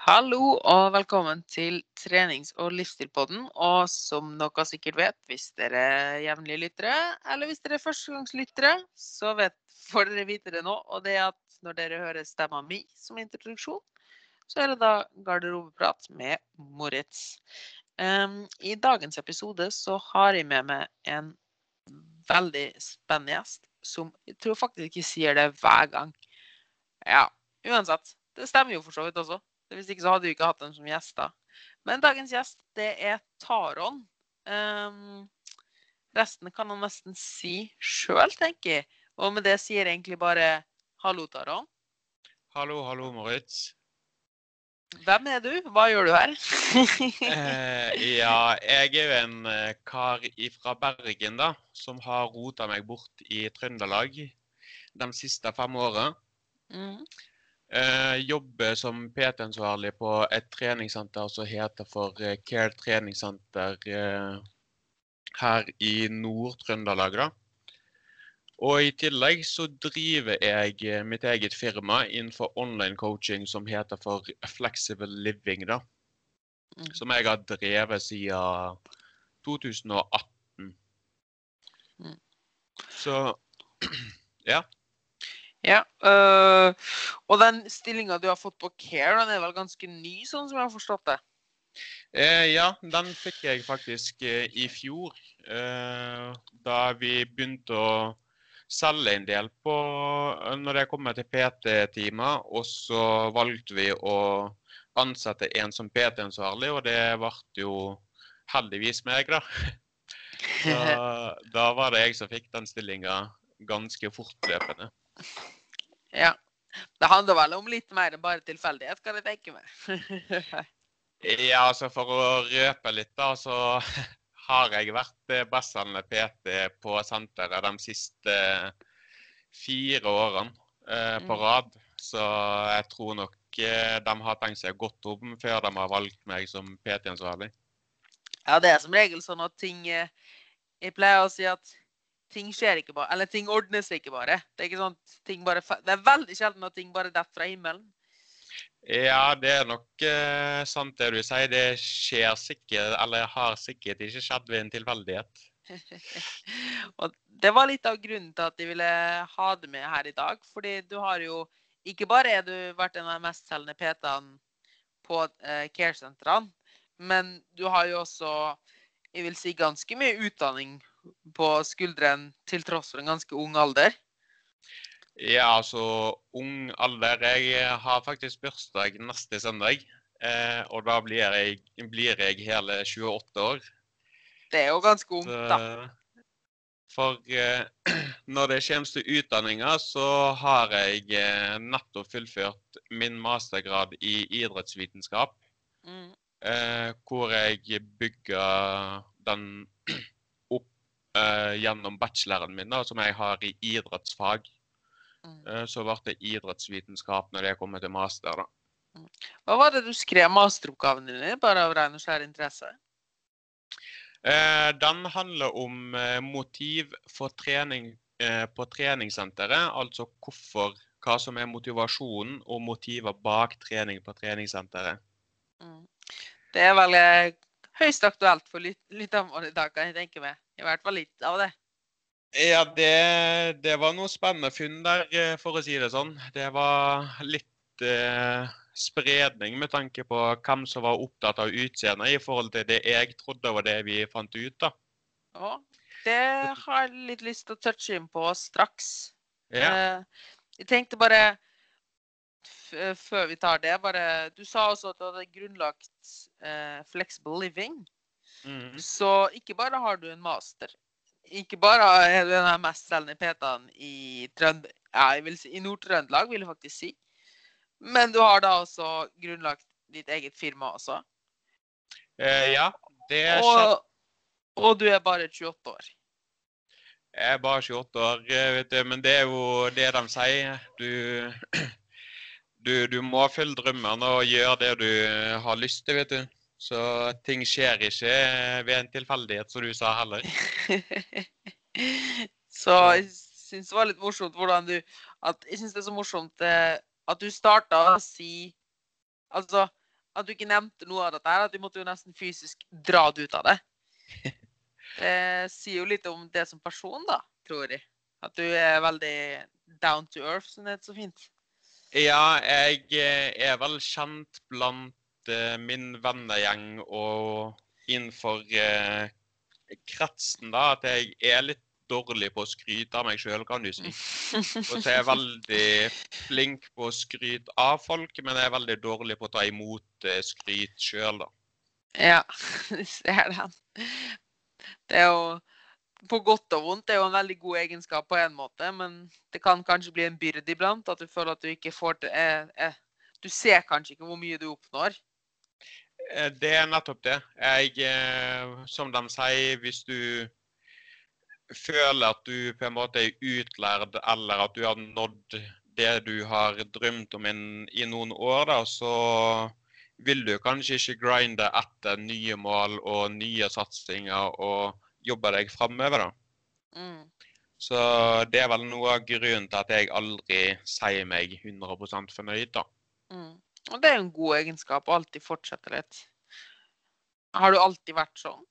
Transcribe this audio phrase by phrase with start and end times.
[0.00, 3.42] Hallo og velkommen til trenings- og livsstilpodden.
[3.52, 6.94] Og som dere sikkert vet, hvis dere er jevnlige lyttere,
[7.28, 9.52] eller hvis dere er førstegangslyttere, så vet,
[9.90, 10.72] får dere vite det nå.
[10.88, 13.82] Og det er at når dere hører stemma mi som introduksjon,
[14.48, 14.94] så er det da
[15.26, 17.36] garderobeprat med Moritz.
[18.00, 21.34] Um, I dagens episode så har jeg med meg en
[22.32, 26.16] veldig spennende gjest som jeg tror faktisk ikke sier det hver gang.
[27.04, 27.26] Ja,
[27.68, 28.16] uansett.
[28.32, 29.42] Det stemmer jo for så vidt også.
[29.70, 31.30] Hvis ikke så hadde vi ikke hatt dem som gjester.
[31.86, 34.02] Men dagens gjest, det er Taron.
[34.50, 35.28] Um,
[36.16, 38.88] resten kan han nesten si sjøl, tenker jeg.
[39.20, 40.62] Og med det sier jeg egentlig bare
[41.04, 41.68] hallo, Taron.
[42.56, 43.70] Hallo, hallo, Moritz.
[45.04, 45.52] Hvem er du?
[45.70, 46.32] Hva gjør du her?
[47.30, 50.24] eh, ja, jeg er jo en eh, kar
[50.56, 56.08] fra Bergen, da, som har rota meg bort i Trøndelag de siste fem åra.
[56.74, 57.04] Mm.
[57.72, 64.40] Eh, jobber som PT-ansvarlig på et treningssenter som heter for eh, Care treningssenter eh,
[65.38, 67.14] her i Nord-Trøndelag.
[68.66, 74.02] Og i tillegg så driver jeg eh, mitt eget firma innenfor online coaching som heter
[74.02, 75.62] for Flexible Living.
[75.70, 75.78] da.
[76.76, 76.90] Mm.
[76.94, 78.82] Som jeg har drevet siden
[79.46, 80.74] 2018.
[82.02, 82.18] Mm.
[82.90, 83.16] Så
[84.52, 84.62] ja.
[85.66, 85.82] Ja.
[86.04, 86.72] øh,
[87.28, 90.56] og den stillinga du har fått på Care, den er vel ganske ny, sånn som
[90.56, 91.18] jeg har forstått det?
[92.16, 95.14] Eh, ja, den fikk jeg faktisk eh, i fjor.
[95.46, 96.30] Eh,
[96.64, 97.92] da vi begynte å
[98.70, 99.74] selge en del på
[100.62, 102.46] når det kommer til PT-timer.
[102.50, 104.16] Og så valgte vi å
[104.98, 107.74] ansette en som PT-ansvarlig, og det ble jo
[108.54, 109.42] heldigvis meg, da.
[110.60, 110.72] Så,
[111.52, 113.26] da var det jeg som fikk den stillinga
[113.68, 114.88] ganske fortløpende.
[116.12, 116.34] Ja.
[117.00, 120.66] Det handler vel om litt mer enn bare tilfeldighet, kan jeg tenke meg.
[121.20, 123.52] Ja, altså for å røpe litt, da, så
[124.46, 128.36] har jeg vært bassende PT på senteret de siste
[129.52, 130.54] fire årene
[130.88, 131.42] eh, på Mm.
[131.42, 131.68] rad.
[132.00, 132.22] Så
[132.72, 136.48] jeg tror nok eh, de har tenkt seg godt om før de har valgt meg
[136.48, 137.50] som PT-ansvarlig.
[138.46, 140.08] Ja, det er som regel sånn at ting eh,
[140.80, 141.74] Jeg pleier å si at
[142.32, 144.40] ting skjer ikke bare Eller ting ordner seg ikke bare.
[144.54, 147.34] Det er ikke sånn at ting bare Det er veldig sjelden at ting bare detter
[147.36, 147.86] fra himmelen.
[148.88, 151.50] Ja, det er nok eh, sant det du sier.
[151.52, 155.42] Det skjer sikkert, eller har sikkert ikke skjedd ved en tilfeldighet.
[157.04, 158.88] Og det var litt av grunnen til at jeg ville
[159.34, 160.40] ha det med her i dag.
[160.54, 161.46] Fordi du har jo
[161.88, 164.34] Ikke bare er du vært en av de mestselgende PT-ene
[165.08, 166.50] på eh, care-sentrene,
[167.00, 168.32] men du har jo også
[169.14, 170.76] jeg vil si ganske mye utdanning
[171.36, 173.94] på skuldrene til tross for en ganske ung alder.
[175.20, 177.26] Ja, altså ung alder.
[177.36, 179.84] Jeg har faktisk bursdag neste søndag.
[180.20, 181.60] Eh, og da blir jeg,
[181.92, 183.64] blir jeg hele 28 år.
[184.52, 185.58] Det er jo ganske ungt, da.
[186.90, 187.64] For eh,
[188.34, 190.08] når det kommer til utdanninga, så
[190.40, 195.36] har jeg eh, nettopp fullført min mastergrad i idrettsvitenskap.
[195.86, 196.10] Mm.
[196.40, 199.66] Eh, hvor jeg bygger den
[201.16, 204.48] eh, gjennom bacheloren min, da, som jeg har i idrettsfag.
[205.26, 205.40] Mm.
[205.46, 208.42] Eh, så ble det idrettsvitenskap når jeg kom til master.
[208.42, 208.46] da.
[209.46, 212.70] Hva var det du skrev masteroppgaven din i, bare av ren og skjær interesse?
[214.20, 219.70] Eh, den handler om motiv for trening eh, på treningssenteret.
[219.72, 225.00] Altså hvorfor, hva som er motivasjonen og motiver bak trening på treningssenteret.
[225.62, 225.86] Mm.
[226.52, 226.96] Det er vel
[227.80, 230.36] høyst aktuelt for lyt lytterne våre i dag, kan jeg tenke meg.
[230.60, 231.50] I hvert fall litt av det.
[232.38, 232.90] Ja, det,
[233.64, 236.12] det var noe spennende funn der, eh, for å si det sånn.
[236.34, 242.22] Det var litt eh, spredning med tanke på hvem som var opptatt av utseendet i
[242.22, 244.54] forhold til det jeg trodde var det vi fant ut.
[244.62, 244.70] da.
[245.34, 245.52] Ja,
[246.06, 246.22] det
[246.62, 249.12] har jeg litt lyst til å touche inn på straks.
[249.50, 249.70] Ja.
[249.74, 250.26] Eh,
[250.60, 251.38] jeg tenkte bare
[252.96, 257.82] før vi tar det, bare Du sa også at du hadde grunnlagt eh, Flexible Living.
[258.44, 258.78] Mhm.
[258.80, 260.70] Så ikke bare har du en master,
[261.30, 266.30] ikke bare er du en av de mestselgende PT-ene i Trønd ja, si, i Nord-Trøndelag,
[266.30, 266.90] vil jeg faktisk si.
[267.80, 269.64] Men du har da også grunnlagt
[269.94, 271.00] ditt eget firma også.
[272.20, 272.70] Eh, ja,
[273.08, 273.46] det skjedde.
[273.46, 275.90] Og, og du er bare 28 år.
[277.14, 280.58] Jeg er bare 28 år, eh, vet du, men det er jo det de sier.
[280.78, 280.90] Du,
[282.66, 284.90] du, du må følge drømmene og gjøre det du
[285.46, 286.39] har lyst til, vet du.
[286.60, 286.78] Så
[287.24, 288.12] ting skjer ikke
[288.68, 290.24] ved en tilfeldighet, som du sa heller.
[292.60, 294.74] Så jeg syns det var litt morsomt hvordan du
[295.26, 296.76] at Jeg syns det er så morsomt eh,
[297.08, 298.50] at du starta å si
[299.30, 299.64] Altså
[300.18, 303.04] at du ikke nevnte noe av dette her, at du måtte jo nesten fysisk dra
[303.14, 303.58] det ut av det.
[304.98, 307.78] Det sier jo litt om det som person, da, tror jeg.
[308.26, 309.20] At du er veldig
[309.80, 311.28] down to earth, som det heter så fint.
[311.94, 314.96] Ja, jeg eh, er vel kjent blant
[315.60, 317.58] min vennegjeng og
[317.90, 319.10] innenfor eh,
[319.90, 323.72] kretsen da, at jeg er litt dårlig på å skryte av meg sjøl, kan du
[323.74, 323.90] si.
[323.90, 325.68] Og så er jeg veldig
[326.28, 330.08] flink på å skryte av folk, men jeg er veldig dårlig på å ta imot
[330.08, 331.30] eh, skryt sjøl, da.
[331.98, 332.20] Ja,
[332.70, 333.56] du ser den.
[334.86, 335.40] Det er jo
[336.08, 339.02] på godt og vondt det er jo en veldig god egenskap på en måte, men
[339.34, 340.88] det kan kanskje bli en byrde iblant.
[340.88, 342.78] At du føler at du ikke får til eh, eh,
[343.20, 344.94] Du ser kanskje ikke hvor mye du oppnår.
[346.10, 347.20] Eh, Det er nettopp det.
[347.38, 350.26] Jeg, eh, som de sier, hvis du
[351.54, 355.38] føler at du på en måte er utlærd, eller at du har nådd
[355.78, 359.50] det du har drømt om in, i noen år, da, så
[360.04, 366.06] vil du kanskje ikke grinde etter nye mål og nye satsinger og jobbe deg framover,
[366.06, 366.10] da.
[366.76, 367.04] Mm.
[367.60, 367.78] Så
[368.32, 372.64] det er vel noe av grunnen til at jeg aldri sier meg 100 fornøyd, da.
[373.12, 373.34] Mm.
[373.68, 375.98] Og det er jo en god egenskap å alltid fortsette litt.
[377.36, 378.42] Har du alltid vært sånn?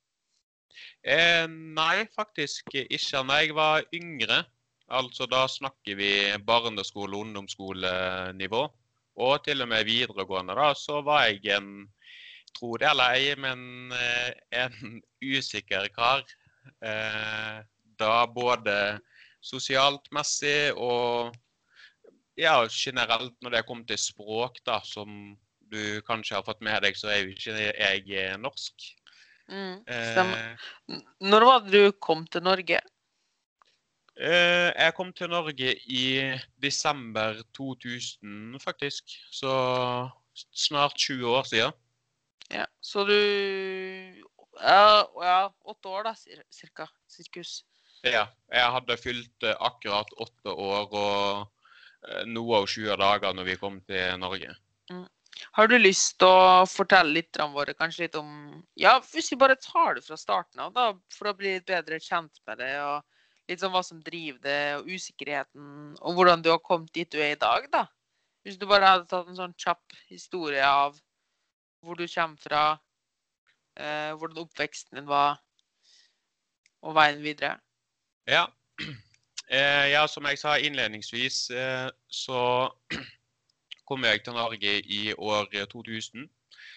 [1.03, 3.23] Eh, nei, faktisk ikke.
[3.27, 4.43] Da jeg var yngre,
[4.87, 6.11] altså da snakker vi
[6.45, 8.61] barneskole- og ungdomsskolenivå,
[9.19, 11.89] og til og med videregående, da, så var jeg en,
[12.55, 14.31] tro det eller ei, men eh,
[14.63, 16.23] en usikker kar.
[16.85, 17.59] Eh,
[17.99, 18.75] da både
[19.43, 21.35] sosialt messig og
[22.39, 25.35] ja, generelt når det kommer til språk, da, som
[25.69, 28.87] du kanskje har fått med deg, så er jo ikke jeg eh, norsk.
[29.49, 29.81] Mm.
[29.85, 30.55] Stemmer.
[30.87, 32.79] Eh, Når var det du kom til Norge?
[34.19, 36.05] Eh, jeg kom til Norge i
[36.61, 39.15] desember 2000, faktisk.
[39.31, 39.51] Så
[40.35, 41.77] snart 20 år siden.
[42.49, 43.15] Ja, så du
[44.59, 46.13] Ja, ja åtte år, da,
[46.51, 46.89] cirka.
[47.07, 47.63] Sirkus.
[48.03, 51.58] Ja, jeg hadde fylt eh, akkurat åtte år og
[52.29, 54.55] noe av 20 dager når vi kom til Norge.
[55.55, 58.31] Har du lyst til å fortelle lytterne våre kanskje litt om
[58.79, 61.99] Ja, hvis vi bare tar det fra starten av, da, for å bli litt bedre
[62.03, 63.05] kjent med det, og
[63.49, 67.19] litt sånn hva som driver det, og usikkerheten, og hvordan du har kommet dit du
[67.21, 67.85] er i dag, da.
[68.45, 70.97] Hvis du bare hadde tatt en sånn kjapp historie av
[71.83, 72.63] hvor du kommer fra,
[73.79, 75.39] eh, hvordan oppveksten din var,
[76.83, 77.57] og veien videre.
[78.27, 78.47] Ja.
[79.49, 82.41] Eh, ja, som jeg sa innledningsvis, eh, så
[83.89, 86.27] kom jeg til Norge i år 2000.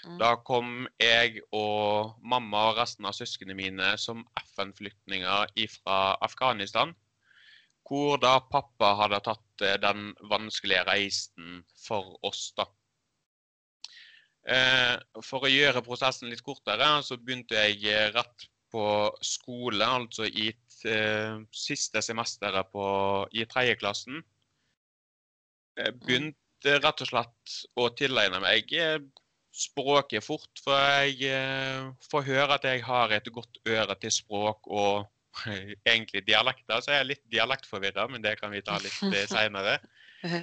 [0.03, 0.15] Mm.
[0.19, 4.25] Da kom jeg og mamma og resten av søsknene mine som
[4.55, 6.97] FN-flyktninger fra Afghanistan.
[7.85, 12.71] Hvor da pappa hadde tatt eh, den vanskelige reisen for oss, da.
[15.23, 18.87] For å gjøre prosessen litt kortere, så begynte jeg rett på
[19.23, 20.49] skole, altså i
[21.55, 22.85] siste semesteret på,
[23.33, 24.23] i tredjeklassen.
[26.05, 28.99] begynte rett og slett å tilegne meg eh,
[29.53, 34.69] språket fort, for jeg eh, får høre at jeg har et godt øre til språk
[34.69, 35.07] og
[35.93, 39.79] egentlig dialekter, så jeg er litt dialektforvirra, men det kan vi ta litt eh, seinere.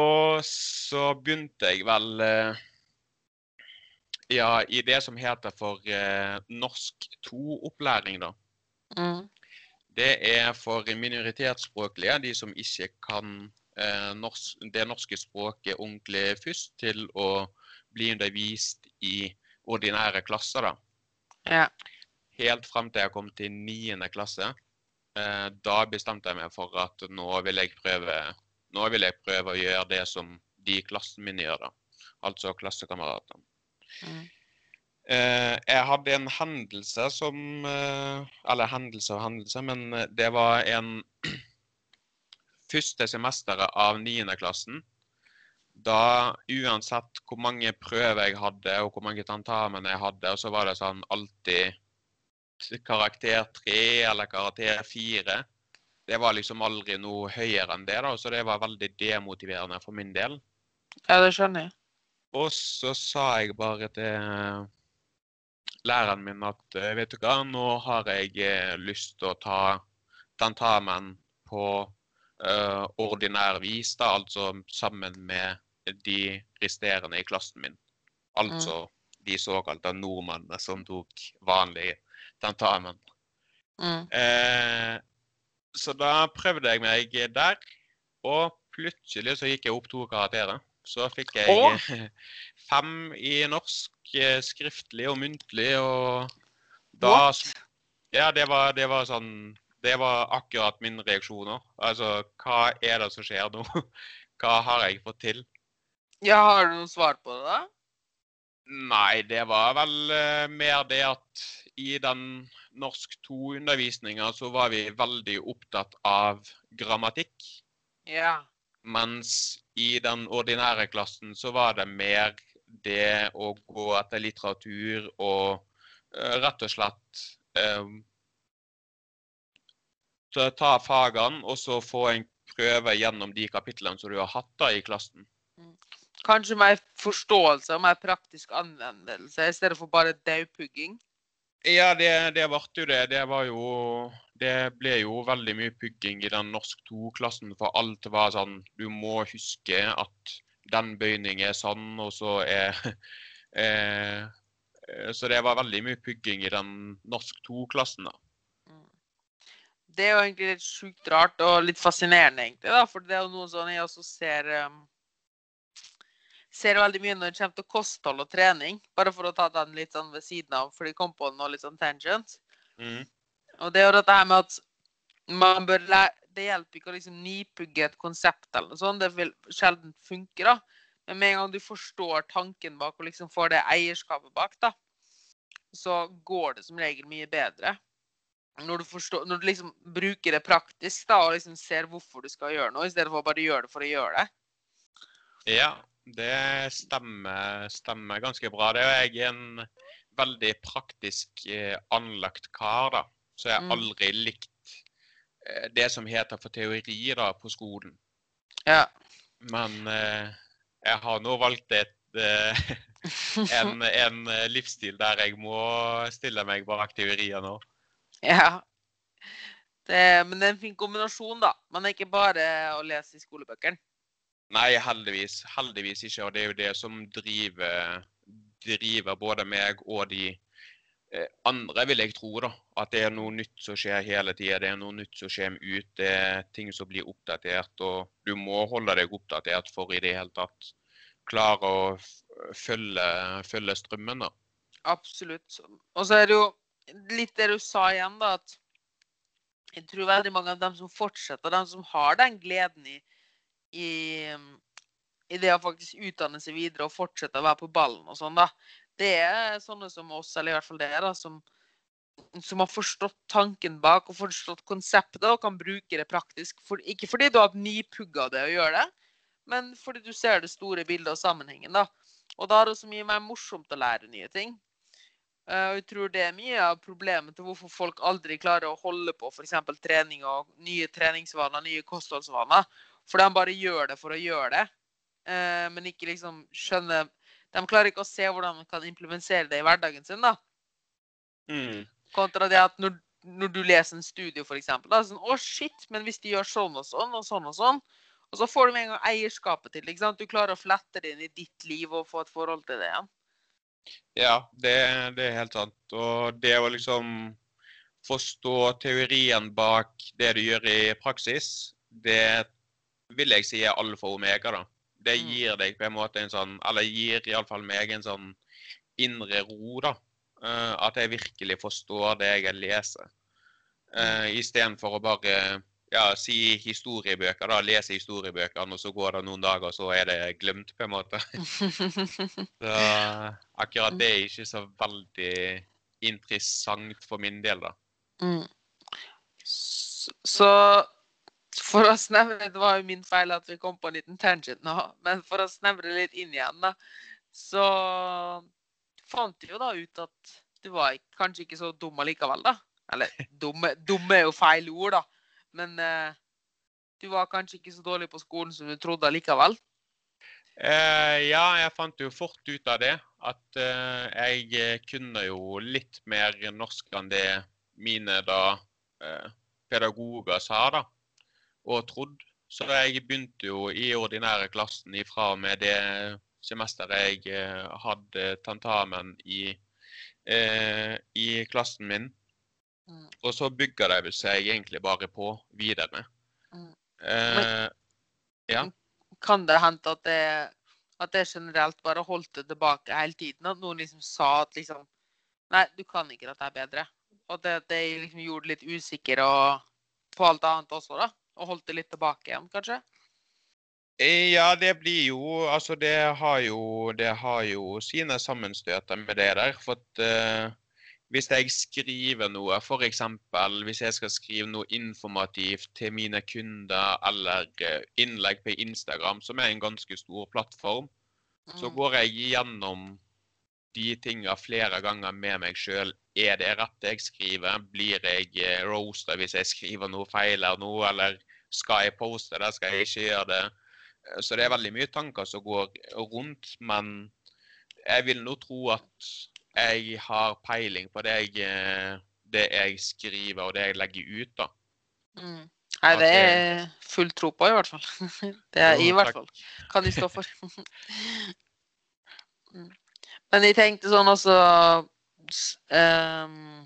[0.00, 2.60] Og så begynte jeg vel eh,
[4.30, 8.30] ja, i det som heter for eh, norsk 2-opplæring, da.
[8.96, 9.28] Mm.
[9.96, 16.76] Det er for minoritetsspråklige, de som ikke kan eh, norsk, det norske språket ordentlig først,
[16.80, 17.46] til å
[17.94, 19.30] bli undervist i
[19.70, 20.70] ordinære klasser.
[20.70, 20.74] da.
[21.50, 21.66] Ja.
[22.40, 24.52] Helt frem til jeg kom til niende klasse.
[25.18, 28.20] Eh, da bestemte jeg meg for at nå vil jeg prøve
[28.70, 31.70] nå vil jeg prøve å gjøre det som de i klassen min gjør, da.
[32.26, 33.42] Altså klassekameratene.
[34.06, 34.28] Mm.
[35.10, 40.62] Eh, jeg hadde en hendelse som eh, Eller hendelse og hendelse, men eh, det var
[40.70, 41.00] en
[42.70, 44.22] første semesteret av 9.
[44.38, 44.78] klassen.
[45.74, 50.70] Da uansett hvor mange prøver jeg hadde, og hvor mange tentamen jeg hadde, så var
[50.70, 51.74] det sånn alltid
[52.86, 55.40] karakter tre eller karakter fire.
[56.06, 59.96] Det var liksom aldri noe høyere enn det, da, så det var veldig demotiverende for
[59.96, 60.38] min del.
[61.08, 61.74] ja, det skjønner jeg.
[62.38, 64.68] Og så sa jeg bare til
[65.88, 69.62] læreren min at eh, vet du hva, nå har jeg eh, lyst til å ta
[70.40, 71.14] tentamen
[71.50, 75.58] på uh, ordinær vis, da, altså sammen med
[76.06, 77.76] de resterende i klassen min.
[78.40, 78.86] Altså
[79.26, 81.92] de såkalte nordmennene som tok vanlig
[82.40, 82.96] tentamen.
[83.80, 84.06] Mm.
[84.12, 84.96] Eh,
[85.76, 87.60] så da prøvde jeg meg der,
[88.26, 90.60] og plutselig så gikk jeg opp to karakterer.
[90.84, 91.76] så fikk jeg Å?
[92.70, 96.30] fem i norsk, eh, skriftlig og muntlig, og
[97.02, 97.42] da What?
[98.14, 101.62] Ja, det var, det var sånn Det var akkurat min reaksjoner.
[101.80, 103.62] Altså, hva er det som skjer nå?
[104.40, 105.38] Hva har jeg fått til?
[106.20, 107.60] Ja, har du noe svar på det, da?
[108.90, 111.44] Nei, det var vel eh, mer det at
[111.80, 112.44] i den
[112.76, 116.44] norsk 2-undervisninga så var vi veldig opptatt av
[116.76, 117.32] grammatikk.
[118.04, 118.42] Ja.
[118.84, 119.32] Mens
[119.80, 122.36] i den ordinære klassen så var det mer
[122.84, 125.60] det å gå etter litteratur og
[126.16, 127.24] eh, rett og slett
[127.58, 127.90] eh,
[130.32, 134.70] ta- fagene og så få en prøve gjennom de kapitlene som du har hatt da
[134.74, 135.26] i klassen.
[136.26, 140.98] Kanskje mer forståelse og mer praktisk anvendelse i stedet for bare daugpugging?
[141.64, 143.00] Ja, det, det ble jo det.
[143.12, 143.64] Det var jo
[144.40, 148.86] Det ble jo veldig mye pugging i den norsk 2-klassen, for alt var sånn Du
[148.88, 150.36] må huske at
[150.72, 152.76] den bøyning er sann, og så er
[153.62, 154.22] eh,
[154.88, 156.72] eh, Så det var veldig mye pugging i den
[157.04, 158.14] norsk 2-klassen, da.
[158.70, 158.86] Mm.
[159.96, 162.70] Det er jo egentlig litt sjukt rart og litt fascinerende, egentlig.
[162.70, 164.80] da, For det er jo noe sånn jeg også ser um,
[166.50, 168.80] Ser veldig mye når det kommer til kosthold og trening.
[168.98, 171.52] Bare for å ta den litt sånn ved siden av, for de kom på noe
[171.52, 172.40] litt sånn tangent.
[172.82, 173.04] Mm.
[173.62, 174.56] Og det er jo dette her med at
[175.30, 179.02] man bør lære Det hjelper ikke å liksom nipugge et konsept eller noe sånt.
[179.02, 180.56] Det vil sjelden funke, da.
[181.08, 184.70] Men med en gang du forstår tanken bak og liksom får det eierskapet bak, da,
[185.74, 187.74] så går det som regel mye bedre.
[188.60, 192.28] Når du, forstår, når du liksom bruker det praktisk da, og liksom ser hvorfor du
[192.28, 194.26] skal gjøre noe, i stedet for å bare gjøre det for å gjøre det.
[195.56, 195.70] Ja,
[196.04, 198.72] det stemmer, stemmer ganske bra.
[198.76, 199.62] Det er jeg en
[200.20, 203.02] veldig praktisk eh, anlagt kar, da.
[203.40, 203.72] Så jeg har Mm.
[203.78, 204.50] aldri likt
[205.74, 207.94] det som heter for teori da, på skolen.
[208.66, 208.84] Ja.
[209.52, 210.30] Men eh,
[210.84, 212.64] jeg har nå valgt et, eh,
[213.60, 215.60] en, en eh, livsstil der jeg må
[216.12, 217.58] stille meg bak teorier nå.
[218.22, 218.60] ja.
[219.90, 221.48] Det, men det er en fin kombinasjon, da.
[221.74, 222.44] Man er ikke bare
[222.76, 223.80] å lese i skolebøkene.
[224.54, 225.40] Nei, heldigvis.
[225.56, 226.26] Heldigvis ikke.
[226.26, 228.04] Og det er jo det som driver,
[228.66, 230.38] driver både meg og de eh,
[231.44, 232.32] andre, vil jeg tro.
[232.44, 232.50] da.
[232.78, 234.60] At det er noe nytt som skjer hele tida.
[234.62, 235.88] Det er noe nytt som kommer ut.
[235.98, 237.74] Det er ting som blir oppdatert.
[237.86, 240.72] Og du må holde deg oppdatert for i det hele tatt
[241.30, 243.10] klare å følge,
[243.46, 244.26] følge strømmen.
[244.26, 244.30] da.
[244.90, 245.60] Absolutt.
[245.94, 246.48] Og så er det jo
[247.14, 248.56] litt det du sa igjen, da, at
[249.76, 252.96] jeg tror veldig mange av dem som fortsetter, dem som har den gleden i,
[253.70, 253.90] i,
[255.30, 258.38] i det å faktisk utdanne seg videre og fortsette å være på ballen og sånn,
[258.38, 258.48] da,
[259.00, 261.40] det er sånne som oss, eller i hvert fall dere, som,
[262.44, 266.60] som har forstått tanken bak og forstått konseptet og kan bruke det praktisk.
[266.68, 268.88] For, ikke fordi du har nipugga det å gjøre det,
[269.50, 271.72] men fordi du ser det store bildet og sammenhengen.
[271.74, 271.86] da.
[272.38, 274.54] Og da er det så mye mer morsomt å lære nye ting.
[275.50, 278.78] Eh, Og jeg tror det er mye av problemet til hvorfor folk aldri klarer å
[278.78, 279.56] holde på f.eks.
[279.82, 282.68] trening og nye treningsvaner, nye kostholdsvaner.
[283.10, 284.66] For de bare gjør det for å gjøre det,
[285.32, 287.10] eh, men ikke liksom skjønner
[287.54, 290.22] De klarer ikke å se hvordan de kan implementere det i hverdagen sin.
[290.22, 290.36] da.
[291.50, 291.86] Mm.
[292.14, 292.94] Kontra det at når,
[293.26, 294.70] når du leser en studie, f.eks.
[294.70, 297.80] Sånn, å, shit, men hvis de gjør sånn og sånn og sånn og sånn
[298.30, 299.96] Og så får du med en gang eierskapet til det.
[300.18, 302.86] Du klarer å flette det inn i ditt liv og få et forhold til det
[302.86, 303.08] igjen.
[304.14, 304.76] Ja, det,
[305.16, 305.74] det er helt sant.
[305.90, 307.32] Og det å liksom
[308.06, 309.90] forstå teorien bak
[310.20, 312.46] det du gjør i praksis, det
[313.18, 314.62] vil jeg si er alfa og omega, da.
[315.00, 315.28] Det Mm.
[315.32, 318.34] gir deg på en måte en sånn Eller gir iallfall meg en sånn
[318.98, 319.94] indre ro, da.
[320.42, 323.08] Eh, at jeg virkelig forstår det jeg leser.
[323.90, 327.58] Uh, Istedenfor å bare ja, si historiebøker, da.
[327.60, 330.92] Lese historiebøkene, og så går det noen dager, og så er det glemt, på en
[330.92, 331.18] måte.
[332.60, 332.76] Så
[333.58, 335.64] akkurat det er ikke så veldig
[336.06, 337.72] interessant for min del, da.
[338.22, 338.46] Mm.
[339.44, 340.50] Så
[341.60, 344.62] for å snevre Det var jo min feil at vi kom på en liten tangent
[344.66, 344.74] nå,
[345.06, 346.72] men for å snevre litt inn igjen, da,
[347.30, 347.64] så
[349.10, 352.56] fant vi jo da ut at du var kanskje ikke så dum allikevel, da.
[352.92, 355.02] Eller dumme, dumme er jo feil ord, da.
[355.56, 356.12] Men eh,
[357.00, 359.56] du var kanskje ikke så dårlig på skolen som du trodde allikevel.
[360.60, 362.92] Eh, ja, jeg fant jo fort ut av det.
[363.24, 367.24] At eh, jeg eh, kunne jo litt mer norsk enn det
[367.80, 368.58] mine da
[369.00, 369.30] eh,
[369.72, 370.84] pedagoger sa, da.
[371.64, 372.16] Og trodd.
[372.50, 375.76] Så jeg begynte jo i ordinære klassen ifra og med det
[376.42, 379.52] semesteret jeg eh, hadde tentamen i,
[380.26, 382.08] eh, i klassen min.
[382.88, 383.06] Mm.
[383.22, 386.04] Og så bygger det seg egentlig bare på videre.
[386.52, 386.72] Mm.
[387.00, 387.68] Eh,
[389.22, 390.50] Kan det hende at det
[391.00, 393.46] At det generelt bare holdt det tilbake hele tiden.
[393.46, 394.86] At noen liksom sa at liksom
[395.50, 396.84] Nei, du kan ikke dette bedre.
[397.28, 399.62] Og det, det liksom gjorde det litt usikker og
[400.16, 401.08] på alt annet også, da.
[401.40, 402.80] Og holdt det litt tilbake igjen, kanskje.
[404.00, 409.16] Eh, Ja, det blir jo Altså, det har jo, det har jo sine sammenstøter med
[409.16, 409.52] det der.
[409.64, 410.52] For at uh,
[411.10, 413.00] hvis jeg skriver noe, f.eks.
[413.66, 419.38] hvis jeg skal skrive noe informativt til mine kunder, eller eh, innlegg på Instagram, som
[419.42, 420.88] er en ganske stor plattform,
[421.56, 421.74] så Mm.
[421.76, 422.98] går jeg gjennom
[423.74, 425.92] de tinga flere ganger med meg sjøl.
[426.14, 427.58] Er det rett jeg skriver?
[427.72, 430.86] Blir jeg roasta hvis jeg skriver noe feil eller noe?
[430.88, 431.18] Eller
[431.50, 432.52] skal jeg poste det?
[432.54, 433.42] Skal jeg ikke gjøre det?
[434.08, 435.72] Eh, Så det er veldig mye tanker som går
[436.12, 436.56] rundt.
[436.60, 437.10] Men
[437.86, 439.12] jeg vil nå tro at
[439.56, 441.98] jeg har peiling på det jeg, eh,
[442.32, 444.46] det jeg skriver og det jeg legger ut, da.
[445.20, 445.48] Mm.
[445.80, 447.84] Nei, det er full tro på, i hvert fall.
[448.54, 449.28] Det er i hvert fall.
[449.72, 450.26] hva de står for.
[452.50, 452.66] Mm.
[453.30, 454.32] Men jeg tenkte sånn også
[455.70, 456.64] ehm,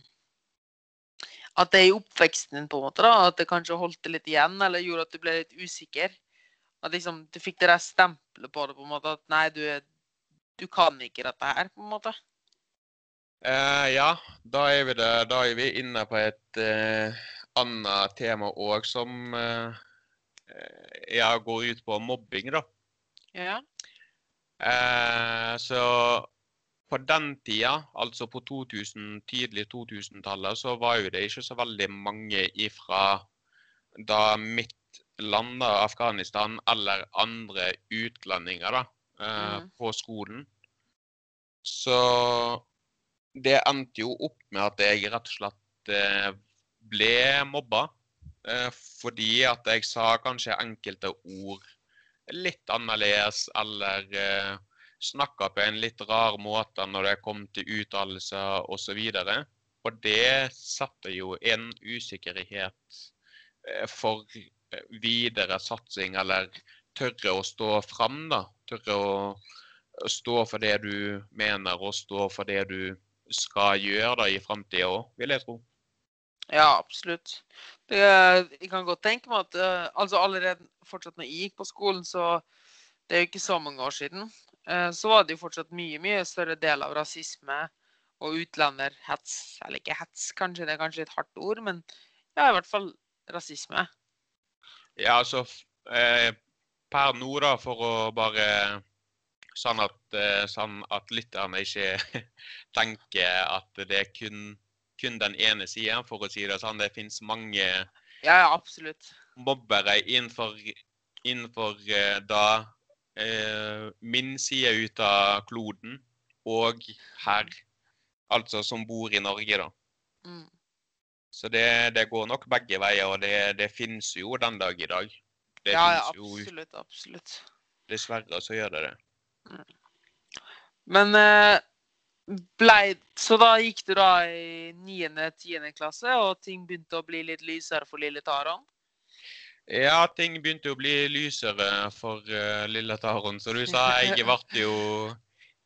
[1.61, 4.15] At det er i oppveksten din, på en måte, da, at det kanskje holdt det
[4.17, 6.15] litt igjen, eller gjorde at du ble litt usikker.
[6.85, 9.63] At liksom, du fikk det der stempelet på det, på en måte, at nei, du,
[10.61, 12.15] du kan ikke dette her, på en måte.
[13.45, 14.11] Eh, ja,
[14.43, 17.25] da er, vi det, da er vi inne på et eh,
[17.61, 19.83] annet tema òg, som eh,
[20.51, 22.65] eh, ja, går ut på mobbing, da.
[23.37, 23.61] Ja.
[24.59, 25.83] Eh, så
[26.91, 31.89] på den tida, altså på 2000, tidlig 2000-tallet, så var jo det ikke så veldig
[31.91, 33.05] mange ifra
[34.09, 38.85] da mitt land, Afghanistan, eller andre utlendinger, da,
[39.21, 39.71] eh, mm.
[39.79, 40.47] på skolen.
[41.65, 41.99] Så
[43.35, 46.33] det endte jo opp med at jeg rett og slett eh,
[46.91, 47.87] ble mobba.
[48.45, 48.69] Eh,
[49.01, 51.65] fordi at jeg sa kanskje enkelte ord
[52.33, 54.53] litt annerledes, eller eh,
[55.05, 59.01] snakka på en litt rar måte når det kom til uttalelser osv.
[59.21, 59.33] Og,
[59.85, 63.01] og det satte jo en usikkerhet
[63.69, 66.51] eh, for eh, videre satsing, eller
[66.99, 68.45] tørre å stå fram, da.
[68.71, 72.95] Tørre å stå for det du mener, og stå for det du
[73.33, 75.61] skal gjøre da i framtida òg, vil jeg tro.
[76.53, 77.39] Ja, absolutt.
[77.89, 81.69] Det, jeg kan godt tenke meg at eh, altså allerede fortsatt når jeg gikk på
[81.69, 82.43] skolen, så
[83.09, 84.29] det er jo ikke så mange år siden,
[84.65, 87.59] så var det jo fortsatt mye, mye større del av rasisme
[88.25, 89.59] og utlenderhets.
[89.67, 91.83] Eller ikke hets, kanskje, det er kanskje et hardt ord, men
[92.37, 92.89] ja, i hvert fall
[93.33, 93.85] rasisme.
[95.01, 95.45] Ja, altså
[95.91, 96.31] eh,
[96.93, 98.49] per nå, da, for å bare
[99.55, 101.93] Sånn at, eh, sånn at lytterne ikke
[102.77, 104.57] tenker at det er kun,
[104.99, 106.83] kun den ene sida, for å si det sånn.
[106.83, 107.63] Det finnes mange
[108.27, 108.95] Ja, ja,
[109.37, 110.59] mobbere innenfor,
[111.23, 112.65] innenfor eh, da
[113.17, 115.99] eh, min side ut av kloden,
[116.45, 116.83] og
[117.25, 117.49] her,
[118.35, 119.69] altså som bor i Norge, da.
[120.25, 120.49] Mm.
[121.35, 124.91] Så det, det går nok begge veier, og det, det finnes jo den dag i
[124.91, 125.15] dag.
[125.65, 127.39] Det Ja, ja, finnes jo absolutt, absolutt.
[127.91, 128.95] Dessverre så gjør det det.
[130.95, 131.57] Men eh,
[132.61, 135.73] blei Så da gikk du da i 9.-10.
[135.77, 138.63] klasse, og ting begynte å bli litt lysere for lille Taron?
[139.73, 143.41] Ja, ting begynte å bli lysere for uh, lille Taron.
[143.41, 144.75] Så du sa jeg ble jo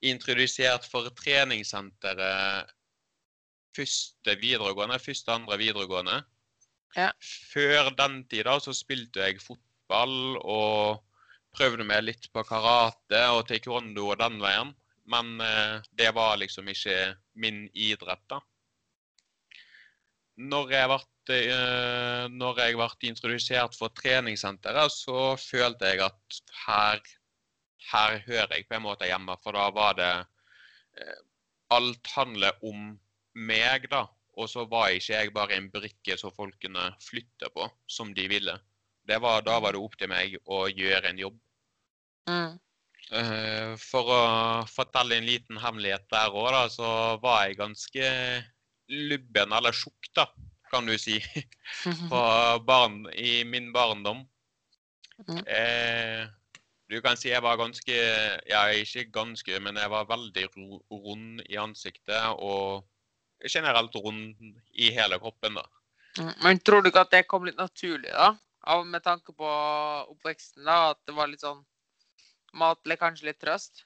[0.06, 2.70] introdusert for treningssenteret
[3.78, 6.20] første videregående, første andre videregående.
[6.96, 7.10] Ja.
[7.20, 11.02] Før den tid så spilte jeg fotball og
[11.56, 14.72] prøvde meg litt på karate og taekwondo og den veien.
[15.10, 18.42] Men uh, det var liksom ikke min idrett, da.
[20.38, 20.98] Når jeg ble,
[21.50, 27.02] eh, når jeg ble introdusert for treningssenteret, så følte jeg at her,
[27.90, 29.34] her hører jeg på en måte hjemme.
[29.42, 30.12] For da var det
[31.00, 31.18] eh,
[31.74, 32.94] Alt handler om
[33.36, 34.06] meg, da.
[34.38, 38.24] Og så var ikke jeg bare en brikke som folk kunne flytte på som de
[38.30, 38.54] ville.
[39.08, 41.36] Det var, da var det opp til meg å gjøre en jobb.
[42.30, 42.54] Mm.
[43.18, 44.22] Eh, For å
[44.70, 46.90] fortelle en liten hemmelighet der òg, så
[47.22, 48.08] var jeg ganske
[48.88, 50.26] lubben, eller tjukk, da,
[50.72, 51.18] kan du si,
[52.10, 52.24] på
[52.66, 54.24] barn, i min barndom.
[55.28, 55.40] Mm.
[55.46, 56.26] Eh,
[56.88, 57.94] du kan si jeg var ganske
[58.46, 62.86] Ja, ikke ganske, men jeg var veldig rund i ansiktet og
[63.42, 64.38] generelt rund
[64.72, 65.66] i hele kroppen, da.
[66.18, 68.32] Mm, Men tror du ikke at det kom litt naturlig, da?
[68.68, 69.50] Av, med tanke på
[70.14, 70.94] oppveksten, da?
[70.94, 71.60] At det var litt sånn
[72.58, 73.84] mat eller kanskje litt trøst?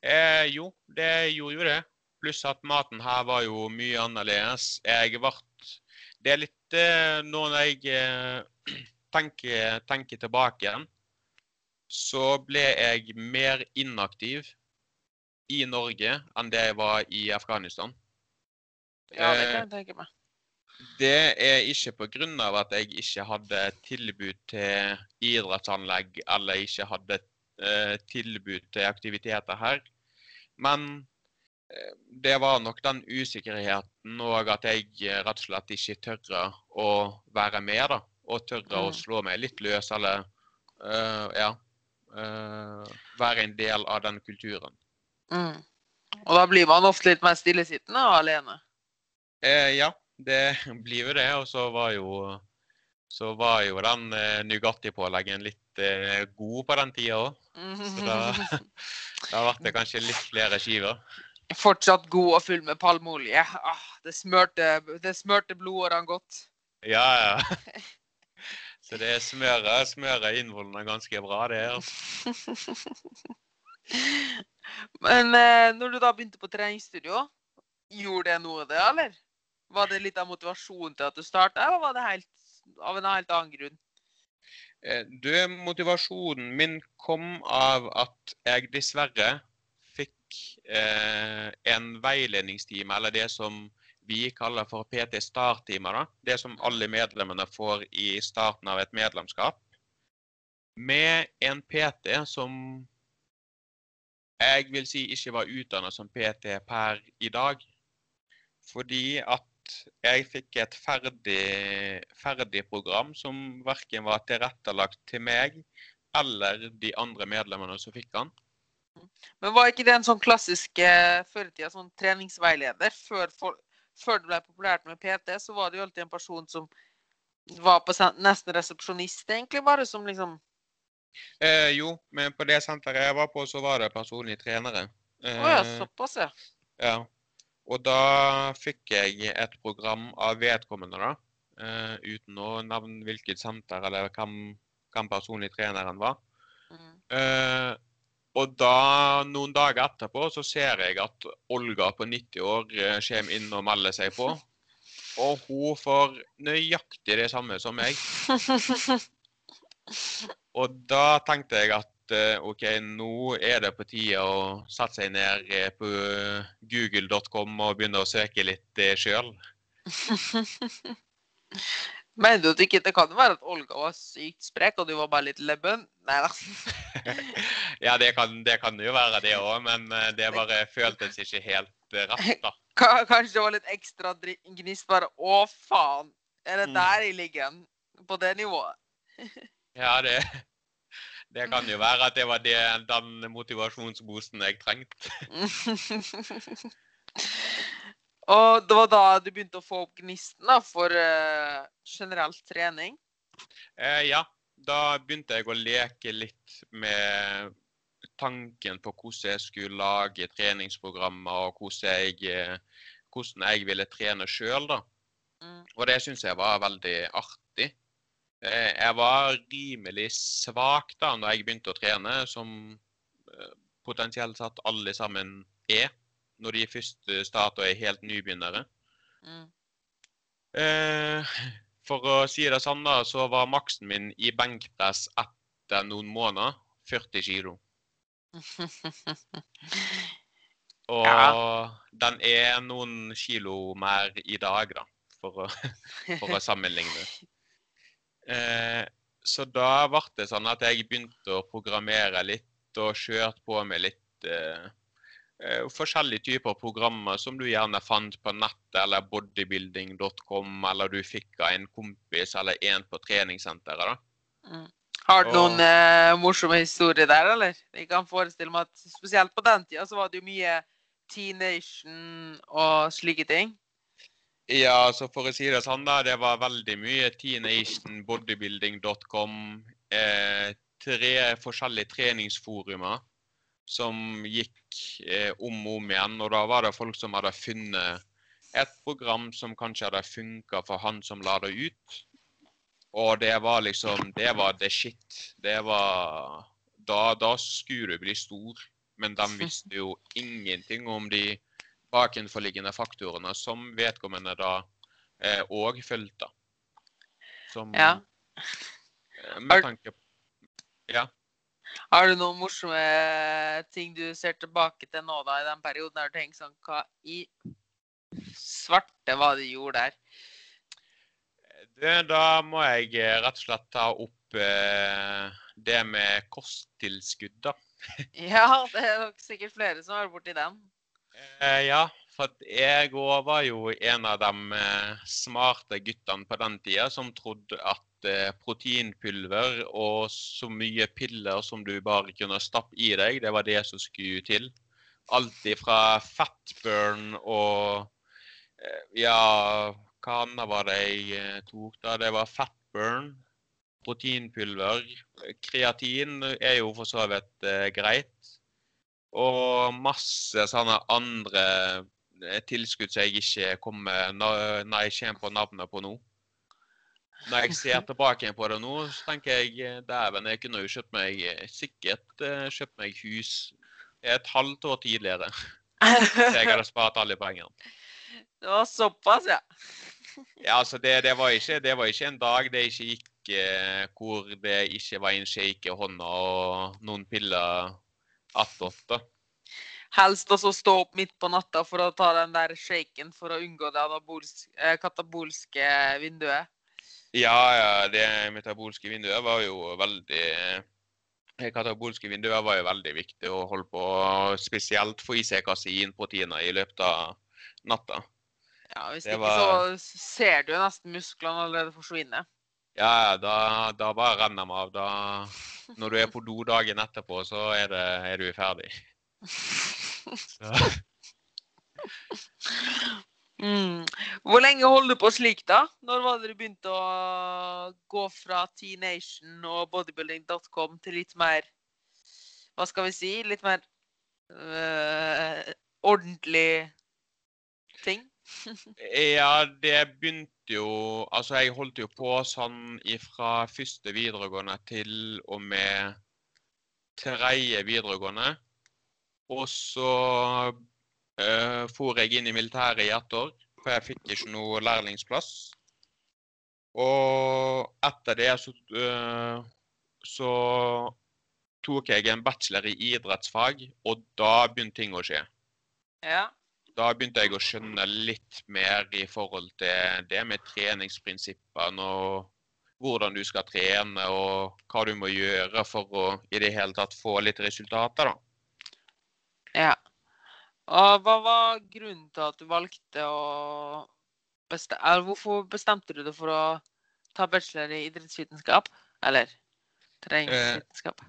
[0.00, 1.80] Eh, jo, det gjorde jo det.
[2.24, 4.78] Pluss at maten her var jo mye annerledes.
[4.80, 5.32] Jeg ble
[6.24, 6.76] Det er litt
[7.28, 8.40] Nå Når jeg eh,
[9.14, 10.86] tenker, tenker tilbake igjen,
[11.86, 14.48] så ble jeg mer inaktiv
[15.52, 17.92] i Norge enn det jeg var i Afghanistan.
[19.12, 20.10] Ja, det Eh, kan jeg tenke meg.
[20.98, 22.48] Det er ikke pga.
[22.60, 27.20] at jeg ikke hadde tilbud til idrettsanlegg eller ikke hadde
[27.60, 29.80] eh, tilbud til aktiviteter her.
[30.56, 31.13] Men eh,
[32.24, 36.88] det var nok den usikkerheten og at jeg eh, rett og slett ikke tørre å
[37.34, 37.88] være med.
[37.90, 38.96] da, Og tørre å Mm.
[38.96, 40.24] slå meg litt løs eller
[40.84, 41.50] uh, ja,
[42.16, 42.84] uh,
[43.18, 44.72] være en del av den kulturen.
[45.32, 45.58] Mm.
[46.24, 48.60] Og da blir man ofte litt mer stillesittende og alene.
[49.42, 50.56] Eh, ja, det
[50.86, 51.28] blir jo det.
[51.36, 52.38] Og så var jo,
[53.08, 57.36] så var jo den eh, Nugatti-påleggen litt eh, god på den tida òg.
[57.54, 58.16] Så da,
[59.32, 60.96] da ble det kanskje litt flere skiver.
[61.52, 63.44] Fortsatt god og full med palmeolje.
[63.44, 66.40] Ah, det, smørte, det smørte blodårene godt.
[66.86, 67.38] Ja, ja.
[68.86, 71.56] Så det smøret, smøret inneholder ganske bra, det.
[71.56, 71.78] her.
[75.04, 77.24] Men eh, når du da begynte på treningsstudio,
[77.92, 79.16] gjorde det noe, det, eller?
[79.74, 82.28] Var det litt av motivasjonen til at du starta, eller var det helt,
[82.80, 83.80] av en helt annen grunn?
[84.84, 85.32] Eh, Du,
[85.64, 89.38] motivasjonen min kom av at jeg dessverre
[90.64, 93.66] en veiledningstime, eller det som
[94.08, 96.06] vi kaller for PT Start-timer.
[96.24, 99.60] Det som alle medlemmene får i starten av et medlemskap.
[100.76, 102.52] Med en PT som
[104.42, 107.62] jeg vil si ikke var utdanna som PT per i dag.
[108.72, 109.50] Fordi at
[110.04, 111.42] jeg fikk et ferdig,
[112.20, 115.56] ferdig program som verken var tilrettelagt til meg
[116.14, 118.30] eller de andre medlemmene som fikk den.
[119.42, 122.94] Men var ikke det en sånn klassisk førtida, før sånn treningsveileder?
[123.08, 123.58] Før, for,
[124.00, 126.68] før det ble populært med PT, så var det jo alltid en person som
[127.60, 130.38] var på nesten resepsjonist, egentlig, bare som liksom
[131.38, 134.88] Eh, jo, men på det senteret jeg var på, så var det personlige trenere.
[135.24, 136.30] Å ja, Eh, såpass, ja.
[136.82, 136.96] Ja.
[137.70, 141.14] Og da fikk jeg et program av vedkommende, da.
[141.54, 144.56] Uh, uten å nevne hvilket senter eller hvem,
[144.90, 146.18] hvem personlig treneren var.
[146.74, 146.96] Mm.
[147.14, 147.70] Eh,
[148.34, 153.32] og da, noen dager etterpå, så ser jeg at Olga på 90 år eh, kommer
[153.36, 154.26] inn og melder seg på.
[155.22, 157.94] Og hun får nøyaktig det samme som meg.
[160.58, 165.12] Og da tenkte jeg at eh, OK, nå er det på tide å sette seg
[165.14, 165.86] ned eh, på
[166.74, 169.30] google.com og begynne å søke litt sjøl.
[172.16, 175.08] Mener du at ikke det kan være at Olga var sykt sprek, og du var
[175.10, 175.80] bare litt lebben?
[176.06, 176.28] Nei da.
[177.86, 181.40] ja, det kan, det kan jo være det òg, men eh, det bare føltes ikke
[181.42, 182.52] helt eh, rett, da.
[182.78, 184.14] Ka- Kanskje det var litt ekstra
[184.58, 186.12] gnist bare Å, faen!
[186.46, 186.74] Er det Mm.
[186.78, 187.58] der jeg ligger?
[188.08, 188.76] På det nivået?
[189.74, 190.20] Ja, det,
[191.34, 192.54] det kan jo være at det var det,
[192.86, 195.10] den motivasjonsboosten jeg trengte.
[198.30, 202.96] Og det var da du begynte å få opp gnisten da, for uh, generell trening?
[203.76, 204.22] Eh, ja,
[204.56, 207.54] da begynte jeg å leke litt med
[208.20, 212.58] tanken på hvordan jeg skulle lage treningsprogrammer, og hvordan jeg, eh,
[213.12, 214.80] hvordan jeg ville trene sjøl, da.
[215.42, 215.64] Mm.
[215.76, 217.72] Og det syns jeg var veldig artig.
[218.44, 222.48] Eh, jeg var rimelig svak da når jeg begynte å trene, som
[223.32, 223.52] eh,
[223.84, 225.90] potensielt sett alle sammen er
[226.42, 228.64] når de først starter og er helt nybegynnere.
[229.24, 229.44] Mm.
[230.60, 231.34] Eh,
[231.84, 236.56] for å si det sånn, da, så var maksen min i benkpress etter noen måneder
[236.90, 237.58] 40 kilo.
[240.92, 241.70] Og Ja.
[241.92, 244.84] den er noen kilo mer i dag, da,
[245.20, 245.48] for å,
[246.20, 247.06] for å sammenligne.
[248.28, 248.84] Eh,
[249.24, 253.80] så da ble det sånn at jeg begynte å programmere litt og kjørte på med
[253.86, 254.66] litt eh,
[255.74, 261.50] forskjellige typer programmer som du gjerne fant på nettet eller bodybuilding.com, eller du fikk av
[261.50, 263.98] en kompis eller en på treningssenteret.
[264.46, 264.68] Mm.
[265.04, 267.58] Har du noen eh, morsomme historier der, eller?
[267.76, 270.62] Jeg kan forestille meg at spesielt på den tida så var det jo mye
[271.12, 273.52] T-Nation og slike ting.
[274.48, 275.98] Ja, så for å si det sånn, da.
[276.04, 279.36] Det var veldig mye T-Nation, bodybuilding.com,
[279.92, 283.02] eh, tre forskjellige treningsforumer
[283.64, 286.18] som gikk eh, om og om igjen.
[286.20, 288.02] Og da var det folk som hadde funnet
[288.54, 292.00] et program som kanskje hadde funka for han som la det ut.
[292.94, 295.34] Og det var liksom Det var the shit.
[295.42, 296.44] Det var
[296.86, 298.54] Da, da skulle du bli stor.
[298.96, 301.38] Men de visste jo ingenting om de
[301.90, 304.62] bakenforliggende faktorene som vedkommende da
[305.48, 306.28] òg fulgte.
[307.52, 308.00] Som Ja.
[308.36, 309.98] eh, Med tanke på
[310.88, 311.06] Ja.
[311.92, 312.80] Har du noen morsomme
[313.74, 316.82] ting du ser tilbake til nå da, i den perioden Har du tenkt sånn Hva
[317.04, 317.24] i
[318.38, 319.96] svarte var det du gjorde der?
[321.74, 327.54] Du, da må jeg eh, rett og slett ta opp eh, det med kosttilskudd, da.
[328.30, 330.60] Ja, det er nok sikkert flere som har vært borti den.
[331.42, 331.82] Eh, ja,
[332.14, 337.10] for jeg òg var jo en av de eh, smarte guttene på den tida som
[337.16, 343.22] trodde at eh, proteinpulver og så mye piller som du bare kunne stappe i deg,
[343.24, 344.50] det var det som skulle til.
[345.14, 347.90] Alt ifra fatburn og
[348.62, 349.74] eh, Ja,
[350.04, 351.96] hva annet var det jeg tok da?
[352.00, 353.10] Det var fatburn,
[353.84, 354.84] proteinpulver.
[355.44, 358.12] Kreatin er jo for så vidt greit.
[359.14, 361.42] Og masse sånne andre
[362.30, 365.94] eh, tilskudd som jeg ikke kommer når når jeg kommer på navnet på nå.
[367.30, 370.72] Når jeg ser tilbake på det nå, så tenker jeg eh, dæven, jeg kunne jo
[370.76, 373.32] kjøpt meg eh, sikkert eh, kjøpt meg hus
[374.04, 375.30] et halvt år tidligere.
[376.14, 377.48] Så jeg hadde spart alle pengene.
[378.40, 379.40] Det var såpass, ja.
[380.44, 383.86] Ja, altså det, det, var ikke, det var ikke en dag det ikke gikk eh,
[383.96, 387.72] hvor det ikke var en shake i hånda og noen piller
[388.34, 388.94] attåt.
[389.94, 393.38] Helst også stå opp midt på natta for å ta den der shaken for å
[393.38, 395.66] unngå det anabolsk, eh, katabolske
[396.02, 396.50] vinduet.
[397.14, 400.24] Ja, ja, det metabolske vinduet var jo veldig
[401.38, 403.84] Det katabolske vinduet var jo veldig viktig å holde på,
[404.38, 407.16] spesielt få i seg kaseinproteiner i løpet av
[407.66, 408.02] natta.
[408.74, 412.24] Ja, Hvis Det ikke var- så ser du nesten musklene allerede forsvinne.
[412.76, 414.72] Ja, da, da bare renner de av.
[414.72, 415.26] Da,
[415.76, 418.70] når du er på do dagen etterpå, så er, det, er du ferdig.
[423.42, 423.82] Mm.
[424.22, 425.64] Hvor lenge holdt du på slik, da?
[425.82, 431.42] Når var det du begynte å gå fra T-Nation og bodybuilding.com til litt mer
[432.54, 433.10] Hva skal vi si?
[433.26, 433.58] Litt mer
[434.30, 436.70] øh, ordentlig
[437.82, 438.06] ting?
[439.18, 440.70] Ja, det begynte jo
[441.10, 445.98] Altså, jeg holdt jo på sånn fra første videregående til og med
[446.96, 448.36] tredje videregående.
[449.32, 449.90] Og så
[450.52, 453.32] uh, for jeg inn i militæret i ett år,
[453.62, 455.30] for jeg fikk ikke noe lærlingsplass.
[456.74, 459.44] Og etter det så, eh,
[460.04, 460.30] så
[461.64, 465.22] tok jeg en bachelor i idrettsfag, og da begynte ting å skje
[466.04, 466.28] Ja.
[466.76, 472.26] da begynte jeg å skjønne litt mer i forhold til det med treningsprinsippene og
[472.82, 476.92] hvordan du skal trene og hva du må gjøre for å i det hele tatt
[476.92, 478.18] få litt resultater, da.
[479.54, 479.74] Ja.
[480.64, 483.84] Og hva var grunnen til at du valgte å
[484.52, 486.42] bestemme, Hvorfor bestemte du deg for å
[487.16, 488.70] ta bachelor i idrettsvitenskap?
[489.04, 489.28] Eller
[490.04, 491.04] treningsvitenskap?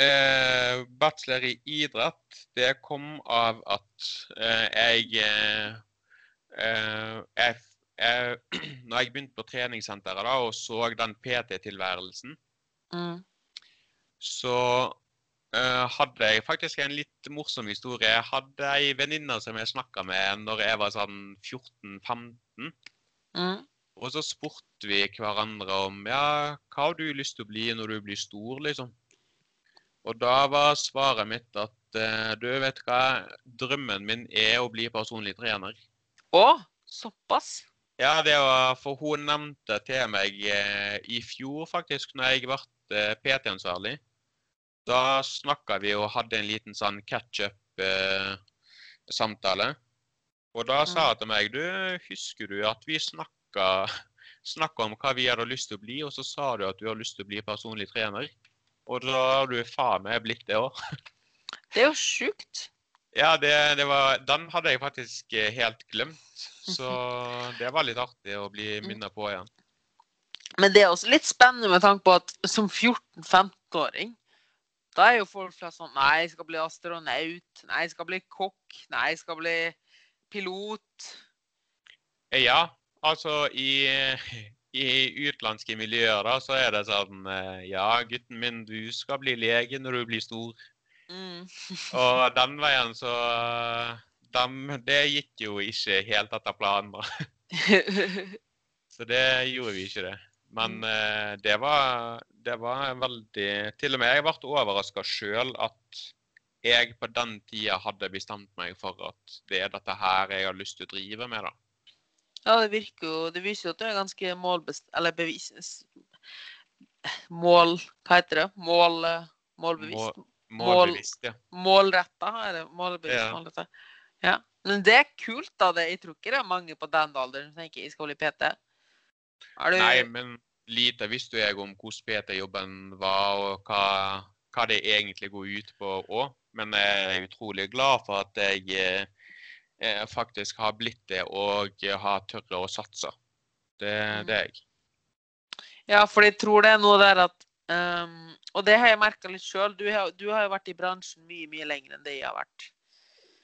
[0.00, 4.06] Eh, bachelor i idrett, det kom av at
[4.38, 5.74] eh, jeg, eh,
[6.56, 7.58] eh, jeg,
[8.00, 8.38] jeg
[8.88, 12.38] Når jeg begynte på treningssenteret da, og så den PT-tilværelsen,
[12.92, 13.22] Mm.
[14.20, 15.01] så eh,
[15.52, 18.08] hadde jeg faktisk en litt morsom historie.
[18.08, 22.70] Jeg hadde ei venninne som jeg snakka med når jeg var sånn 14-15.
[23.36, 23.60] Mm.
[24.00, 27.94] Og så spurte vi hverandre om ja, hva har du lyst til å bli når
[27.94, 28.92] du blir stor, liksom.
[30.08, 33.22] Og da var svaret mitt at eh, du vet hva,
[33.60, 35.76] drømmen min er å bli personlig trener.
[36.34, 36.46] Å,
[36.88, 37.60] såpass?
[38.00, 42.58] Ja, det var for hun nevnte til meg eh, i fjor faktisk, når jeg ble
[42.96, 43.94] eh, PT-ansvarlig.
[44.88, 49.74] Da snakka vi og hadde en liten sånn catch-up-samtale.
[50.52, 51.64] og da sa hun til meg du,
[52.08, 53.86] husker du at vi snakka,
[54.44, 56.86] snakka om hva vi hadde lyst til å bli, og så sa du at du
[56.90, 58.26] har lyst til å bli personlig trener.
[58.90, 60.72] Og da har du faen meg blitt det òg.
[61.72, 62.72] Det er jo sjukt.
[63.16, 66.46] Ja, det, det var, den hadde jeg faktisk eh, helt glemt.
[66.64, 66.88] Så
[67.60, 69.48] det var litt artig å bli minnet på igjen.
[70.60, 74.12] Men det er også litt spennende med tanke på at som 14-15-åring,
[74.96, 77.62] da er jo folk flest sånn Nei, jeg skal bli astronaut.
[77.68, 78.80] Nei, jeg skal bli kokk.
[78.92, 79.56] Nei, jeg skal bli
[80.32, 81.08] pilot.
[82.36, 82.66] Ja,
[83.04, 83.84] altså i,
[84.84, 84.88] i
[85.28, 89.80] utenlandske miljøer da, så er det sånn eh, Ja, gutten min, du skal bli lege
[89.80, 90.52] når du blir stor.
[91.12, 91.44] Mm.
[92.04, 93.12] Og den veien så
[94.32, 96.94] dem, Det gikk jo ikke helt etter planen.
[96.96, 97.04] da.
[98.92, 100.16] Så det gjorde vi ikke det.
[100.52, 106.02] Men eh, det var, det var veldig Til og med jeg ble overraska sjøl at
[106.62, 110.54] jeg på den tida hadde bestemt meg for at det er dette her jeg har
[110.58, 111.42] lyst til å drive med.
[111.42, 111.52] da.
[112.44, 114.86] Ja, det virker jo Det viser jo at du er ganske målbest...
[114.94, 115.50] Eller bevis...
[117.30, 117.78] Mål...
[118.06, 118.48] Hva heter det?
[118.54, 119.00] Mål...
[119.62, 120.22] Målbevisst.
[120.52, 121.32] Mål, målbevisst, ja.
[121.54, 122.62] Målretta, er det?
[122.76, 123.28] Målbevisst, Ja.
[123.32, 123.66] målretta.
[124.22, 124.36] Ja.
[124.68, 125.72] Men det er kult, da.
[125.74, 125.88] Det.
[125.90, 128.50] Jeg tror ikke det er mange på den alderen som tenker jeg skal bli PT.
[129.42, 130.36] Du Nei, men
[130.68, 134.22] lite visste jeg om hvordan PT-jobben var, og hva,
[134.54, 136.34] hva det egentlig går ut på òg.
[136.54, 139.06] Men jeg er utrolig glad for at jeg eh,
[139.80, 143.10] eh, faktisk har blitt det og har tørre å satse.
[143.80, 144.26] Det, Mm.
[144.28, 144.60] det er jeg.
[145.88, 149.28] Ja, for jeg tror det er noe der at um, Og det har jeg merka
[149.32, 149.72] litt sjøl.
[149.76, 152.36] Du, har- du har jo vært i bransjen mye, mye lenger enn det jeg har
[152.36, 152.66] vært.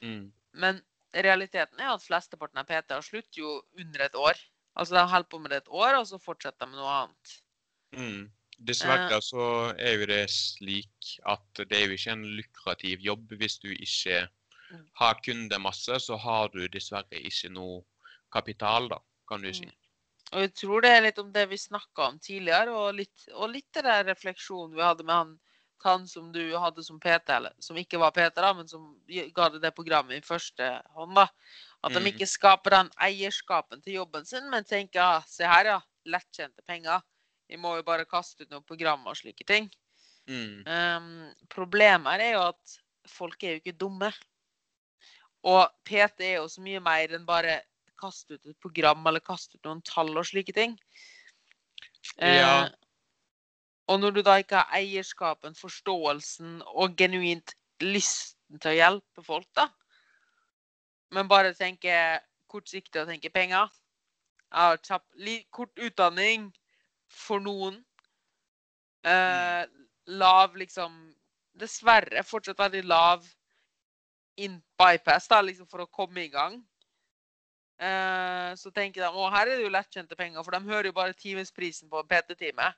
[0.05, 0.31] Mm.
[0.53, 0.79] Men
[1.13, 4.37] realiteten er at flesteparten av PT-er slutter jo under et år.
[4.79, 7.33] Altså de holder på med det et år, og så fortsetter de med noe annet.
[7.99, 8.27] Mm.
[8.67, 9.45] Dessverre så
[9.79, 14.25] er jo det slik at det er jo ikke en lukrativ jobb hvis du ikke
[14.69, 14.85] Mm.
[14.93, 17.79] har kundemasse, så har du dessverre ikke noe
[18.31, 19.65] kapital, da, kan du si.
[19.65, 19.71] Mm.
[20.31, 23.49] Og jeg tror det er litt om det vi snakka om tidligere, og litt, og
[23.49, 25.31] litt der refleksjonen vi hadde med han,
[25.81, 28.91] han som du hadde som PT, eller som ikke var PT, da, men som
[29.33, 31.15] ga deg det programmet i første hånd.
[31.17, 31.25] da.
[31.83, 32.07] At de Mm.
[32.11, 37.01] ikke skaper den eierskapen til jobben sin, men tenker ah, se her, ja, lettjente penger.
[37.47, 39.69] Vi må jo bare kaste ut noen programmer og slike ting.
[40.27, 40.67] Mm.
[40.67, 42.75] Um, problemet er jo at
[43.07, 44.11] folk er jo ikke dumme.
[45.47, 47.61] Og PT er jo så mye mer enn bare
[47.99, 50.75] kaste ut et program eller kaste ut noen tall og slike ting.
[52.19, 52.67] Ja.
[52.67, 52.69] Uh,
[53.89, 59.47] og når du da ikke har eierskapen, forståelsen og genuint lysten til å hjelpe folk,
[59.57, 59.65] da,
[61.15, 61.93] men bare tenke
[62.49, 63.69] kortsiktig og tenke penger
[64.49, 65.05] ja, kjapp,
[65.51, 66.49] Kort utdanning
[67.09, 67.79] for noen.
[69.05, 69.65] Eh,
[70.09, 70.97] lav, liksom
[71.59, 73.25] Dessverre fortsatt veldig lav
[74.39, 76.55] in bypass da, liksom for å komme i gang.
[77.79, 80.95] Eh, så tenker de å her er det jo lettjente penger, for de hører jo
[80.95, 82.69] bare timesprisen på PT-time.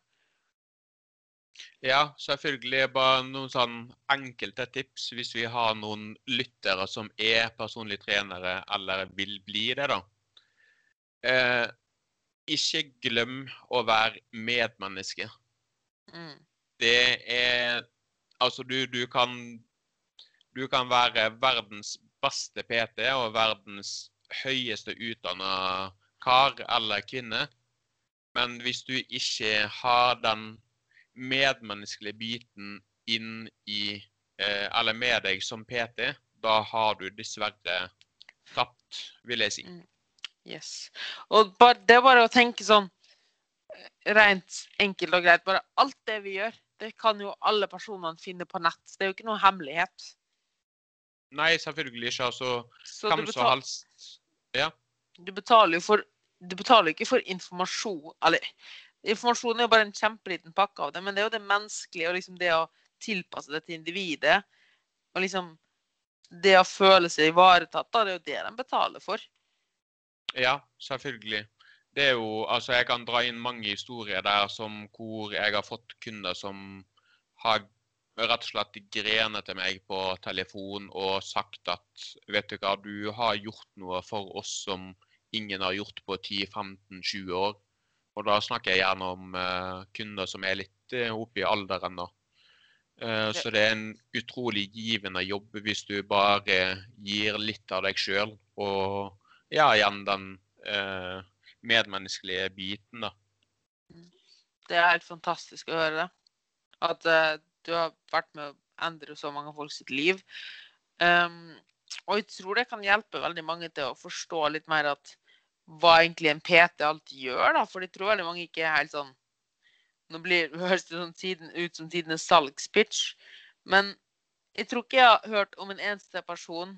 [1.86, 2.88] Ja, selvfølgelig.
[2.94, 3.76] Bare noen sånn
[4.14, 9.88] enkelte tips hvis vi har noen lyttere som er personlige trenere eller vil bli det,
[9.92, 10.00] da.
[11.22, 11.68] Eh,
[12.52, 15.30] ikke glem å være medmenneske.
[16.14, 16.38] Mm.
[16.82, 17.84] Det er
[18.42, 19.62] Altså, du, du kan
[20.56, 24.12] Du kan være verdens beste PT og verdens
[24.44, 27.48] høyeste utdanna kar eller kvinne,
[28.36, 30.44] men hvis du ikke har den
[31.16, 32.80] medmenneskelige biten
[33.12, 33.98] inn i
[34.42, 37.90] eh, Eller med deg som PT, da har du dessverre
[38.56, 39.66] tapt, vil jeg si.
[39.68, 39.84] Mm.
[40.50, 40.90] Yes.
[41.30, 42.88] Og bare, det er bare å tenke sånn
[43.76, 45.46] eh, rent enkelt og greit.
[45.46, 48.82] Bare alt det vi gjør, det kan jo alle personene finne på nett.
[48.98, 50.08] Det er jo ikke noe hemmelighet.
[51.38, 52.30] Nei, selvfølgelig ikke.
[52.32, 54.18] Altså, Så hvem som helst
[54.54, 54.72] Ja.
[55.18, 56.04] du betaler jo for
[56.42, 58.40] Du betaler ikke for informasjon Eller
[59.04, 62.10] informasjon er jo bare en kjempeliten pakke av det, men det er jo det menneskelige
[62.10, 62.68] og liksom det å
[63.02, 64.42] tilpasse det til individet.
[65.16, 65.52] Og liksom
[66.44, 69.24] det å føle seg ivaretatt, da, det er jo det de betaler for.
[70.38, 71.44] Ja, selvfølgelig.
[71.92, 75.66] Det er jo, altså Jeg kan dra inn mange historier der som hvor jeg har
[75.68, 76.86] fått kunder som
[77.44, 77.66] har
[78.22, 83.12] rett og slett grenet til meg på telefon og sagt at vet du hva, du
[83.18, 84.94] har gjort noe for oss som
[85.36, 87.56] ingen har gjort på 10-15-20 år.
[88.20, 92.02] Og da snakker jeg gjerne om eh, kunder som er litt eh, oppe i alderen.
[92.02, 92.08] da.
[93.02, 93.88] Eh, så det er en
[94.20, 96.60] utrolig givende jobb hvis du bare
[97.02, 98.36] gir litt av deg sjøl.
[98.62, 99.16] Og
[99.54, 100.28] ja, igjen den
[100.68, 101.22] eh,
[101.68, 103.14] medmenneskelige biten, da.
[104.70, 106.10] Det er helt fantastisk å høre det.
[106.88, 107.34] At eh,
[107.66, 110.22] du har vært med å endre så mange folk sitt liv.
[111.02, 111.54] Um,
[112.08, 115.14] og jeg tror det kan hjelpe veldig mange til å forstå litt mer at
[115.80, 117.54] hva egentlig en PT alltid gjør.
[117.56, 119.12] da, For det tror veldig mange ikke er helt sånn
[120.12, 123.14] Nå blir, høres det sånn tiden, ut som tidenes salgspitch,
[123.64, 123.94] men
[124.60, 126.74] jeg tror ikke jeg har hørt om en eneste person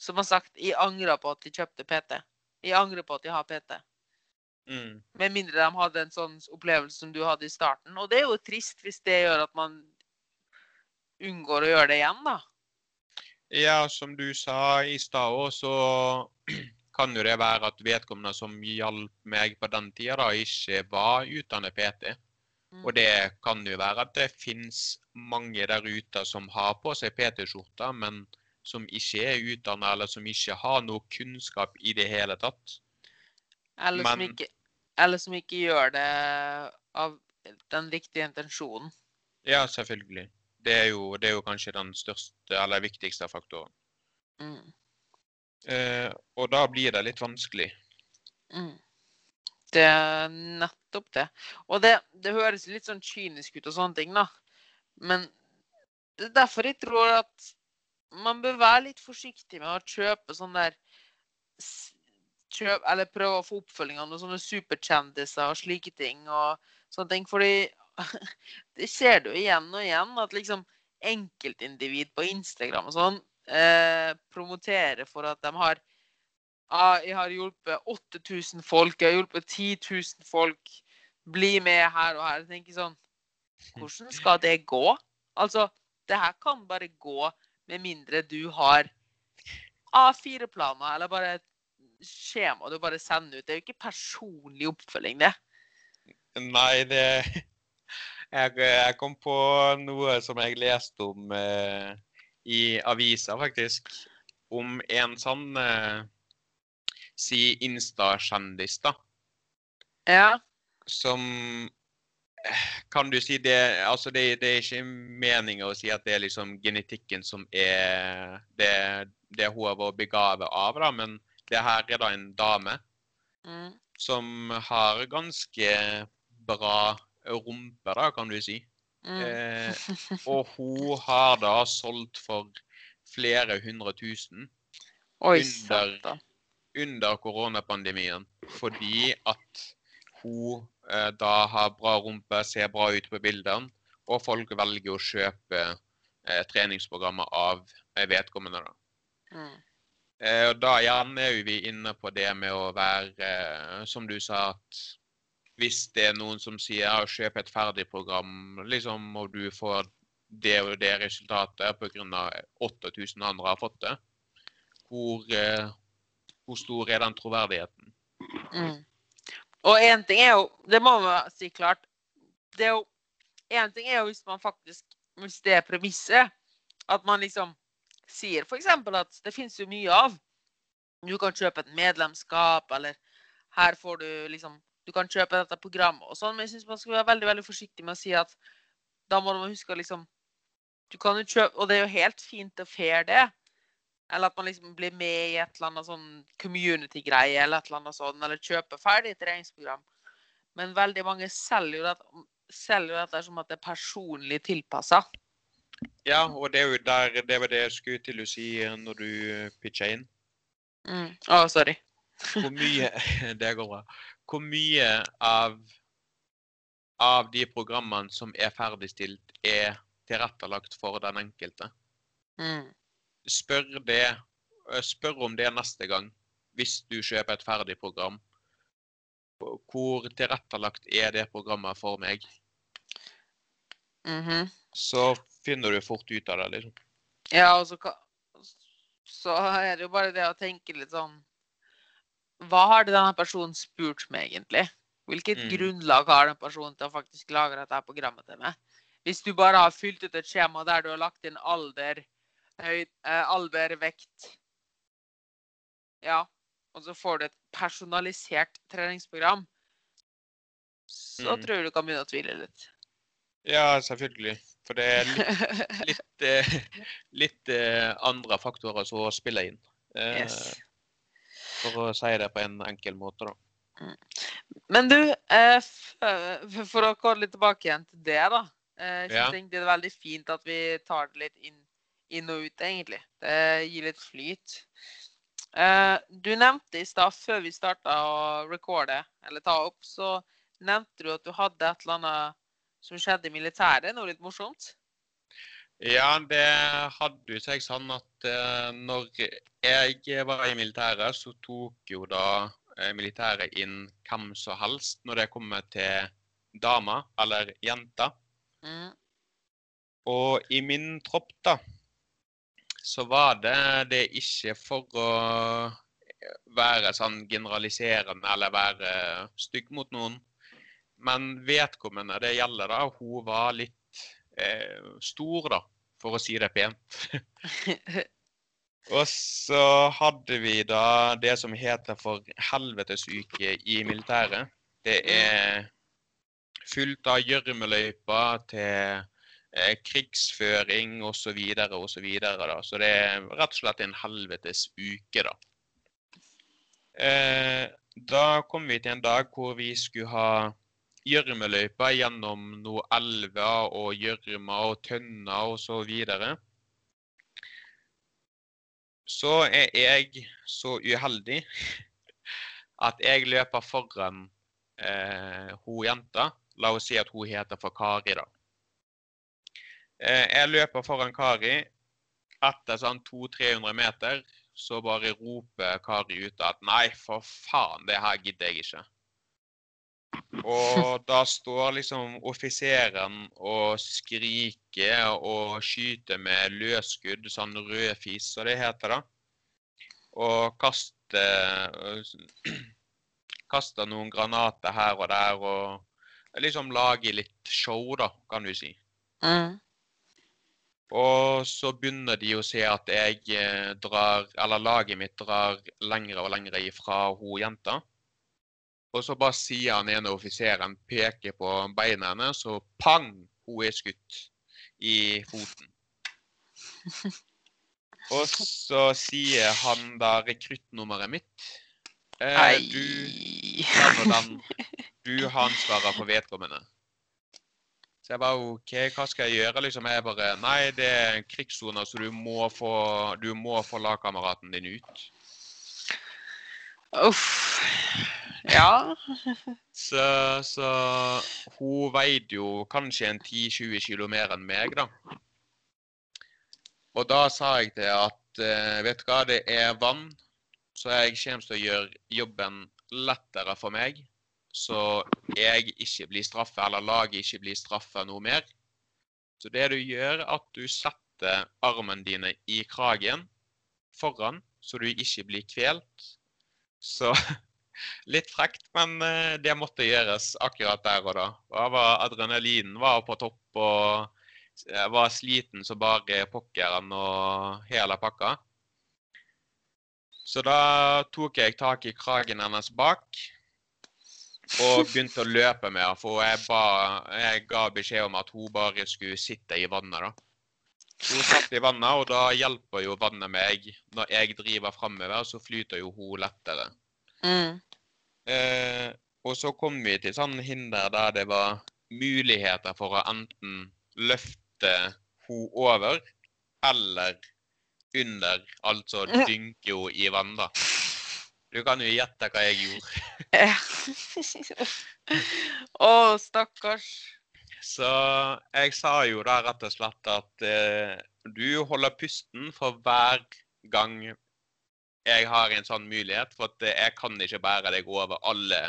[0.00, 2.22] som har sagt 'jeg angrer på at de kjøpte PT'.
[2.62, 3.76] Jeg angrer på at de har PT.
[4.68, 5.02] Mm.
[5.18, 7.98] Med mindre de hadde en sånn opplevelse som du hadde i starten.
[7.98, 9.82] Og det er jo trist hvis det gjør at man
[11.20, 12.38] unngår å gjøre det igjen, da.
[13.50, 15.72] Ja, som du sa i stad òg, så
[16.98, 21.28] kan jo det være at vedkommende som hjalp meg på den tida, da, ikke var
[21.30, 22.16] utdannet PT.
[22.74, 22.82] Mm.
[22.84, 27.14] Og det kan jo være at det finnes mange der ute som har på seg
[27.16, 28.24] PT-skjorta, men
[28.66, 32.78] som ikke er utdannet, eller som ikke har noe kunnskap i det hele tatt.
[33.78, 34.48] Eller, som ikke,
[34.98, 36.08] eller som ikke gjør det
[36.98, 37.16] av
[37.72, 38.90] den riktige intensjonen.
[39.48, 40.26] Ja, selvfølgelig.
[40.66, 43.72] Det er jo, det er jo kanskje den største, eller viktigste faktoren.
[44.42, 44.74] Mm.
[45.66, 47.68] Eh, og da blir det litt vanskelig.
[48.54, 48.76] Mm.
[49.72, 51.26] Det er nettopp det.
[51.68, 54.24] Og det, det høres litt sånn kynisk ut og sånne ting, da.
[55.02, 55.26] Men
[56.18, 57.50] det er derfor jeg tror at
[58.24, 60.76] man bør være litt forsiktig med å kjøpe sånn der
[62.54, 66.24] kjøp, Eller prøve å få oppfølging av noen sånne superkjendiser og slike ting.
[66.28, 66.56] og
[66.94, 67.68] sånne ting, Fordi
[68.78, 70.64] det ser du igjen og igjen, at liksom
[71.04, 73.18] enkeltindivid på Instagram og sånn
[73.48, 75.80] eh, promoterer for at de har
[76.70, 80.76] ah, Jeg har hjulpet 8000 folk, jeg har hjulpet 10 000 folk.
[81.32, 82.44] Bli med her og her.
[82.44, 82.96] Jeg tenker sånn
[83.74, 84.96] Hvordan skal det gå?
[85.36, 85.66] Altså,
[86.08, 87.30] det her kan bare gå
[87.68, 88.88] med mindre du har
[89.96, 91.38] A4-planer eller bare
[92.04, 93.46] skjema du bare sender ut.
[93.46, 95.32] Det er jo ikke personlig oppfølging, det.
[96.38, 97.02] Nei, det
[98.36, 99.34] jeg, jeg kom på
[99.82, 101.96] noe som jeg leste om eh,
[102.48, 103.90] i avisa, faktisk.
[104.48, 106.00] Om en sånn eh,
[107.18, 108.94] si Insta-kjendis, da.
[110.08, 110.38] Ja.
[110.88, 111.20] Som
[112.40, 114.80] eh, Kan du si det Altså, det, det er ikke
[115.20, 118.72] meninga å si at det er liksom genetikken som er det,
[119.36, 121.18] det hun har vært begavet av, da, men
[121.52, 122.78] det her er da en dame
[123.48, 123.72] Mm.
[123.98, 125.68] som har ganske
[126.46, 128.58] bra rumpe, da, kan du si.
[129.08, 129.74] Eh,
[130.32, 132.48] og hun har da solgt for
[133.08, 134.48] flere hundre tusen
[135.24, 136.18] Oi, under-
[136.78, 138.26] under koronapandemien
[138.58, 139.62] fordi at
[140.22, 143.70] hun eh, da har bra rumpe, ser bra ut på bildene,
[144.08, 145.62] og folk velger å kjøpe
[146.26, 147.64] eh, treningsprogrammer av
[147.96, 148.60] eh, vedkommende.
[148.64, 148.72] da.
[149.32, 149.56] Mm.
[150.20, 154.16] Eh, og da gjerne er vi inne på det med å være, eh, som du
[154.20, 154.80] sa, at
[155.58, 159.88] hvis det er noen som sier ja, kjøp et ferdig program, liksom, og du får
[160.28, 162.24] det og det resultatet pga.
[162.60, 163.94] 8000 andre har fått det,
[164.88, 165.70] hvor, eh,
[166.46, 167.92] hvor stor er den troverdigheten?
[168.52, 168.84] Mm.
[169.66, 171.86] Og én ting er jo Det må man si klart.
[172.56, 172.86] Det er jo
[173.50, 174.84] Én ting er jo hvis man faktisk
[175.16, 176.30] Hvis det er premisset,
[176.88, 177.54] at man liksom
[178.08, 178.66] sier f.eks.
[178.66, 180.14] at det finnes jo mye av.
[181.02, 182.94] Du kan kjøpe et medlemskap, eller
[183.56, 186.78] her får du liksom Du kan kjøpe dette programmet og sånn, men jeg syns man
[186.80, 188.30] skal være veldig veldig forsiktig med å si at
[189.12, 190.06] da må man huske å liksom
[190.88, 193.26] Du kan jo kjøpe Og det er jo helt fint og fair, det.
[194.08, 196.06] Eller at man liksom blir med i et eller annet sånn
[196.40, 199.82] community-greie, eller et eller annet sånn, eller kjøper ferdig treningsprogram.
[200.56, 205.02] Men veldig mange selger jo dette, selger jo dette som at det er personlig tilpassa.
[206.08, 208.48] Ja, og det er jo der det var det jeg skulle til å si
[208.80, 209.10] når du
[209.60, 210.08] pitcha inn.
[210.88, 211.12] Mm.
[211.28, 211.76] oh, sorry.
[212.32, 212.88] Hvor mye
[213.40, 213.82] Det går bra.
[214.28, 214.88] Hvor mye
[215.24, 215.56] av,
[217.00, 221.70] av de programmene som er ferdigstilt, er tilrettelagt for den enkelte?
[222.40, 222.66] Mm.
[223.28, 224.04] Spør, det,
[224.72, 226.10] eh, spør om det neste gang,
[226.58, 228.18] hvis du kjøper et ferdig program.
[229.38, 232.24] Hvor tilrettelagt er det programmet for meg?
[234.04, 234.48] Mhm.
[234.74, 235.14] Så
[235.44, 236.74] finner du fort ut av det, liksom.
[237.32, 237.76] Ja, og så,
[239.04, 241.16] så er det jo bare det å tenke litt sånn
[242.46, 244.68] Hva har det denne personen spurt meg, egentlig?
[245.08, 245.48] Hvilket Mm.
[245.50, 248.54] grunnlag har den personen til å faktisk lage dette programmet til meg?
[249.04, 252.04] Hvis du bare har fylt ut et skjema der du har lagt inn alder,
[252.60, 254.34] høyd, eh, alder, vekt
[256.02, 256.24] Ja,
[256.74, 259.46] og så får du et personalisert treningsprogram,
[260.86, 261.42] så Mm.
[261.42, 262.68] tror jeg du kan begynne å tvile litt.
[263.44, 264.38] Ja, selvfølgelig.
[264.64, 265.26] For det er litt,
[265.88, 266.78] litt, litt,
[267.12, 269.58] litt eh, andre faktorer som spiller inn.
[269.96, 270.60] Eh, Yes.
[271.62, 273.34] For å si det på en enkel måte, da.
[274.68, 274.96] Men du,
[275.30, 278.42] eh, eh, for å gå litt tilbake igjen til det, da.
[278.78, 279.30] Eh, Jeg Ja.
[279.32, 281.58] synes det er veldig fint at vi tar det litt inn,
[282.10, 283.00] inn og ut, egentlig.
[283.20, 284.64] Det gir litt flyt.
[286.10, 290.22] Du nevnte i stad, før vi starta å recorde, eller ta opp, så
[290.60, 292.34] nevnte du at du hadde et eller annet
[292.80, 294.74] som skjedde i militæret, noe litt morsomt.
[295.78, 296.46] Ja, det
[296.98, 299.12] hadde jo seg sånn at eh, når
[299.62, 302.48] jeg var i militæret, så tok jo da
[302.80, 306.10] eh, militæret inn hvem som helst når det kommer til
[306.58, 308.10] damer eller jenter.
[308.66, 308.90] Mm.
[310.10, 311.54] Og i min tropp, da,
[312.82, 315.08] så var det det ikke for å
[316.58, 318.92] være sånn generaliserende eller være
[319.38, 320.18] stygg mot noen.
[321.06, 323.77] Men vedkommende det gjelder, da, hun var litt
[324.38, 325.60] eh, stor, da,
[326.02, 327.00] for å si det pent.
[328.88, 334.48] Og så hadde vi da det som heter for helvetesuke i militæret.
[334.84, 335.66] Det er
[336.68, 339.02] fullt av gjørmeløyper til
[339.52, 341.20] eh, krigsføring osv.
[341.20, 342.62] Så, videre, og så, videre, da.
[342.64, 345.34] så det er rett og slett en helvetes uke, da.
[346.98, 347.66] Eh,
[348.08, 350.30] da kom vi til en dag hvor vi skulle ha
[351.06, 355.82] gjørmeløype gjennom noe elver og gjørmer og tønner og så.
[359.08, 361.42] Så er jeg så uheldig
[362.84, 364.26] at jeg løper foran
[364.78, 366.30] eh, hun jenta.
[366.58, 368.26] La oss si at hun heter for Kari, da.
[369.98, 371.56] Eh, jeg løper foran Kari.
[372.38, 374.20] Etter sånn 200-300 meter
[374.54, 378.84] så bare roper Kari ut at nei, for faen, det her gidder jeg ikke.
[380.48, 388.56] Og da står liksom offiseren og skriker og skyter med løsskudd, sånn rødfis som det
[388.60, 389.00] heter, da.
[390.18, 391.76] Og kaster
[393.48, 398.74] Kaster noen granater her og der og liksom lager litt show, da, kan du si.
[399.24, 399.56] Mm.
[400.98, 406.22] Og så begynner de å se at jeg eh, drar, eller laget mitt drar lengre
[406.24, 407.78] og lengre ifra hun jenta.
[408.96, 413.10] Og så bare sier han ene offiseren, peker på beina hennes, så pang!
[413.48, 414.16] Hun er skutt
[414.84, 415.70] i foten.
[418.16, 421.48] Og så sier han da rekruttnummeret mitt.
[422.20, 422.84] Eh, du,
[424.10, 424.30] den
[425.06, 426.58] du har ansvaret for vedkommende.
[428.02, 429.62] Så jeg bare OK, hva skal jeg gjøre?
[429.66, 432.72] Liksom jeg bare Nei, det er krigssoner, så du må få,
[433.22, 435.04] du må få lagkameraten din ut.
[437.04, 437.24] Uff.
[438.48, 438.96] Ja.
[439.72, 440.04] Så,
[440.42, 440.68] så
[441.58, 444.88] hun veide jo kanskje en 10-20 kilo mer enn meg, da.
[446.98, 450.08] Og da sa jeg til at eh, vet du hva, det er vann,
[450.74, 452.62] så jeg kommer til å gjøre jobben
[453.08, 454.00] lettere for meg
[454.58, 455.02] så
[455.36, 458.46] jeg ikke blir straffa, eller laget ikke blir straffa noe mer.
[459.38, 463.26] Så det du gjør, at du setter armene dine i kragen
[463.94, 466.08] foran, så du ikke blir kvelt.
[466.80, 467.12] Så
[468.10, 471.28] litt frekt, men eh, det måtte gjøres akkurat der og da.
[472.04, 478.36] Adrenalinen var på topp, og jeg var sliten som bare pokkeren og hele pakka.
[480.28, 483.06] Så da tok jeg tak i kragen hennes bak
[484.64, 486.00] og begynte å løpe med henne.
[486.00, 486.62] For jeg, ba,
[487.16, 490.04] jeg, ga beskjed om at hun bare skulle sitte i vannet.
[490.04, 490.10] da.
[490.98, 493.70] Hun satt i vannet, og da hjelper jo vannet meg.
[493.96, 496.70] Når jeg driver framover, så flyter jo hun lettere.
[497.22, 497.58] Mm.
[498.28, 498.92] Eh,
[499.24, 504.72] og så kom vi til sånne hinder der det var muligheter for å enten løfte
[505.28, 506.00] henne over
[506.64, 507.16] eller
[507.96, 508.44] under.
[508.68, 510.48] Altså dynke henne i vann, da.
[511.48, 513.44] Du kan jo gjette hva jeg gjorde.
[515.88, 516.88] Å, stakkars.
[517.64, 517.88] Så
[518.54, 520.98] jeg sa jo da rett og slett at eh,
[521.34, 523.24] du holder pusten for hver
[523.72, 523.96] gang
[525.08, 526.34] jeg har en sånn mulighet.
[526.36, 528.60] For at jeg kan ikke bære deg over alle,